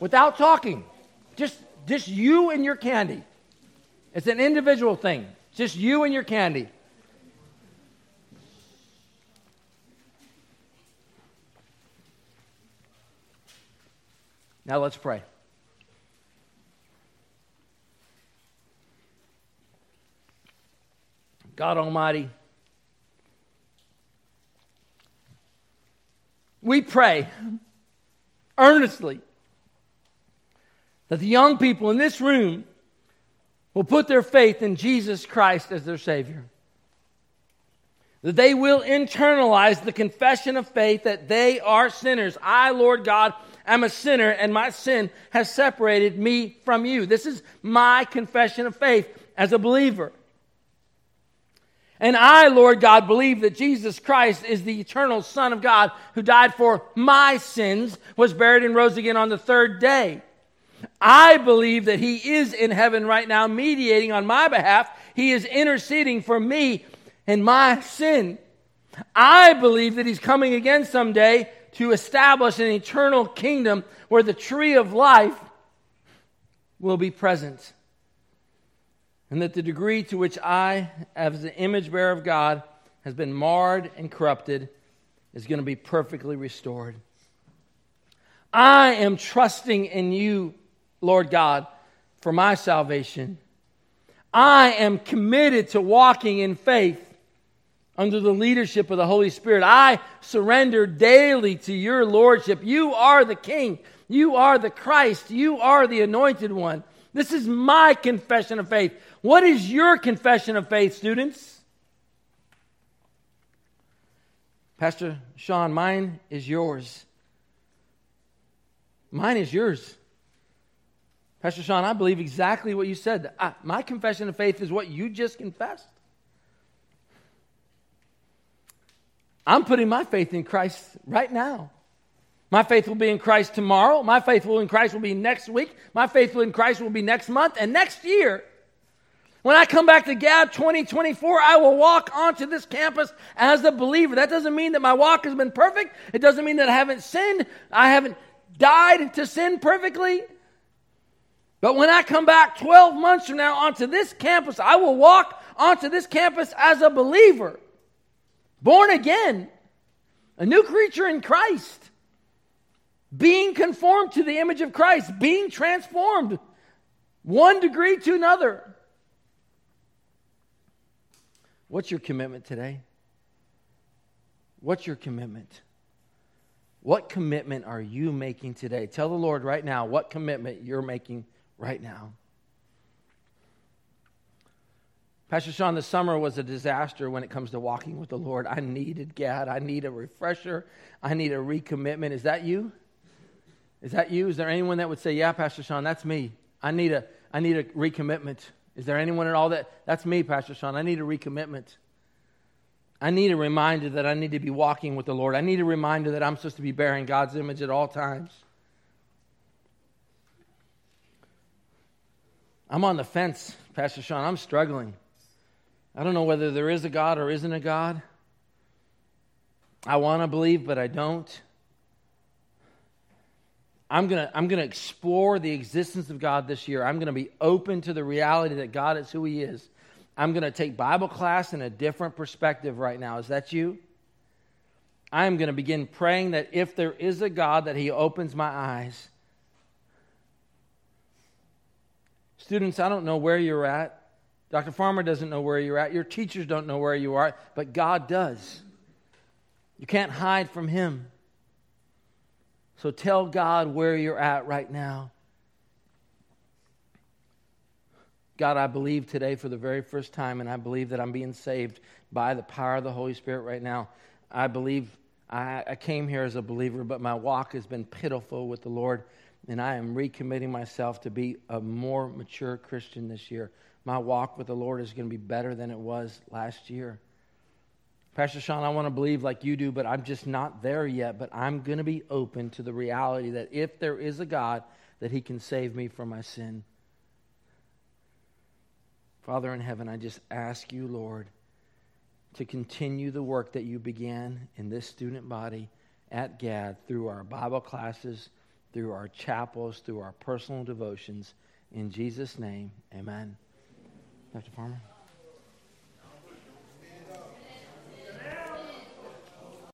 Without 0.00 0.36
talking. 0.36 0.84
Just, 1.36 1.56
just 1.86 2.08
you 2.08 2.50
and 2.50 2.64
your 2.64 2.76
candy. 2.76 3.22
It's 4.14 4.26
an 4.26 4.40
individual 4.40 4.96
thing. 4.96 5.26
Just 5.54 5.76
you 5.76 6.04
and 6.04 6.12
your 6.12 6.22
candy. 6.22 6.68
Now 14.64 14.78
let's 14.78 14.96
pray. 14.96 15.22
God 21.54 21.78
Almighty, 21.78 22.28
we 26.60 26.82
pray 26.82 27.28
earnestly 28.58 29.20
that 31.08 31.20
the 31.20 31.26
young 31.26 31.58
people 31.58 31.90
in 31.90 31.98
this 31.98 32.20
room 32.20 32.64
will 33.74 33.84
put 33.84 34.08
their 34.08 34.22
faith 34.22 34.62
in 34.62 34.76
Jesus 34.76 35.26
Christ 35.26 35.70
as 35.70 35.84
their 35.84 35.98
Savior. 35.98 36.44
That 38.22 38.36
they 38.36 38.54
will 38.54 38.80
internalize 38.80 39.84
the 39.84 39.92
confession 39.92 40.56
of 40.56 40.66
faith 40.68 41.04
that 41.04 41.28
they 41.28 41.60
are 41.60 41.90
sinners. 41.90 42.36
I, 42.42 42.70
Lord 42.70 43.04
God, 43.04 43.34
am 43.66 43.84
a 43.84 43.88
sinner 43.88 44.30
and 44.30 44.52
my 44.52 44.70
sin 44.70 45.10
has 45.30 45.52
separated 45.52 46.18
me 46.18 46.56
from 46.64 46.86
you. 46.86 47.06
This 47.06 47.26
is 47.26 47.42
my 47.62 48.04
confession 48.04 48.66
of 48.66 48.74
faith 48.74 49.08
as 49.36 49.52
a 49.52 49.58
believer. 49.58 50.12
And 51.98 52.16
I, 52.16 52.48
Lord 52.48 52.80
God, 52.80 53.06
believe 53.06 53.40
that 53.40 53.56
Jesus 53.56 53.98
Christ 53.98 54.44
is 54.44 54.64
the 54.64 54.80
eternal 54.80 55.22
Son 55.22 55.52
of 55.52 55.62
God 55.62 55.92
who 56.14 56.22
died 56.22 56.54
for 56.54 56.82
my 56.94 57.38
sins, 57.38 57.96
was 58.16 58.34
buried, 58.34 58.64
and 58.64 58.74
rose 58.74 58.96
again 58.96 59.16
on 59.16 59.28
the 59.28 59.38
third 59.38 59.80
day. 59.80 60.22
I 61.00 61.36
believe 61.38 61.86
that 61.86 61.98
He 61.98 62.34
is 62.34 62.52
in 62.52 62.70
heaven 62.70 63.06
right 63.06 63.26
now, 63.26 63.46
mediating 63.46 64.12
on 64.12 64.26
my 64.26 64.48
behalf. 64.48 64.90
He 65.14 65.32
is 65.32 65.44
interceding 65.44 66.22
for 66.22 66.38
me 66.38 66.84
and 67.26 67.44
my 67.44 67.80
sin. 67.80 68.38
I 69.14 69.52
believe 69.54 69.96
that 69.96 70.06
He's 70.06 70.18
coming 70.18 70.54
again 70.54 70.84
someday 70.84 71.50
to 71.72 71.92
establish 71.92 72.58
an 72.58 72.66
eternal 72.66 73.26
kingdom 73.26 73.84
where 74.08 74.22
the 74.22 74.32
tree 74.32 74.74
of 74.74 74.92
life 74.92 75.38
will 76.80 76.96
be 76.96 77.10
present 77.10 77.72
and 79.30 79.42
that 79.42 79.54
the 79.54 79.62
degree 79.62 80.02
to 80.04 80.16
which 80.16 80.38
I, 80.38 80.90
as 81.14 81.42
the 81.42 81.54
image 81.56 81.90
bearer 81.90 82.12
of 82.12 82.24
God, 82.24 82.62
has 83.02 83.14
been 83.14 83.32
marred 83.32 83.90
and 83.96 84.10
corrupted 84.10 84.68
is 85.34 85.46
going 85.46 85.58
to 85.58 85.64
be 85.64 85.76
perfectly 85.76 86.36
restored. 86.36 86.96
I 88.52 88.94
am 88.94 89.16
trusting 89.16 89.86
in 89.86 90.12
you, 90.12 90.54
Lord 91.00 91.30
God, 91.30 91.66
for 92.20 92.32
my 92.32 92.54
salvation. 92.54 93.38
I 94.32 94.72
am 94.72 94.98
committed 94.98 95.70
to 95.70 95.80
walking 95.80 96.38
in 96.38 96.56
faith 96.56 97.02
under 97.96 98.20
the 98.20 98.32
leadership 98.32 98.90
of 98.90 98.98
the 98.98 99.06
Holy 99.06 99.30
Spirit. 99.30 99.62
I 99.64 100.00
surrender 100.20 100.86
daily 100.86 101.56
to 101.56 101.72
your 101.72 102.04
lordship. 102.04 102.60
You 102.62 102.94
are 102.94 103.24
the 103.24 103.34
King. 103.34 103.78
You 104.08 104.36
are 104.36 104.58
the 104.58 104.70
Christ. 104.70 105.30
You 105.30 105.58
are 105.60 105.86
the 105.86 106.02
anointed 106.02 106.52
one. 106.52 106.84
This 107.12 107.32
is 107.32 107.46
my 107.46 107.94
confession 107.94 108.58
of 108.58 108.68
faith. 108.68 108.92
What 109.22 109.42
is 109.42 109.70
your 109.70 109.96
confession 109.96 110.56
of 110.56 110.68
faith, 110.68 110.94
students? 110.94 111.60
Pastor 114.76 115.18
Sean, 115.36 115.72
mine 115.72 116.20
is 116.28 116.46
yours. 116.46 117.06
Mine 119.10 119.38
is 119.38 119.52
yours. 119.52 119.96
Pastor 121.42 121.62
Sean, 121.62 121.84
I 121.84 121.92
believe 121.92 122.18
exactly 122.18 122.74
what 122.74 122.86
you 122.86 122.94
said. 122.94 123.32
I, 123.38 123.54
my 123.62 123.82
confession 123.82 124.28
of 124.28 124.36
faith 124.36 124.60
is 124.60 124.72
what 124.72 124.88
you 124.88 125.08
just 125.08 125.38
confessed. 125.38 125.86
I'm 129.46 129.64
putting 129.64 129.88
my 129.88 130.04
faith 130.04 130.34
in 130.34 130.42
Christ 130.42 130.82
right 131.06 131.30
now. 131.30 131.70
My 132.50 132.62
faith 132.62 132.88
will 132.88 132.94
be 132.94 133.08
in 133.08 133.18
Christ 133.18 133.54
tomorrow. 133.54 134.02
My 134.02 134.20
faith 134.20 134.44
will 134.46 134.60
in 134.60 134.68
Christ 134.68 134.94
will 134.94 135.00
be 135.00 135.14
next 135.14 135.48
week. 135.48 135.74
My 135.94 136.06
faith 136.06 136.34
will 136.34 136.42
in 136.42 136.52
Christ 136.52 136.80
will 136.80 136.90
be 136.90 137.02
next 137.02 137.28
month 137.28 137.56
and 137.60 137.72
next 137.72 138.04
year. 138.04 138.44
When 139.42 139.56
I 139.56 139.64
come 139.64 139.86
back 139.86 140.06
to 140.06 140.14
Gad 140.14 140.52
2024, 140.52 141.40
I 141.40 141.56
will 141.56 141.76
walk 141.76 142.10
onto 142.14 142.46
this 142.46 142.66
campus 142.66 143.12
as 143.36 143.62
a 143.62 143.70
believer. 143.70 144.16
That 144.16 144.30
doesn't 144.30 144.54
mean 144.54 144.72
that 144.72 144.82
my 144.82 144.94
walk 144.94 145.24
has 145.24 145.36
been 145.36 145.52
perfect. 145.52 145.94
It 146.12 146.20
doesn't 146.20 146.44
mean 146.44 146.56
that 146.56 146.68
I 146.68 146.72
haven't 146.72 147.02
sinned. 147.02 147.46
I 147.70 147.90
haven't 147.90 148.16
died 148.58 149.14
to 149.14 149.26
sin 149.26 149.60
perfectly. 149.60 150.22
But 151.66 151.74
when 151.74 151.90
I 151.90 152.04
come 152.04 152.26
back 152.26 152.58
12 152.58 152.94
months 152.94 153.26
from 153.26 153.38
now 153.38 153.56
onto 153.56 153.88
this 153.88 154.12
campus, 154.12 154.60
I 154.60 154.76
will 154.76 154.94
walk 154.94 155.42
onto 155.56 155.88
this 155.88 156.06
campus 156.06 156.54
as 156.56 156.80
a 156.80 156.90
believer, 156.90 157.58
born 158.62 158.92
again, 158.92 159.48
a 160.38 160.46
new 160.46 160.62
creature 160.62 161.08
in 161.08 161.20
Christ, 161.20 161.90
being 163.16 163.52
conformed 163.52 164.12
to 164.12 164.22
the 164.22 164.38
image 164.38 164.60
of 164.60 164.72
Christ, 164.72 165.18
being 165.18 165.50
transformed 165.50 166.38
one 167.24 167.58
degree 167.58 167.96
to 167.96 168.14
another. 168.14 168.62
What's 171.66 171.90
your 171.90 171.98
commitment 171.98 172.44
today? 172.44 172.82
What's 174.60 174.86
your 174.86 174.94
commitment? 174.94 175.62
What 176.78 177.08
commitment 177.08 177.64
are 177.64 177.82
you 177.82 178.12
making 178.12 178.54
today? 178.54 178.86
Tell 178.86 179.08
the 179.08 179.16
Lord 179.16 179.42
right 179.42 179.64
now 179.64 179.84
what 179.84 180.10
commitment 180.10 180.62
you're 180.62 180.80
making 180.80 181.24
right 181.58 181.80
now. 181.80 182.12
Pastor 185.28 185.50
Sean, 185.50 185.74
the 185.74 185.82
summer 185.82 186.16
was 186.16 186.38
a 186.38 186.42
disaster 186.42 187.10
when 187.10 187.24
it 187.24 187.30
comes 187.30 187.50
to 187.50 187.58
walking 187.58 187.98
with 187.98 188.10
the 188.10 188.18
Lord. 188.18 188.46
I 188.46 188.60
needed 188.60 189.14
Gad. 189.14 189.48
I 189.48 189.58
need 189.58 189.84
a 189.84 189.90
refresher. 189.90 190.66
I 191.02 191.14
need 191.14 191.32
a 191.32 191.36
recommitment. 191.36 192.12
Is 192.12 192.22
that 192.22 192.44
you? 192.44 192.70
Is 193.82 193.92
that 193.92 194.10
you? 194.10 194.28
Is 194.28 194.36
there 194.36 194.48
anyone 194.48 194.78
that 194.78 194.88
would 194.88 195.00
say, 195.00 195.12
Yeah, 195.12 195.32
Pastor 195.32 195.64
Sean, 195.64 195.82
that's 195.82 196.04
me? 196.04 196.32
I 196.62 196.70
need 196.70 196.92
a, 196.92 197.04
I 197.32 197.40
need 197.40 197.56
a 197.56 197.64
recommitment. 197.64 198.38
Is 198.76 198.86
there 198.86 198.98
anyone 198.98 199.26
at 199.26 199.34
all 199.34 199.48
that? 199.48 199.70
That's 199.84 200.06
me, 200.06 200.22
Pastor 200.22 200.54
Sean. 200.54 200.76
I 200.76 200.82
need 200.82 201.00
a 201.00 201.02
recommitment. 201.02 201.76
I 203.00 203.10
need 203.10 203.30
a 203.30 203.36
reminder 203.36 203.90
that 203.90 204.06
I 204.06 204.14
need 204.14 204.30
to 204.30 204.38
be 204.38 204.50
walking 204.50 204.96
with 204.96 205.06
the 205.06 205.14
Lord. 205.14 205.34
I 205.34 205.40
need 205.40 205.60
a 205.60 205.64
reminder 205.64 206.12
that 206.12 206.22
I'm 206.22 206.36
supposed 206.36 206.56
to 206.56 206.62
be 206.62 206.72
bearing 206.72 207.04
God's 207.04 207.36
image 207.36 207.62
at 207.62 207.68
all 207.68 207.88
times. 207.88 208.32
I'm 212.68 212.84
on 212.84 212.96
the 212.96 213.04
fence, 213.04 213.54
Pastor 213.74 214.02
Sean. 214.02 214.24
I'm 214.24 214.36
struggling. 214.36 214.94
I 215.94 216.02
don't 216.02 216.14
know 216.14 216.24
whether 216.24 216.50
there 216.50 216.68
is 216.68 216.84
a 216.84 216.90
God 216.90 217.18
or 217.18 217.30
isn't 217.30 217.52
a 217.52 217.60
God. 217.60 218.02
I 219.86 219.96
want 219.98 220.22
to 220.22 220.26
believe, 220.26 220.66
but 220.66 220.78
I 220.78 220.88
don't. 220.88 221.40
I'm 223.88 224.08
going 224.08 224.26
to 224.26 224.36
I'm 224.36 224.48
going 224.48 224.58
to 224.58 224.64
explore 224.64 225.38
the 225.38 225.52
existence 225.52 226.10
of 226.10 226.18
God 226.18 226.48
this 226.48 226.66
year. 226.66 226.84
I'm 226.84 226.98
going 226.98 227.06
to 227.06 227.12
be 227.12 227.30
open 227.40 227.82
to 227.82 227.92
the 227.92 228.02
reality 228.02 228.56
that 228.56 228.72
God 228.72 228.96
is 228.96 229.10
who 229.12 229.24
He 229.24 229.42
is. 229.42 229.66
I'm 230.16 230.32
going 230.32 230.42
to 230.42 230.50
take 230.50 230.76
Bible 230.76 231.08
class 231.08 231.52
in 231.52 231.62
a 231.62 231.70
different 231.70 232.16
perspective 232.16 232.78
right 232.78 232.98
now. 232.98 233.18
Is 233.18 233.28
that 233.28 233.52
you? 233.52 233.78
I 235.12 235.26
am 235.26 235.36
going 235.36 235.46
to 235.46 235.52
begin 235.52 235.86
praying 235.86 236.32
that 236.32 236.48
if 236.52 236.74
there 236.74 236.92
is 236.92 237.22
a 237.22 237.30
God, 237.30 237.66
that 237.66 237.76
He 237.76 237.92
opens 237.92 238.34
my 238.34 238.48
eyes. 238.48 239.08
Students, 242.46 242.78
I 242.78 242.88
don't 242.88 243.04
know 243.04 243.16
where 243.16 243.38
you're 243.38 243.66
at. 243.66 244.02
Dr. 244.52 244.70
Farmer 244.70 245.02
doesn't 245.02 245.28
know 245.28 245.40
where 245.40 245.58
you're 245.58 245.78
at. 245.78 245.92
Your 245.92 246.04
teachers 246.04 246.46
don't 246.46 246.68
know 246.68 246.78
where 246.78 246.94
you 246.94 247.16
are, 247.16 247.34
but 247.56 247.72
God 247.72 248.06
does. 248.06 248.62
You 249.80 249.86
can't 249.88 250.12
hide 250.12 250.48
from 250.52 250.68
Him. 250.68 251.08
So 252.76 252.92
tell 252.92 253.26
God 253.26 253.74
where 253.74 253.96
you're 253.96 254.16
at 254.16 254.46
right 254.46 254.70
now. 254.70 255.10
God, 258.36 258.56
I 258.56 258.68
believe 258.68 259.10
today 259.10 259.34
for 259.34 259.48
the 259.48 259.56
very 259.56 259.82
first 259.82 260.12
time, 260.12 260.40
and 260.40 260.48
I 260.48 260.56
believe 260.56 260.90
that 260.90 261.00
I'm 261.00 261.10
being 261.10 261.32
saved 261.32 261.80
by 262.12 262.34
the 262.34 262.44
power 262.44 262.76
of 262.76 262.84
the 262.84 262.92
Holy 262.92 263.14
Spirit 263.14 263.40
right 263.40 263.60
now. 263.62 263.88
I 264.30 264.46
believe 264.46 264.88
I, 265.28 265.64
I 265.66 265.74
came 265.74 266.06
here 266.06 266.22
as 266.22 266.36
a 266.36 266.42
believer, 266.42 266.84
but 266.84 267.00
my 267.00 267.14
walk 267.14 267.54
has 267.54 267.66
been 267.66 267.84
pitiful 267.84 268.46
with 268.46 268.62
the 268.62 268.68
Lord, 268.68 269.02
and 269.48 269.60
I 269.60 269.76
am 269.76 269.94
recommitting 269.94 270.50
myself 270.50 271.00
to 271.02 271.10
be 271.10 271.36
a 271.48 271.60
more 271.60 272.08
mature 272.08 272.56
Christian 272.56 273.08
this 273.08 273.30
year. 273.30 273.50
My 273.84 273.98
walk 273.98 274.36
with 274.38 274.48
the 274.48 274.56
Lord 274.56 274.80
is 274.80 274.92
going 274.92 275.08
to 275.08 275.10
be 275.10 275.16
better 275.16 275.54
than 275.54 275.70
it 275.70 275.78
was 275.78 276.20
last 276.30 276.70
year. 276.70 276.98
Pastor 278.14 278.40
Sean, 278.40 278.64
I 278.64 278.70
want 278.70 278.86
to 278.86 278.90
believe 278.90 279.22
like 279.22 279.44
you 279.44 279.56
do, 279.56 279.70
but 279.70 279.86
I'm 279.86 280.02
just 280.02 280.26
not 280.26 280.62
there 280.62 280.86
yet. 280.86 281.18
But 281.18 281.30
I'm 281.34 281.60
going 281.60 281.78
to 281.78 281.84
be 281.84 282.02
open 282.08 282.50
to 282.50 282.62
the 282.62 282.72
reality 282.72 283.30
that 283.30 283.50
if 283.52 283.78
there 283.78 283.98
is 283.98 284.20
a 284.20 284.26
God, 284.26 284.62
that 285.00 285.10
He 285.10 285.20
can 285.20 285.38
save 285.38 285.74
me 285.74 285.88
from 285.88 286.08
my 286.08 286.22
sin. 286.22 286.64
Father 289.22 289.52
in 289.52 289.60
heaven, 289.60 289.88
I 289.88 289.96
just 289.96 290.20
ask 290.30 290.72
you, 290.72 290.86
Lord, 290.86 291.28
to 292.34 292.44
continue 292.44 293.10
the 293.10 293.22
work 293.22 293.52
that 293.52 293.64
you 293.64 293.78
began 293.78 294.48
in 294.56 294.70
this 294.70 294.86
student 294.86 295.28
body 295.28 295.68
at 296.10 296.38
GAD 296.38 296.76
through 296.86 297.08
our 297.08 297.24
Bible 297.24 297.60
classes, 297.60 298.30
through 298.76 298.92
our 298.92 299.08
chapels, 299.08 299.78
through 299.86 300.00
our 300.00 300.12
personal 300.20 300.62
devotions. 300.62 301.32
In 301.72 301.90
Jesus' 301.90 302.38
name, 302.38 302.70
amen. 302.94 303.34
Dr. 304.34 304.50
Farmer? 304.50 304.82